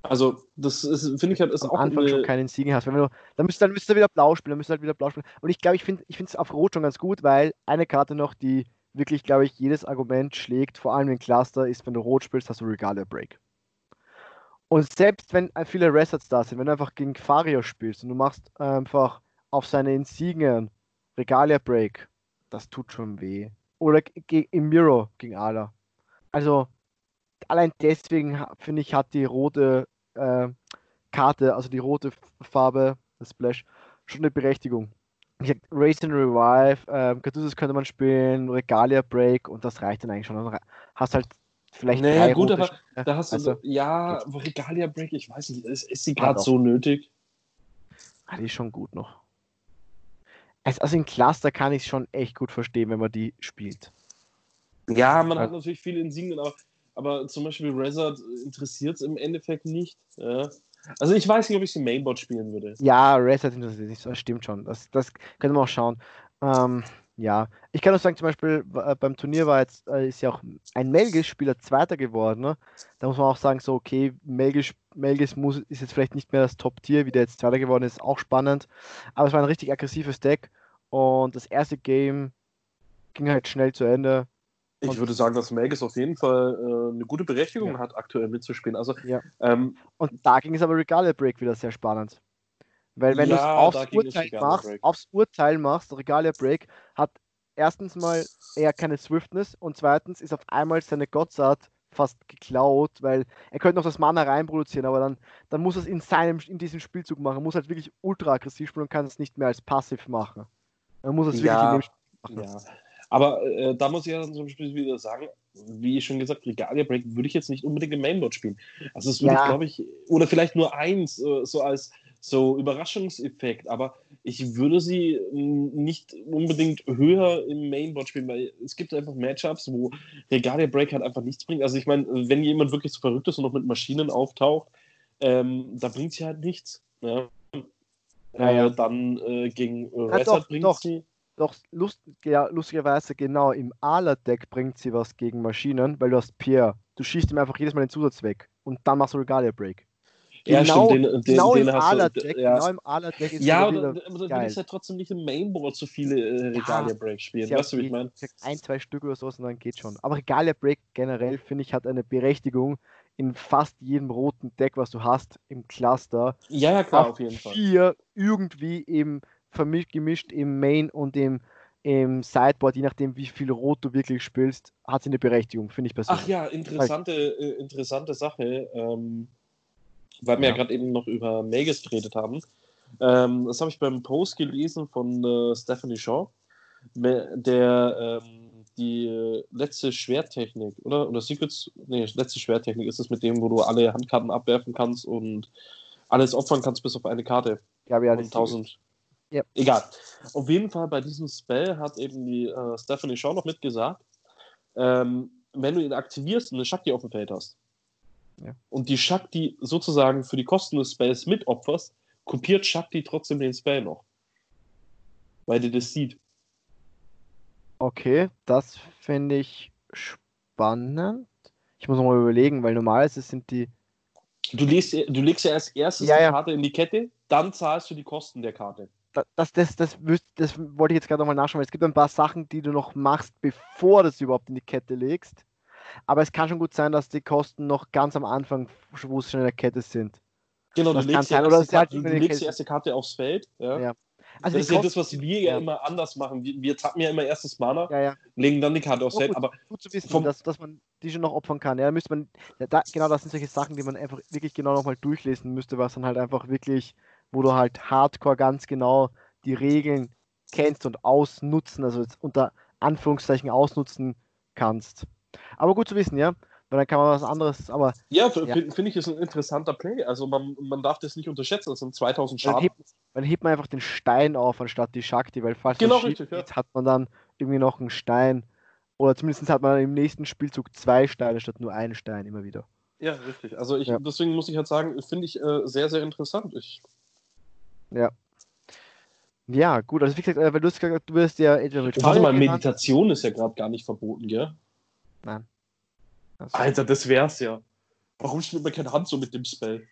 also, 0.03 0.43
das 0.57 0.81
finde 0.81 1.35
ich 1.35 1.41
halt 1.41 1.53
ist 1.53 1.63
am 1.63 1.71
auch 1.71 1.79
Anfang 1.79 2.09
schon 2.09 2.23
keinen 2.23 2.41
Insignien 2.41 2.75
hast. 2.75 2.87
Wenn 2.87 2.95
du, 2.95 3.09
dann 3.37 3.47
müsst, 3.47 3.63
dann 3.63 3.71
müsst 3.71 3.89
ihr 3.89 3.95
wieder 3.95 4.09
blau 4.09 4.35
spielen, 4.35 4.51
dann 4.51 4.59
müsst 4.59 4.69
ihr 4.71 4.75
halt 4.75 4.83
wieder 4.83 4.95
blau 4.95 5.11
spielen. 5.11 5.25
Und 5.41 5.51
ich 5.51 5.59
glaube, 5.59 5.77
ich 5.77 5.85
finde 5.85 6.05
es 6.09 6.37
auf 6.37 6.53
Rot 6.53 6.75
schon 6.75 6.83
ganz 6.83 6.99
gut, 6.99 7.23
weil 7.23 7.53
eine 7.67 7.87
Karte 7.87 8.15
noch, 8.15 8.35
die 8.35 8.67
wirklich, 8.95 9.23
glaube 9.23 9.45
ich, 9.45 9.59
jedes 9.59 9.85
Argument 9.85 10.35
schlägt, 10.35 10.77
vor 10.77 10.95
allem 10.95 11.09
in 11.09 11.19
Cluster, 11.19 11.69
ist, 11.69 11.87
wenn 11.87 11.95
du 11.95 12.01
Rot 12.01 12.25
spielst, 12.25 12.51
hast 12.51 12.61
du 12.61 12.65
Regalia 12.65 13.05
Break. 13.05 13.39
Und 14.73 14.91
selbst 14.91 15.35
wenn 15.35 15.55
äh, 15.55 15.67
viele 15.67 15.93
Resets 15.93 16.31
da 16.31 16.43
sind, 16.43 16.59
wenn 16.59 16.65
du 16.65 16.73
einfach 16.73 16.95
gegen 16.95 17.15
Fario 17.15 17.61
spielst 17.61 18.05
und 18.05 18.09
du 18.09 18.15
machst 18.15 18.51
einfach 18.59 19.21
auf 19.51 19.67
seine 19.67 19.95
Insignien 19.95 20.71
Regalia 21.19 21.59
Break, 21.59 22.09
das 22.49 22.71
tut 22.71 22.91
schon 22.91 23.21
weh. 23.21 23.51
Oder 23.81 24.01
im 24.31 24.71
Miro 24.71 25.11
gegen 25.19 25.37
Ala. 25.37 25.75
Also 26.31 26.69
allein 27.49 27.73
deswegen 27.83 28.47
finde 28.61 28.81
ich, 28.81 28.95
hat 28.95 29.13
die 29.13 29.27
rote 29.27 29.89
äh, 30.15 30.49
Karte, 31.11 31.55
also 31.55 31.69
die 31.69 31.77
rote 31.77 32.11
Farbe, 32.41 32.97
das 33.19 33.29
Splash, 33.29 33.67
schon 34.07 34.23
eine 34.23 34.31
Berechtigung. 34.31 34.91
Ich 35.43 35.49
sag, 35.49 35.59
Race 35.71 36.03
and 36.03 36.15
Revive, 36.15 36.79
ähm, 36.89 37.21
Caduceus 37.21 37.57
könnte 37.57 37.75
man 37.75 37.85
spielen, 37.85 38.49
Regalia 38.49 39.03
Break 39.03 39.51
und 39.51 39.67
das 39.67 39.83
reicht 39.83 40.03
dann 40.03 40.13
eigentlich 40.13 40.29
schon. 40.29 40.37
Dann 40.37 40.59
hast 40.95 41.15
halt 41.15 41.27
Vielleicht 41.73 42.03
naja, 42.03 42.33
gut, 42.35 42.51
aber 42.51 42.71
da 42.95 43.17
hast 43.17 43.33
du, 43.33 43.37
also, 43.37 43.57
ja, 43.63 44.19
Regalia 44.19 44.87
Break, 44.87 45.13
ich 45.15 45.29
weiß 45.29 45.49
nicht, 45.51 45.65
ist, 45.65 45.91
ist 45.91 46.05
sie 46.05 46.15
gerade 46.15 46.39
so 46.39 46.59
nötig? 46.59 47.11
Ah, 48.27 48.37
die 48.37 48.45
ist 48.45 48.53
schon 48.53 48.71
gut 48.71 48.95
noch. 48.95 49.23
Also 50.65 50.97
in 50.97 51.05
Cluster 51.05 51.51
kann 51.51 51.73
ich 51.73 51.83
es 51.83 51.89
schon 51.89 52.07
echt 52.13 52.37
gut 52.37 52.53
verstehen, 52.53 52.91
wenn 52.91 53.01
man 53.01 53.11
die 53.11 53.35
spielt. 53.41 53.91
Ja, 54.89 55.23
man 55.23 55.39
also, 55.39 55.51
hat 55.51 55.59
natürlich 55.59 55.81
viele 55.81 56.01
Insignien, 56.01 56.39
aber, 56.39 56.55
aber 56.95 57.27
zum 57.27 57.45
Beispiel 57.45 57.71
Resort 57.71 58.21
interessiert 58.45 58.97
es 58.97 59.01
im 59.01 59.17
Endeffekt 59.17 59.65
nicht. 59.65 59.99
Ja. 60.17 60.51
Also 61.01 61.15
ich 61.15 61.27
weiß 61.27 61.49
nicht, 61.49 61.57
ob 61.57 61.63
ich 61.63 61.73
sie 61.73 61.81
Mainboard 61.81 62.19
spielen 62.19 62.53
würde. 62.53 62.75
Ja, 62.81 63.17
Resort 63.17 63.55
interessiert 63.55 63.89
nicht, 63.89 64.05
das 64.05 64.19
stimmt 64.19 64.45
schon. 64.45 64.65
Das, 64.65 64.91
das 64.91 65.13
können 65.39 65.55
wir 65.55 65.63
auch 65.63 65.69
schauen. 65.69 66.01
Ähm, 66.43 66.85
ja, 67.17 67.49
ich 67.73 67.83
kann 67.83 67.95
auch 67.95 68.01
sagen, 68.01 68.17
zum 68.17 68.27
Beispiel 68.27 68.65
äh, 68.75 68.95
beim 68.95 69.17
Turnier 69.17 69.47
war 69.47 69.61
jetzt, 69.61 69.87
äh, 69.89 70.09
ist 70.09 70.23
ja 70.23 70.31
auch 70.31 70.43
ein 70.75 70.91
Melgis-Spieler 70.91 71.59
Zweiter 71.59 71.97
geworden. 71.97 72.41
Ne? 72.41 72.57
Da 72.99 73.07
muss 73.07 73.19
man 73.19 73.27
auch 73.27 73.37
sagen, 73.37 73.61
so, 73.61 73.75
okay, 73.75 74.15
Melgis, 74.25 74.73
Melgis 74.95 75.37
muss, 75.37 75.59
ist 75.69 75.83
jetzt 75.83 75.93
vielleicht 75.93 76.15
nicht 76.15 76.33
mehr 76.33 76.43
das 76.43 76.57
Top-Tier, 76.57 77.05
wie 77.05 77.13
der 77.13 77.23
jetzt 77.23 77.39
Zweiter 77.39 77.59
geworden 77.59 77.85
ist, 77.85 78.01
auch 78.01 78.19
spannend. 78.19 78.67
Aber 79.15 79.27
es 79.27 79.33
war 79.33 79.41
ein 79.41 79.47
richtig 79.47 79.71
aggressives 79.71 80.21
Deck 80.21 80.51
und 80.91 81.37
das 81.37 81.47
erste 81.47 81.77
Game 81.77 82.33
ging 83.15 83.29
halt 83.29 83.47
schnell 83.47 83.73
zu 83.73 83.85
Ende. 83.85 84.27
Ich 84.81 84.99
würde 84.99 85.13
sagen, 85.13 85.35
dass 85.35 85.53
Melgis 85.53 85.83
auf 85.83 85.95
jeden 85.95 86.17
Fall 86.17 86.59
äh, 86.59 86.95
eine 86.95 87.05
gute 87.05 87.25
Berechtigung 87.25 87.75
ja. 87.75 87.79
hat, 87.79 87.97
aktuell 87.97 88.29
mitzuspielen. 88.29 88.75
Also, 88.75 88.97
ja. 89.05 89.21
ähm, 89.41 89.77
und 89.97 90.27
da 90.27 90.41
ging 90.41 90.55
es 90.55 90.63
aber 90.63 90.77
Regalia 90.77 91.13
Break 91.13 91.41
wieder 91.41 91.55
sehr 91.55 91.71
spannend. 91.71 92.21
Weil 92.95 93.17
wenn 93.17 93.31
ja, 93.31 93.37
du 93.37 93.79
es 93.79 93.79
aufs 93.79 93.93
Urteil 93.93 94.29
machst, 94.41 94.71
aufs 94.83 95.09
Urteil 95.13 95.59
machst, 95.59 95.97
Regalia 95.97 96.33
Break 96.37 96.67
hat 96.95 97.11
erstens 97.57 97.97
mal 97.97 98.25
eher 98.57 98.73
keine 98.73 98.99
Swiftness 98.99 99.55
und 99.55 99.77
zweitens 99.77 100.21
ist 100.21 100.33
auf 100.33 100.43
einmal 100.49 100.83
seine 100.83 101.07
Godsart 101.07 101.71
fast 101.91 102.17
geklaut, 102.29 102.91
weil 103.01 103.25
er 103.51 103.59
könnte 103.59 103.77
noch 103.77 103.85
das 103.85 103.99
Mana 103.99 104.23
reinproduzieren, 104.23 104.87
aber 104.87 104.99
dann, 104.99 105.19
dann 105.51 105.61
muss 105.61 105.77
er 105.77 105.83
es 105.83 105.89
in 105.89 106.01
seinem, 106.01 106.39
in 106.47 106.59
diesem 106.59 106.81
Spielzug 106.81 107.19
machen. 107.19 107.43
Muss 107.43 107.55
halt 107.55 107.69
wirklich 107.69 107.93
ultra 108.01 108.33
aggressiv 108.33 108.71
spielen 108.71 108.85
und 108.85 108.91
kann 108.91 109.07
es 109.07 109.19
nicht 109.19 109.39
mehr 109.39 109.49
als 109.49 109.61
passiv 109.61 110.09
machen. 110.09 110.47
Er 111.03 111.13
muss 111.13 111.29
es 111.29 111.43
ja, 111.43 111.73
wirklich 111.73 111.91
in 112.29 112.37
dem 112.37 112.43
Spiel 112.43 112.53
machen. 112.53 112.65
Ja. 112.65 112.73
Aber 113.11 113.43
äh, 113.43 113.77
da 113.77 113.91
muss 113.91 114.07
ich 114.07 114.13
ja 114.13 114.23
zum 114.23 114.47
Beispiel 114.47 114.75
wieder 114.75 114.99
sagen, 114.99 115.29
wie 115.53 115.99
ich 115.99 116.05
schon 116.07 116.19
gesagt, 116.19 116.47
Regalia 116.47 116.85
Break 116.85 117.05
würde 117.15 117.27
ich 117.27 117.35
jetzt 117.35 117.51
nicht 117.51 117.63
unbedingt 117.63 117.93
im 117.93 118.01
Mainboard 118.01 118.35
spielen. 118.35 118.59
Also 118.95 119.11
es 119.11 119.21
würde 119.21 119.35
ja. 119.35 119.43
ich, 119.43 119.49
glaube 119.49 119.65
ich, 119.67 119.87
oder 120.09 120.27
vielleicht 120.27 120.57
nur 120.57 120.75
eins, 120.75 121.19
äh, 121.19 121.45
so 121.45 121.61
als 121.61 121.91
so 122.25 122.57
Überraschungseffekt, 122.57 123.69
aber 123.69 123.97
ich 124.23 124.55
würde 124.55 124.81
sie 124.81 125.19
nicht 125.33 126.15
unbedingt 126.31 126.85
höher 126.87 127.45
im 127.49 127.69
Mainboard 127.69 128.09
spielen, 128.09 128.29
weil 128.29 128.53
es 128.65 128.77
gibt 128.77 128.95
einfach 128.95 129.15
Matchups, 129.15 129.67
wo 129.73 129.91
Regalia 130.31 130.69
Break 130.69 130.93
halt 130.93 131.03
einfach 131.03 131.23
nichts 131.23 131.45
bringt. 131.45 131.65
Also 131.65 131.77
ich 131.77 131.87
meine, 131.87 132.07
wenn 132.07 132.45
jemand 132.45 132.71
wirklich 132.71 132.93
so 132.93 133.01
verrückt 133.01 133.27
ist 133.27 133.39
und 133.39 133.45
noch 133.45 133.53
mit 133.53 133.67
Maschinen 133.67 134.09
auftaucht, 134.09 134.69
ähm, 135.21 135.67
da 135.73 135.89
bringt 135.89 136.13
sie 136.13 136.25
halt 136.25 136.39
nichts. 136.39 136.81
Ja. 137.01 137.29
Naja. 138.35 138.67
Äh, 138.67 138.71
dann 138.71 139.19
äh, 139.19 139.49
gegen 139.49 139.89
Reset 139.93 140.47
bringt 140.49 140.65
doch. 140.65 140.79
sie. 140.79 141.03
doch 141.35 141.57
lust, 141.73 142.01
ja, 142.25 142.47
lustigerweise 142.53 143.17
genau 143.17 143.51
im 143.51 143.73
Ala-Deck 143.81 144.49
bringt 144.49 144.79
sie 144.79 144.93
was 144.93 145.17
gegen 145.17 145.43
Maschinen, 145.43 146.01
weil 146.01 146.11
du 146.11 146.19
hast 146.19 146.39
Pierre. 146.39 146.75
Du 146.95 147.03
schießt 147.03 147.33
ihm 147.33 147.39
einfach 147.39 147.59
jedes 147.59 147.75
Mal 147.75 147.81
den 147.81 147.91
Zusatz 147.91 148.23
weg 148.23 148.49
und 148.63 148.79
dann 148.85 148.99
machst 148.99 149.15
du 149.15 149.19
Regalia 149.19 149.51
Break. 149.51 149.89
Ja, 150.47 150.63
genau, 150.63 150.87
stimmt, 150.87 151.05
den, 151.05 151.13
den, 151.13 151.23
genau 151.23 151.55
den 151.55 151.69
im 151.69 151.75
Ala-Deck, 151.75 152.37
ja. 152.37 152.55
genau 152.55 152.69
im 152.69 152.81
Ala-Deck 152.83 153.33
ist 153.33 153.45
Ja, 153.45 153.69
aber, 153.69 153.93
du 153.93 154.29
geil. 154.29 154.43
willst 154.43 154.57
ja 154.57 154.65
trotzdem 154.65 154.97
nicht 154.97 155.11
im 155.11 155.25
Mainboard 155.25 155.77
so 155.77 155.87
viele 155.87 156.19
äh, 156.21 156.49
Regalia 156.49 156.95
Break 156.95 157.21
spielen. 157.21 157.49
Ja 157.49 157.59
weißt 157.59 157.73
du, 157.73 157.79
wie 157.79 157.87
ich 157.87 157.93
meine? 157.93 158.11
Ein, 158.41 158.59
zwei 158.59 158.79
Stück 158.79 159.05
oder 159.05 159.15
sowas 159.15 159.39
und 159.39 159.45
dann 159.45 159.59
geht 159.59 159.79
schon. 159.79 159.97
Aber 160.03 160.17
Regalia 160.17 160.55
Break 160.59 160.81
generell, 160.95 161.39
finde 161.39 161.63
ich, 161.63 161.75
hat 161.75 161.87
eine 161.87 162.03
Berechtigung 162.03 162.79
in 163.17 163.35
fast 163.35 163.77
jedem 163.81 164.11
roten 164.11 164.55
Deck, 164.57 164.77
was 164.77 164.91
du 164.91 165.03
hast, 165.05 165.39
im 165.49 165.69
Cluster. 165.69 166.37
Ja, 166.49 166.73
ja, 166.73 166.83
klar, 166.83 167.03
Auf 167.03 167.11
auf 167.13 167.21
jeden 167.21 167.37
Fall. 167.37 167.53
Vier 167.53 167.97
irgendwie 168.15 168.85
eben 168.87 169.21
vermischt, 169.51 169.93
gemischt 169.93 170.33
im 170.33 170.59
Main 170.59 170.91
und 170.91 171.17
im, 171.17 171.41
im 171.83 172.23
Sideboard, 172.23 172.75
je 172.75 172.83
nachdem, 172.83 173.17
wie 173.17 173.27
viel 173.27 173.51
Rot 173.51 173.79
du 173.83 173.93
wirklich 173.93 174.23
spielst, 174.23 174.73
hat 174.87 175.03
sie 175.05 175.11
eine 175.11 175.19
Berechtigung, 175.19 175.71
finde 175.71 175.89
ich 175.89 175.95
persönlich. 175.95 176.23
Ach 176.25 176.29
ja, 176.29 176.47
interessante, 176.47 177.13
äh, 177.13 177.61
interessante 177.61 178.15
Sache, 178.15 178.69
ähm, 178.75 179.29
weil 180.23 180.39
wir 180.39 180.49
ja, 180.49 180.51
Ja. 180.51 180.57
gerade 180.57 180.75
eben 180.75 180.93
noch 180.93 181.07
über 181.07 181.43
Magus 181.43 181.83
geredet 181.83 182.15
haben. 182.15 182.41
Ähm, 183.01 183.47
das 183.47 183.61
habe 183.61 183.71
ich 183.71 183.79
beim 183.79 184.03
Post 184.03 184.37
gelesen 184.37 184.89
von 184.89 185.25
äh, 185.25 185.57
Stephanie 185.57 185.97
Shaw, 185.97 186.29
der 186.95 188.21
ähm, 188.23 188.65
die 188.77 189.07
äh, 189.07 189.45
letzte 189.51 189.93
Schwerttechnik, 189.93 190.75
oder? 190.85 191.09
Oder 191.09 191.21
Secrets, 191.21 191.71
nee, 191.87 192.07
letzte 192.15 192.39
Schwerttechnik 192.39 192.89
ist 192.89 193.01
es 193.01 193.11
mit 193.11 193.23
dem, 193.23 193.41
wo 193.41 193.49
du 193.49 193.61
alle 193.63 193.93
Handkarten 193.93 194.31
abwerfen 194.31 194.73
kannst 194.73 195.05
und 195.05 195.51
alles 196.09 196.35
opfern 196.35 196.63
kannst 196.63 196.83
bis 196.83 196.97
auf 196.97 197.05
eine 197.05 197.25
Karte. 197.25 197.61
Ja, 197.87 198.03
ja, 198.03 198.13
und 198.13 198.19
das 198.19 198.27
1000. 198.27 198.79
Ja. 199.31 199.43
Egal. 199.55 199.83
Auf 200.35 200.49
jeden 200.49 200.69
Fall 200.71 200.89
bei 200.89 201.01
diesem 201.01 201.27
Spell 201.27 201.79
hat 201.79 201.97
eben 201.97 202.27
die 202.27 202.49
äh, 202.49 202.79
Stephanie 202.79 203.17
Shaw 203.17 203.33
noch 203.33 203.47
mitgesagt, 203.47 204.03
ähm, 204.77 205.31
wenn 205.55 205.75
du 205.75 205.81
ihn 205.83 205.93
aktivierst 205.93 206.53
und 206.53 206.59
eine 206.59 206.65
Shakti 206.67 206.93
auf 206.93 207.01
dem 207.01 207.11
Feld 207.11 207.31
hast 207.31 207.57
Ja. 208.39 208.55
und 208.71 208.89
die 208.89 208.99
Shakti 208.99 209.57
sozusagen 209.61 210.25
für 210.25 210.37
die 210.37 210.45
Kosten 210.45 210.77
des 210.79 210.93
Spells 210.93 211.27
mitopferst, 211.27 211.95
kopiert 212.25 212.67
Shakti 212.67 213.03
trotzdem 213.05 213.39
den 213.41 213.53
Spell 213.53 213.83
noch. 213.83 214.05
Weil 215.47 215.61
die 215.61 215.71
das 215.71 215.93
sieht. 215.93 216.19
Okay, 217.79 218.31
das 218.47 218.79
finde 219.01 219.37
ich 219.39 219.73
spannend. 219.93 221.27
Ich 221.79 221.89
muss 221.89 221.99
noch 221.99 222.05
mal 222.05 222.17
überlegen, 222.21 222.63
weil 222.63 222.75
normalerweise 222.75 223.23
sind 223.23 223.51
die. 223.51 223.69
Du, 224.53 224.65
legst, 224.65 224.93
du 224.93 225.21
legst 225.21 225.45
ja 225.45 225.55
als 225.55 225.69
erstes 225.69 226.09
Ja, 226.09 226.17
die 226.17 226.23
ja. 226.23 226.31
Karte 226.31 226.53
in 226.53 226.63
die 226.63 226.73
Kette, 226.73 227.11
dann 227.29 227.53
zahlst 227.53 227.91
du 227.91 227.95
die 227.95 228.05
Kosten 228.05 228.43
der 228.43 228.53
Karte. 228.53 228.89
da- 229.13 229.25
Das, 229.37 229.53
das, 229.53 229.75
das, 229.77 229.99
das 230.37 230.59
wollte 230.59 230.95
ich 230.95 230.97
jetzt 230.97 231.09
gerade 231.09 231.21
nochmal 231.21 231.35
nachschauen, 231.35 231.59
weil 231.59 231.65
es 231.67 231.71
gibt 231.73 231.83
ein 231.85 231.93
paar 231.95 232.09
Sachen, 232.09 232.49
die 232.49 232.63
du 232.63 232.71
noch 232.71 232.95
machst, 232.95 233.33
bevor 233.41 234.03
du 234.05 234.09
es 234.11 234.21
überhaupt 234.21 234.49
in 234.49 234.55
die 234.55 234.61
Kette 234.61 234.95
legst. 234.95 235.45
Aber 236.07 236.23
es 236.23 236.33
kann 236.33 236.49
schon 236.49 236.59
gut 236.59 236.75
sein, 236.75 236.93
dass 236.93 237.09
die 237.09 237.21
Kosten 237.21 237.67
noch 237.67 237.93
ganz 237.93 238.17
am 238.17 238.25
Anfang, 238.25 238.69
wo 239.03 239.19
es 239.19 239.31
schon 239.31 239.41
in 239.41 239.47
der 239.47 239.53
Kette 239.53 239.83
sind. 239.83 240.21
Genau, 240.75 240.93
du 240.93 240.99
Das 240.99 241.07
kann 241.07 241.15
legst, 241.15 241.31
die 241.31 241.35
ist 241.35 241.73
halt 241.73 241.91
Karte, 241.91 241.97
du, 241.97 242.01
über 242.01 242.09
du 242.09 242.15
die 242.15 242.21
legst 242.21 242.41
die 242.41 242.47
erste 242.47 242.65
Karte 242.65 242.95
aufs 242.95 243.13
Feld. 243.15 243.47
Ja. 243.59 243.79
Ja. 243.79 243.89
das 243.89 244.43
Also 244.43 244.57
die 244.57 244.61
ist 244.63 244.71
ja 244.71 244.83
das, 244.83 244.97
was 244.97 245.21
wir 245.21 245.41
ja, 245.41 245.53
ja. 245.53 245.59
immer 245.59 245.85
anders 245.85 246.17
machen. 246.17 246.43
Wir, 246.43 246.55
wir 246.61 246.77
tappen 246.77 247.03
ja 247.03 247.11
immer 247.11 247.25
erstes 247.25 247.59
Mana, 247.59 247.89
Ja, 247.91 248.15
legen 248.37 248.61
dann 248.61 248.75
die 248.75 248.81
Karte 248.81 249.05
aufs 249.05 249.17
Oh, 249.17 249.21
Feld, 249.21 249.37
aber 249.37 249.51
Gut 249.69 249.83
zu 249.83 249.93
wissen, 249.93 250.25
dass, 250.25 250.43
dass 250.43 250.59
man 250.59 250.81
die 251.03 251.11
schon 251.11 251.21
noch 251.21 251.33
opfern 251.33 251.61
kann. 251.61 251.79
Ja, 251.79 251.87
da 251.87 251.93
müsste 251.93 252.15
man, 252.15 252.29
da, 252.71 252.83
genau 252.93 253.09
das 253.09 253.23
sind 253.23 253.31
solche 253.31 253.49
Sachen, 253.49 253.77
die 253.77 253.83
man 253.83 253.97
einfach 253.97 254.19
wirklich 254.31 254.55
genau 254.55 254.75
nochmal 254.75 254.97
durchlesen 255.01 255.53
müsste, 255.53 255.77
was 255.77 255.95
dann 255.95 256.07
halt 256.07 256.17
einfach 256.17 256.49
wirklich, 256.49 256.95
wo 257.33 257.43
du 257.43 257.53
halt 257.53 257.91
hardcore 257.91 258.37
ganz 258.37 258.67
genau 258.67 259.11
die 259.45 259.55
Regeln 259.55 260.15
kennst 260.53 260.87
und 260.87 261.05
ausnutzen, 261.05 261.85
also 261.85 262.01
jetzt 262.01 262.23
unter 262.23 262.53
Anführungszeichen 262.81 263.51
ausnutzen 263.51 264.17
kannst. 264.55 265.07
Aber 265.57 265.75
gut 265.75 265.89
zu 265.89 265.95
wissen, 265.95 266.19
ja. 266.19 266.33
Weil 266.71 266.79
dann 266.79 266.87
kann 266.87 266.99
man 266.99 267.11
was 267.11 267.23
anderes, 267.23 267.69
aber 267.69 267.93
ja, 268.09 268.29
Ja. 268.29 268.31
finde 268.31 268.71
find 268.73 268.89
ich, 268.89 268.97
ist 268.97 269.07
ein 269.07 269.19
interessanter 269.19 269.75
Play. 269.75 270.05
Also 270.05 270.27
man, 270.27 270.57
man 270.59 270.83
darf 270.83 270.99
das 270.99 271.17
nicht 271.17 271.29
unterschätzen. 271.29 271.69
Das 271.69 271.81
sind 271.81 271.95
2000 271.95 272.43
dann 272.43 272.53
Schaden. 272.55 272.63
hebt, 272.63 272.77
dann 273.13 273.25
hebt 273.25 273.45
man 273.45 273.53
einfach 273.53 273.67
den 273.67 273.83
Stein 273.83 274.37
auf 274.37 274.59
anstatt 274.59 274.95
die 274.95 275.03
Shakti, 275.03 275.43
weil 275.43 275.55
falls 275.55 275.77
Genau, 275.79 275.99
richtig, 275.99 276.31
ja. 276.31 276.39
geht, 276.39 276.57
hat 276.57 276.67
man 276.73 276.87
dann 276.87 277.09
irgendwie 277.37 277.59
noch 277.59 277.79
einen 277.79 277.91
Stein. 277.91 278.45
Oder 278.97 279.15
zumindest 279.15 279.51
hat 279.51 279.61
man 279.61 279.81
im 279.83 279.93
nächsten 279.93 280.25
Spielzug 280.25 280.75
zwei 280.75 281.07
Steine 281.09 281.41
statt 281.41 281.61
nur 281.61 281.73
einen 281.75 281.95
Stein 281.95 282.25
immer 282.25 282.43
wieder. 282.43 282.67
Ja, 283.01 283.13
richtig. 283.13 283.59
Also 283.59 283.77
ich, 283.77 283.89
Ja. 283.89 283.99
deswegen 283.99 284.33
muss 284.35 284.49
ich 284.49 284.57
halt 284.57 284.69
sagen, 284.69 285.01
finde 285.03 285.27
ich 285.27 285.39
äh, 285.43 285.61
sehr, 285.67 285.91
sehr 285.91 286.03
interessant. 286.03 286.55
Ich, 286.57 286.81
Ja, 289.49 289.81
gut, 289.81 290.03
also 290.03 290.17
wie 290.17 290.23
gesagt, 290.23 290.39
äh, 290.39 290.53
weil 290.53 290.61
du 290.61 290.69
hast 290.69 290.81
gesagt, 290.81 291.11
du 291.11 291.15
wirst 291.15 291.39
ja 291.39 291.57
warte 291.57 292.21
mal. 292.21 292.33
Meditation 292.33 293.11
ist 293.11 293.25
ja 293.25 293.31
gerade 293.31 293.55
gar 293.55 293.69
nicht 293.69 293.85
verboten, 293.85 294.27
gell? 294.29 294.55
Nein. 295.25 295.47
Also, 296.39 296.57
Alter, 296.59 296.85
das 296.85 297.07
wär's 297.09 297.39
ja. 297.41 297.61
Warum 298.19 298.43
spielt 298.43 298.63
man 298.63 298.73
keine 298.73 298.93
Hand 298.93 299.09
so 299.09 299.17
mit 299.19 299.33
dem 299.35 299.45
Spell? 299.45 299.87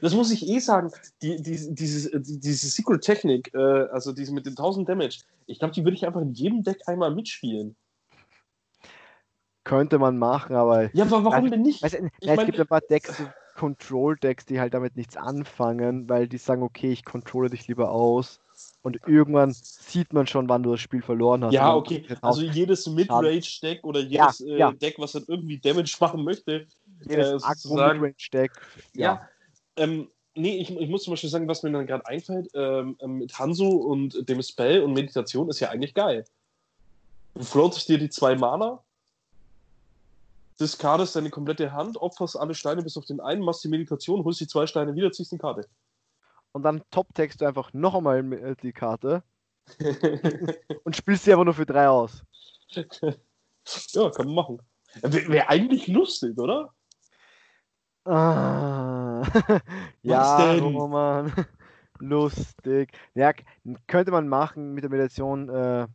Das 0.00 0.14
muss 0.14 0.30
ich 0.30 0.46
eh 0.48 0.58
sagen. 0.58 0.90
Die, 1.22 1.40
die, 1.42 1.74
dieses, 1.74 2.06
äh, 2.06 2.20
die, 2.20 2.40
diese 2.40 2.68
Secret 2.68 3.02
Technik, 3.02 3.52
äh, 3.54 3.58
also 3.58 4.12
diese 4.12 4.32
mit 4.32 4.46
den 4.46 4.52
1000 4.56 4.88
Damage, 4.88 5.20
ich 5.46 5.58
glaube, 5.58 5.74
die 5.74 5.84
würde 5.84 5.94
ich 5.96 6.06
einfach 6.06 6.20
in 6.22 6.32
jedem 6.32 6.62
Deck 6.62 6.80
einmal 6.86 7.14
mitspielen. 7.14 7.76
könnte 9.64 9.98
man 9.98 10.16
machen, 10.16 10.54
aber 10.54 10.94
Ja, 10.94 11.04
aber 11.04 11.24
warum 11.24 11.32
Also, 11.34 11.48
denn 11.50 11.62
nicht? 11.62 11.82
weißt, 11.82 11.94
Ich 11.94 12.28
es 12.28 12.36
mein- 12.36 12.46
gibt 12.46 12.60
ein 12.60 12.66
paar 12.68 12.80
Decks, 12.80 13.16
so 13.16 13.28
Control-Decks, 13.56 14.46
die 14.46 14.60
halt 14.60 14.74
damit 14.74 14.96
nichts 14.96 15.16
anfangen, 15.16 16.08
weil 16.08 16.28
die 16.28 16.38
sagen, 16.38 16.62
okay, 16.62 16.92
ich 16.92 17.04
controle 17.04 17.50
dich 17.50 17.66
lieber 17.66 17.90
aus. 17.90 18.40
Und 18.86 19.00
irgendwann 19.04 19.52
sieht 19.52 20.12
man 20.12 20.28
schon, 20.28 20.48
wann 20.48 20.62
du 20.62 20.70
das 20.70 20.80
Spiel 20.80 21.02
verloren 21.02 21.42
hast. 21.42 21.52
Ja, 21.52 21.74
okay. 21.74 22.06
Also 22.20 22.42
jedes 22.42 22.86
Midrange-Deck 22.86 23.82
oder 23.82 23.98
jedes 23.98 24.40
äh, 24.42 24.58
ja. 24.58 24.70
Deck, 24.70 24.94
was 24.98 25.10
dann 25.10 25.24
irgendwie 25.26 25.58
Damage 25.58 25.96
machen 25.98 26.22
möchte. 26.22 26.68
jedes 27.00 27.26
äh, 27.26 27.38
sozusagen- 27.40 27.98
Midrange-Deck. 27.98 28.52
Ja. 28.94 29.02
Ja. 29.02 29.28
Ähm, 29.74 30.08
nee, 30.36 30.58
ich, 30.58 30.70
ich 30.70 30.88
muss 30.88 31.02
zum 31.02 31.14
Beispiel 31.14 31.28
sagen, 31.30 31.48
was 31.48 31.64
mir 31.64 31.72
dann 31.72 31.88
gerade 31.88 32.06
einfällt, 32.06 32.48
ähm, 32.54 32.96
ähm, 33.00 33.18
mit 33.18 33.36
Hanzo 33.36 33.66
und 33.70 34.28
dem 34.28 34.40
Spell 34.40 34.80
und 34.84 34.92
Meditation 34.92 35.48
ist 35.48 35.58
ja 35.58 35.70
eigentlich 35.70 35.92
geil. 35.92 36.24
Du 37.34 37.42
floatest 37.42 37.88
dir 37.88 37.98
die 37.98 38.08
zwei 38.08 38.36
Mana, 38.36 38.84
discardest 40.60 41.16
deine 41.16 41.30
komplette 41.30 41.72
Hand, 41.72 41.96
opferst 41.96 42.38
alle 42.38 42.54
Steine 42.54 42.82
bis 42.82 42.96
auf 42.96 43.04
den 43.04 43.18
einen, 43.18 43.42
machst 43.42 43.64
die 43.64 43.68
Meditation, 43.68 44.22
holst 44.22 44.38
die 44.42 44.46
zwei 44.46 44.68
Steine 44.68 44.94
wieder, 44.94 45.10
ziehst 45.10 45.32
eine 45.32 45.40
Karte. 45.40 45.66
Und 46.56 46.62
dann 46.62 46.82
top-text 46.90 47.42
du 47.42 47.44
einfach 47.44 47.74
noch 47.74 47.94
einmal 47.94 48.32
äh, 48.32 48.56
die 48.62 48.72
Karte 48.72 49.22
und 50.84 50.96
spielst 50.96 51.24
sie 51.24 51.34
aber 51.34 51.44
nur 51.44 51.52
für 51.52 51.66
drei 51.66 51.86
aus. 51.86 52.24
ja, 52.70 54.08
kann 54.08 54.24
man 54.24 54.34
machen. 54.34 54.62
Wäre 55.02 55.28
wär 55.28 55.50
eigentlich 55.50 55.86
lustig, 55.86 56.38
oder? 56.38 56.72
Ah. 58.06 59.22
ja? 60.02 60.54
Roman. 60.54 61.30
Lustig. 61.98 62.90
Ja, 63.12 63.34
könnte 63.86 64.10
man 64.10 64.26
machen 64.26 64.72
mit 64.72 64.82
der 64.82 64.90
Meditation. 64.90 65.50
Äh, 65.50 65.86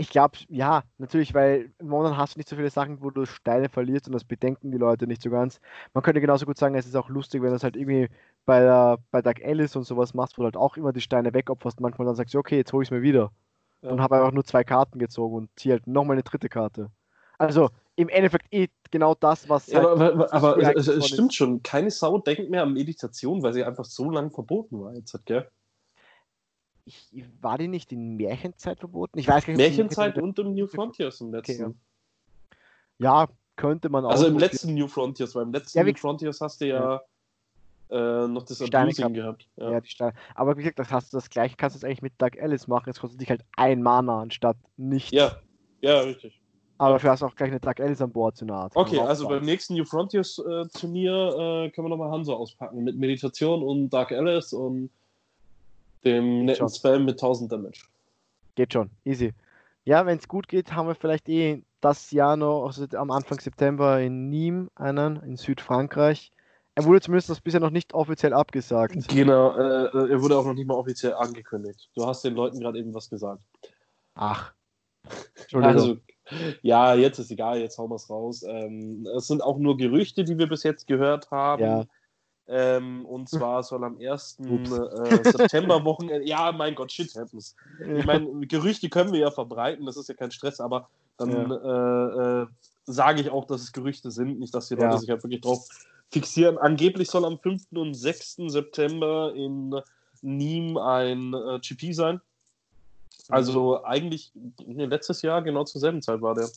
ich 0.00 0.08
glaube, 0.08 0.38
ja, 0.48 0.82
natürlich, 0.96 1.34
weil 1.34 1.72
momentan 1.82 2.16
hast 2.16 2.34
du 2.34 2.38
nicht 2.38 2.48
so 2.48 2.56
viele 2.56 2.70
Sachen, 2.70 3.02
wo 3.02 3.10
du 3.10 3.26
Steine 3.26 3.68
verlierst 3.68 4.06
und 4.06 4.14
das 4.14 4.24
bedenken 4.24 4.70
die 4.72 4.78
Leute 4.78 5.06
nicht 5.06 5.20
so 5.20 5.28
ganz. 5.28 5.60
Man 5.92 6.02
könnte 6.02 6.22
genauso 6.22 6.46
gut 6.46 6.56
sagen, 6.56 6.74
es 6.74 6.86
ist 6.86 6.96
auch 6.96 7.10
lustig, 7.10 7.42
wenn 7.42 7.50
du 7.50 7.56
es 7.56 7.62
halt 7.62 7.76
irgendwie 7.76 8.08
bei, 8.46 8.60
der, 8.60 8.96
bei 9.10 9.20
Dark 9.20 9.44
Alice 9.44 9.76
und 9.76 9.82
sowas 9.84 10.14
machst, 10.14 10.38
wo 10.38 10.42
du 10.42 10.46
halt 10.46 10.56
auch 10.56 10.78
immer 10.78 10.94
die 10.94 11.02
Steine 11.02 11.34
wegopferst. 11.34 11.80
Manchmal 11.80 12.06
dann 12.06 12.14
sagst 12.14 12.32
du, 12.32 12.38
okay, 12.38 12.56
jetzt 12.56 12.72
hole 12.72 12.82
ich 12.82 12.88
es 12.88 12.90
mir 12.90 13.02
wieder. 13.02 13.30
Ja. 13.82 13.90
Und 13.90 14.00
habe 14.00 14.16
einfach 14.16 14.32
nur 14.32 14.44
zwei 14.44 14.64
Karten 14.64 14.98
gezogen 14.98 15.36
und 15.36 15.50
ziehe 15.56 15.74
halt 15.74 15.86
nochmal 15.86 16.14
eine 16.14 16.22
dritte 16.22 16.48
Karte. 16.48 16.90
Also 17.36 17.68
im 17.96 18.08
Endeffekt 18.08 18.46
eh 18.52 18.68
genau 18.90 19.14
das, 19.14 19.50
was. 19.50 19.66
Ja, 19.66 19.80
halt- 19.80 19.88
aber, 19.88 20.14
aber, 20.14 20.32
aber 20.32 20.58
es, 20.58 20.68
es, 20.68 20.88
es 20.88 20.96
ist. 20.96 21.08
stimmt 21.08 21.34
schon. 21.34 21.62
Keine 21.62 21.90
Sau 21.90 22.16
denkt 22.18 22.48
mehr 22.48 22.62
an 22.62 22.72
Meditation, 22.72 23.42
weil 23.42 23.52
sie 23.52 23.64
einfach 23.64 23.84
so 23.84 24.10
lange 24.10 24.30
verboten 24.30 24.80
war 24.80 24.94
jetzt, 24.94 25.14
gell? 25.26 25.46
Ich, 26.84 27.24
war 27.40 27.58
die 27.58 27.68
nicht 27.68 27.92
in 27.92 28.16
Märchenzeit 28.16 28.78
verboten? 28.78 29.18
Ich 29.18 29.28
weiß 29.28 29.46
gar 29.46 29.54
nicht. 29.54 29.58
Märchenzeit 29.58 30.18
und 30.18 30.38
im 30.38 30.54
New 30.54 30.66
Frontiers 30.66 31.20
im 31.20 31.32
letzten. 31.32 31.64
Okay, 31.64 31.74
ja. 32.98 33.22
Ja, 33.22 33.28
könnte 33.56 33.88
man 33.88 34.04
auch. 34.04 34.10
Also 34.10 34.26
im 34.26 34.38
letzten 34.38 34.74
New 34.74 34.88
Frontiers, 34.88 35.34
weil 35.34 35.44
im 35.44 35.52
letzten 35.52 35.78
Ja, 35.78 35.84
New 35.84 35.94
Frontiers 35.94 36.40
hast 36.40 36.60
du 36.60 36.66
ja, 36.66 37.00
äh, 37.90 38.28
noch 38.28 38.44
das 38.44 38.60
Abusing 38.62 39.12
gehabt. 39.12 39.48
Ja. 39.56 39.72
Ja, 39.72 39.80
die 39.80 39.88
Steine. 39.88 40.14
Aber 40.34 40.56
wie 40.56 40.62
gesagt, 40.62 40.78
das 40.78 40.90
hast 40.90 41.12
du 41.12 41.16
das 41.16 41.28
gleiche, 41.28 41.56
kannst 41.56 41.74
du 41.74 41.78
jetzt 41.78 41.84
eigentlich 41.84 42.02
mit 42.02 42.12
Dark 42.18 42.40
Alice 42.40 42.68
machen. 42.68 42.84
Jetzt 42.86 43.00
kostet 43.00 43.20
dich 43.20 43.30
halt 43.30 43.44
ein 43.56 43.82
Mana 43.82 44.20
anstatt 44.20 44.56
nicht. 44.76 45.12
ja, 45.12 45.36
ja, 45.80 46.00
richtig. 46.00 46.40
Aber 46.78 46.94
dafür 46.94 47.10
hast 47.10 47.20
du 47.20 47.26
auch 47.26 47.34
gleich 47.34 47.50
eine 47.50 47.60
Dark 47.60 47.78
Alice 47.78 48.00
an 48.00 48.10
Bord, 48.10 48.38
so 48.38 48.46
eine 48.46 48.54
Art. 48.54 48.72
Okay, 48.74 48.98
also 48.98 49.28
beim 49.28 49.44
nächsten 49.44 49.74
New 49.74 49.84
Frontiers 49.84 50.38
äh, 50.38 50.66
Turnier 50.68 51.12
äh, 51.12 51.70
können 51.70 51.86
wir 51.86 51.90
nochmal 51.90 52.10
Hanso 52.10 52.34
auspacken 52.34 52.82
mit 52.84 52.96
Meditation 52.96 53.62
und 53.62 53.90
Dark 53.90 54.12
Alice 54.12 54.54
und 54.54 54.90
dem 56.04 56.44
netten. 56.44 56.68
Spell 56.68 57.00
mit 57.00 57.14
1000 57.14 57.52
Damage. 57.52 57.84
Geht 58.54 58.72
schon, 58.72 58.90
easy. 59.04 59.32
Ja, 59.84 60.04
wenn 60.06 60.18
es 60.18 60.28
gut 60.28 60.48
geht, 60.48 60.72
haben 60.72 60.88
wir 60.88 60.94
vielleicht 60.94 61.28
eh 61.28 61.62
das 61.80 62.10
Jahr 62.10 62.36
noch, 62.36 62.66
also 62.66 62.86
am 62.96 63.10
Anfang 63.10 63.40
September 63.40 64.00
in 64.00 64.30
Nîmes 64.30 64.68
einen, 64.74 65.16
in 65.22 65.36
Südfrankreich. 65.36 66.30
Er 66.74 66.84
wurde 66.84 67.00
zumindest 67.00 67.30
das 67.30 67.40
bisher 67.40 67.60
noch 67.60 67.70
nicht 67.70 67.94
offiziell 67.94 68.32
abgesagt. 68.32 69.08
Genau, 69.08 69.56
äh, 69.56 70.10
er 70.10 70.22
wurde 70.22 70.38
auch 70.38 70.44
noch 70.44 70.54
nicht 70.54 70.66
mal 70.66 70.74
offiziell 70.74 71.14
angekündigt. 71.14 71.90
Du 71.94 72.06
hast 72.06 72.22
den 72.24 72.34
Leuten 72.34 72.60
gerade 72.60 72.78
eben 72.78 72.94
was 72.94 73.10
gesagt. 73.10 73.42
Ach. 74.14 74.52
Also, 75.52 75.96
ja, 76.62 76.94
jetzt 76.94 77.18
ist 77.18 77.30
egal, 77.30 77.58
jetzt 77.58 77.78
hauen 77.78 77.90
wir 77.90 77.96
es 77.96 78.08
raus. 78.08 78.44
Ähm, 78.46 79.06
es 79.16 79.26
sind 79.26 79.42
auch 79.42 79.58
nur 79.58 79.76
Gerüchte, 79.76 80.24
die 80.24 80.38
wir 80.38 80.48
bis 80.48 80.62
jetzt 80.62 80.86
gehört 80.86 81.30
haben. 81.30 81.62
Ja. 81.62 81.84
Ähm, 82.52 83.06
und 83.06 83.28
zwar 83.28 83.62
soll 83.62 83.84
am 83.84 83.96
1. 84.00 84.40
Äh, 84.40 85.30
September-Wochenende, 85.30 86.26
ja, 86.26 86.50
mein 86.50 86.74
Gott, 86.74 86.90
shit 86.90 87.14
happens. 87.14 87.54
Ich 87.96 88.04
meine, 88.04 88.46
Gerüchte 88.46 88.88
können 88.88 89.12
wir 89.12 89.20
ja 89.20 89.30
verbreiten, 89.30 89.86
das 89.86 89.96
ist 89.96 90.08
ja 90.08 90.14
kein 90.14 90.32
Stress, 90.32 90.58
aber 90.60 90.88
dann 91.16 91.30
ja. 91.30 92.40
äh, 92.40 92.42
äh, 92.42 92.46
sage 92.86 93.20
ich 93.20 93.30
auch, 93.30 93.44
dass 93.44 93.62
es 93.62 93.72
Gerüchte 93.72 94.10
sind, 94.10 94.40
nicht, 94.40 94.52
dass 94.52 94.66
die 94.66 94.74
Leute 94.74 94.86
ja. 94.86 94.98
sich 94.98 95.08
halt 95.08 95.22
wirklich 95.22 95.42
drauf 95.42 95.68
fixieren. 96.10 96.58
Angeblich 96.58 97.08
soll 97.08 97.24
am 97.24 97.38
5. 97.38 97.66
und 97.72 97.94
6. 97.94 98.36
September 98.48 99.32
in 99.34 99.76
Nîmes 100.22 100.80
ein 100.80 101.34
äh, 101.34 101.60
GP 101.60 101.94
sein. 101.94 102.20
Also 103.28 103.84
eigentlich 103.84 104.32
nee, 104.66 104.86
letztes 104.86 105.22
Jahr 105.22 105.40
genau 105.42 105.62
zur 105.62 105.80
selben 105.80 106.02
Zeit 106.02 106.20
war 106.20 106.34
der. 106.34 106.48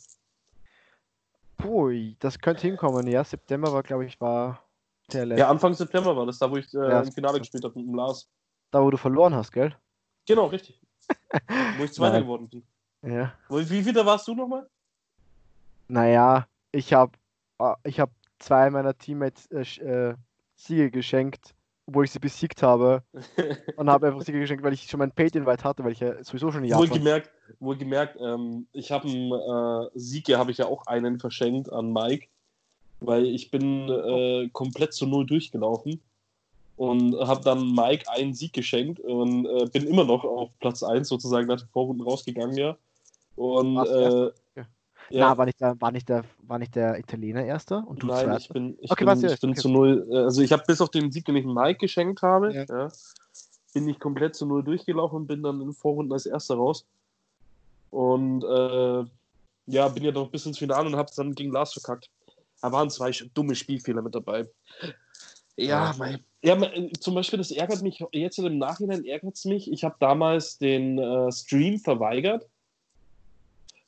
Pui, 1.56 2.16
das 2.18 2.40
könnte 2.40 2.62
hinkommen. 2.62 3.06
Ja, 3.06 3.22
September 3.22 3.72
war, 3.72 3.84
glaube 3.84 4.06
ich, 4.06 4.20
war 4.20 4.64
der 5.12 5.26
letzte. 5.26 5.40
Ja, 5.40 5.50
Anfang 5.50 5.74
September 5.74 6.16
war 6.16 6.26
das, 6.26 6.38
da 6.38 6.50
wo 6.50 6.56
ich 6.56 6.72
äh, 6.74 6.78
ja, 6.78 7.00
im 7.00 7.12
Finale 7.12 7.38
gespielt 7.38 7.64
habe 7.64 7.78
mit 7.78 7.88
dem 7.88 7.94
Lars. 7.94 8.28
Da, 8.70 8.82
wo 8.82 8.90
du 8.90 8.96
verloren 8.96 9.34
hast, 9.34 9.52
gell? 9.52 9.74
Genau, 10.26 10.46
richtig. 10.46 10.80
wo 11.78 11.84
ich 11.84 11.92
Zweiter 11.92 12.22
geworden 12.22 12.48
bin. 12.48 12.64
Ja. 13.02 13.34
Wie, 13.48 13.82
viel 13.82 13.94
warst 13.94 14.26
du 14.26 14.34
nochmal? 14.34 14.68
Naja, 15.88 16.46
ich 16.72 16.92
habe 16.94 17.12
ah, 17.58 17.76
ich 17.84 18.00
hab 18.00 18.10
zwei 18.38 18.70
meiner 18.70 18.96
Teammates 18.96 19.46
äh, 19.50 19.84
äh, 19.84 20.14
Siege 20.54 20.90
geschenkt 20.90 21.54
obwohl 21.86 22.04
ich 22.04 22.10
sie 22.10 22.18
besiegt 22.18 22.62
habe. 22.62 23.02
und 23.76 23.90
habe 23.90 24.08
einfach 24.08 24.22
Siege 24.22 24.40
geschenkt, 24.40 24.64
weil 24.64 24.72
ich 24.72 24.88
schon 24.88 24.98
mein 24.98 25.12
Paint-Invite 25.12 25.64
hatte, 25.64 25.84
weil 25.84 25.92
ich 25.92 26.00
ja 26.00 26.22
sowieso 26.22 26.50
schon 26.50 26.64
Jahr. 26.64 26.80
Wohlgemerkt, 26.80 27.30
wohlgemerkt 27.60 28.16
ähm, 28.20 28.66
ich 28.72 28.90
habe 28.90 29.08
einen 29.08 29.32
äh, 29.32 29.90
Siege, 29.94 30.38
habe 30.38 30.50
ich 30.50 30.58
ja 30.58 30.66
auch 30.66 30.86
einen 30.86 31.18
verschenkt 31.18 31.72
an 31.72 31.92
Mike, 31.92 32.28
weil 33.00 33.26
ich 33.26 33.50
bin 33.50 33.88
äh, 33.88 34.48
komplett 34.52 34.94
zu 34.94 35.06
Null 35.06 35.26
durchgelaufen 35.26 36.00
und 36.76 37.16
habe 37.18 37.42
dann 37.44 37.74
Mike 37.74 38.10
einen 38.10 38.34
Sieg 38.34 38.52
geschenkt 38.52 39.00
und 39.00 39.46
äh, 39.46 39.66
bin 39.66 39.86
immer 39.86 40.04
noch 40.04 40.24
auf 40.24 40.50
Platz 40.58 40.82
1 40.82 41.08
sozusagen 41.08 41.46
nach 41.46 41.60
den 41.60 41.68
Vorrunden 41.68 42.02
rausgegangen, 42.02 42.56
ja. 42.56 42.76
Und 43.36 43.76
äh, 43.76 44.30
ja. 45.10 45.28
Na, 45.28 45.38
war 45.38 45.44
nicht, 45.44 45.60
der, 45.60 45.80
war, 45.80 45.92
nicht 45.92 46.08
der, 46.08 46.24
war 46.42 46.58
nicht 46.58 46.74
der 46.74 46.98
Italiener 46.98 47.44
Erster? 47.44 47.86
Und 47.86 48.02
du 48.02 48.06
Nein, 48.06 48.24
Zweiter? 48.24 48.38
ich 48.38 48.48
bin, 48.48 48.78
ich 48.80 48.90
okay, 48.90 49.04
bin, 49.04 49.24
ich 49.24 49.40
bin 49.40 49.50
okay. 49.50 49.60
zu 49.60 49.68
null. 49.68 50.06
Äh, 50.10 50.16
also 50.18 50.40
ich 50.40 50.50
habe 50.50 50.64
bis 50.66 50.80
auf 50.80 50.88
den 50.88 51.12
Sieg, 51.12 51.26
den 51.26 51.36
ich 51.36 51.44
Mike 51.44 51.78
geschenkt 51.78 52.22
habe, 52.22 52.54
ja. 52.54 52.64
Ja, 52.64 52.88
bin 53.74 53.88
ich 53.88 53.98
komplett 53.98 54.34
zu 54.34 54.46
null 54.46 54.62
durchgelaufen 54.62 55.16
und 55.16 55.26
bin 55.26 55.42
dann 55.42 55.60
in 55.60 55.68
den 55.68 55.74
Vorrunden 55.74 56.12
als 56.12 56.26
Erster 56.26 56.54
raus. 56.54 56.86
Und 57.90 58.44
äh, 58.44 59.04
ja, 59.66 59.88
bin 59.88 60.04
ja 60.04 60.12
noch 60.12 60.30
bis 60.30 60.46
ins 60.46 60.58
Finale 60.58 60.86
und 60.86 60.96
habe 60.96 61.08
es 61.08 61.16
dann 61.16 61.34
gegen 61.34 61.52
Lars 61.52 61.72
verkackt. 61.72 62.08
Da 62.64 62.72
waren 62.72 62.88
zwei 62.88 63.10
dumme 63.34 63.54
Spielfehler 63.54 64.00
mit 64.00 64.14
dabei. 64.14 64.48
Ja, 65.58 65.94
mein, 65.98 66.24
ja, 66.42 66.58
zum 66.98 67.14
Beispiel, 67.14 67.36
das 67.36 67.50
ärgert 67.50 67.82
mich, 67.82 68.02
jetzt 68.12 68.38
im 68.38 68.56
Nachhinein 68.56 69.04
ärgert 69.04 69.34
es 69.34 69.44
mich. 69.44 69.70
Ich 69.70 69.84
habe 69.84 69.96
damals 70.00 70.56
den 70.56 70.98
äh, 70.98 71.30
Stream 71.30 71.78
verweigert 71.78 72.46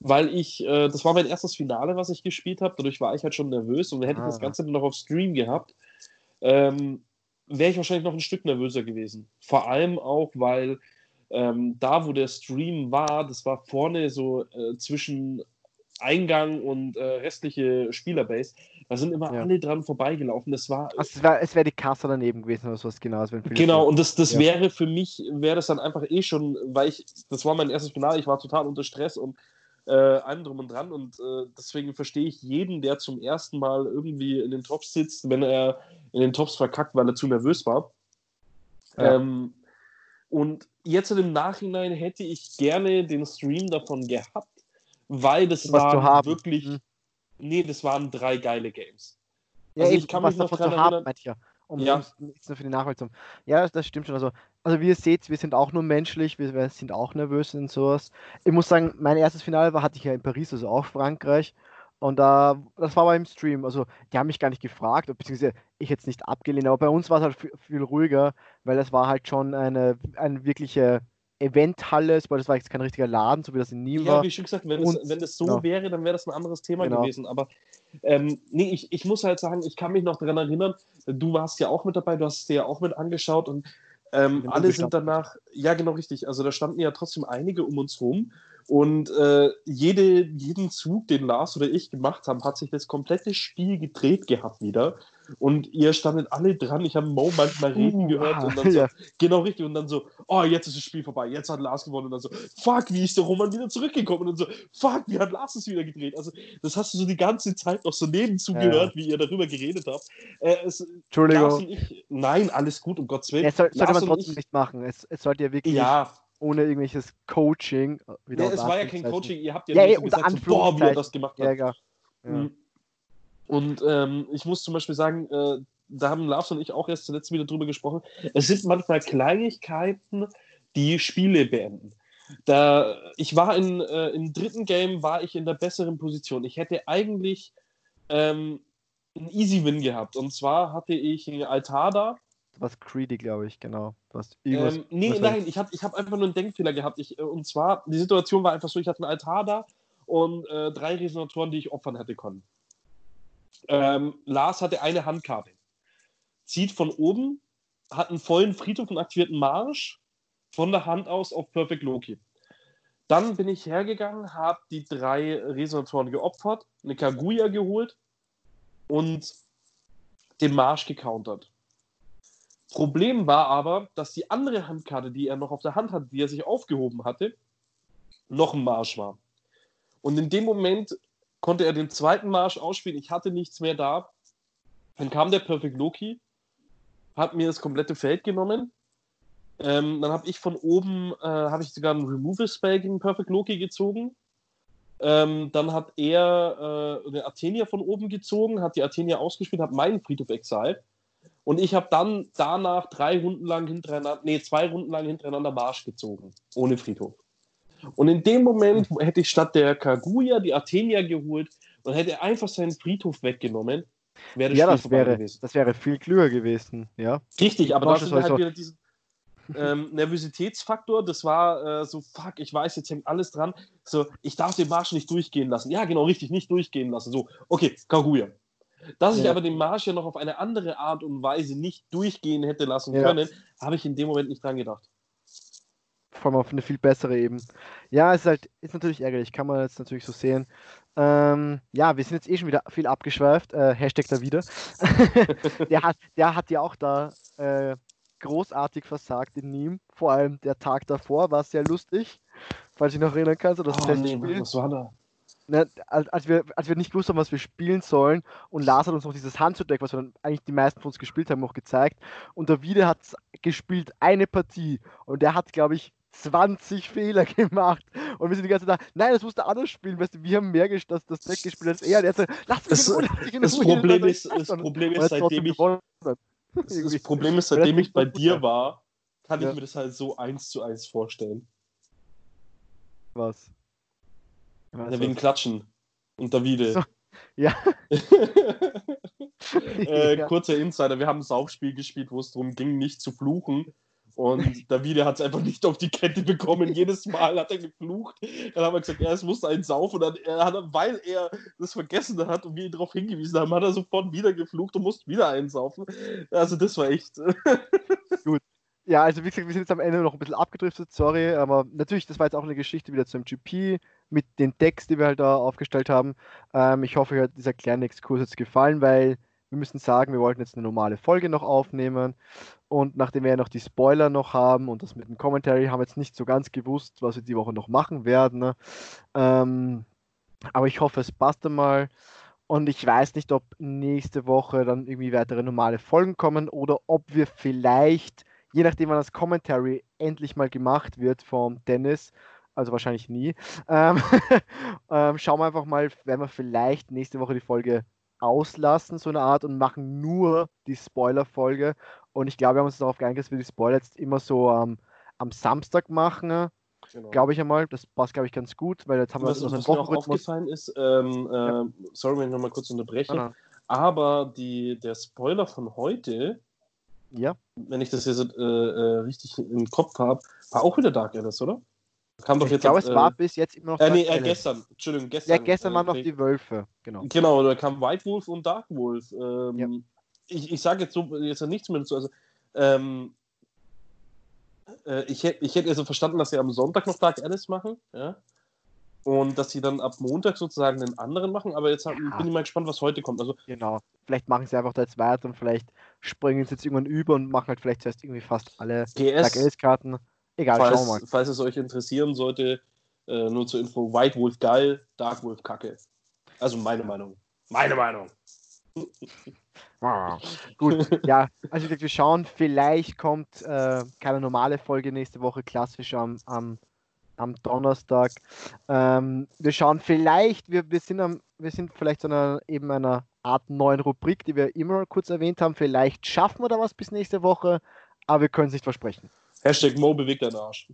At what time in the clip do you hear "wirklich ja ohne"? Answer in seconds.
115.53-116.62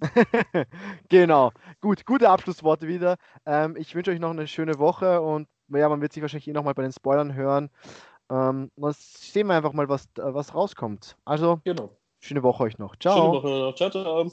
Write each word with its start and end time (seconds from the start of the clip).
genau. 1.08 1.52
Gut, 1.80 2.04
gute 2.06 2.28
Abschlussworte 2.28 2.86
wieder. 2.86 3.16
Ähm, 3.46 3.76
ich 3.76 3.94
wünsche 3.94 4.10
euch 4.10 4.20
noch 4.20 4.30
eine 4.30 4.46
schöne 4.46 4.78
Woche 4.78 5.20
und 5.20 5.48
ja, 5.68 5.88
man 5.88 6.00
wird 6.00 6.12
sich 6.12 6.22
wahrscheinlich 6.22 6.48
eh 6.48 6.52
nochmal 6.52 6.74
bei 6.74 6.82
den 6.82 6.92
Spoilern 6.92 7.34
hören. 7.34 7.70
Ähm, 8.30 8.70
dann 8.76 8.94
sehen 8.96 9.46
wir 9.46 9.54
einfach 9.54 9.72
mal, 9.72 9.88
was, 9.88 10.08
was 10.14 10.54
rauskommt. 10.54 11.16
Also, 11.24 11.60
genau. 11.64 11.90
schöne 12.20 12.42
Woche 12.42 12.64
euch 12.64 12.78
noch. 12.78 12.96
Ciao. 12.96 13.16
Schöne 13.16 13.32
Woche 13.32 13.48
noch. 13.48 13.74
Ciao, 13.74 13.90
ciao. 13.90 14.32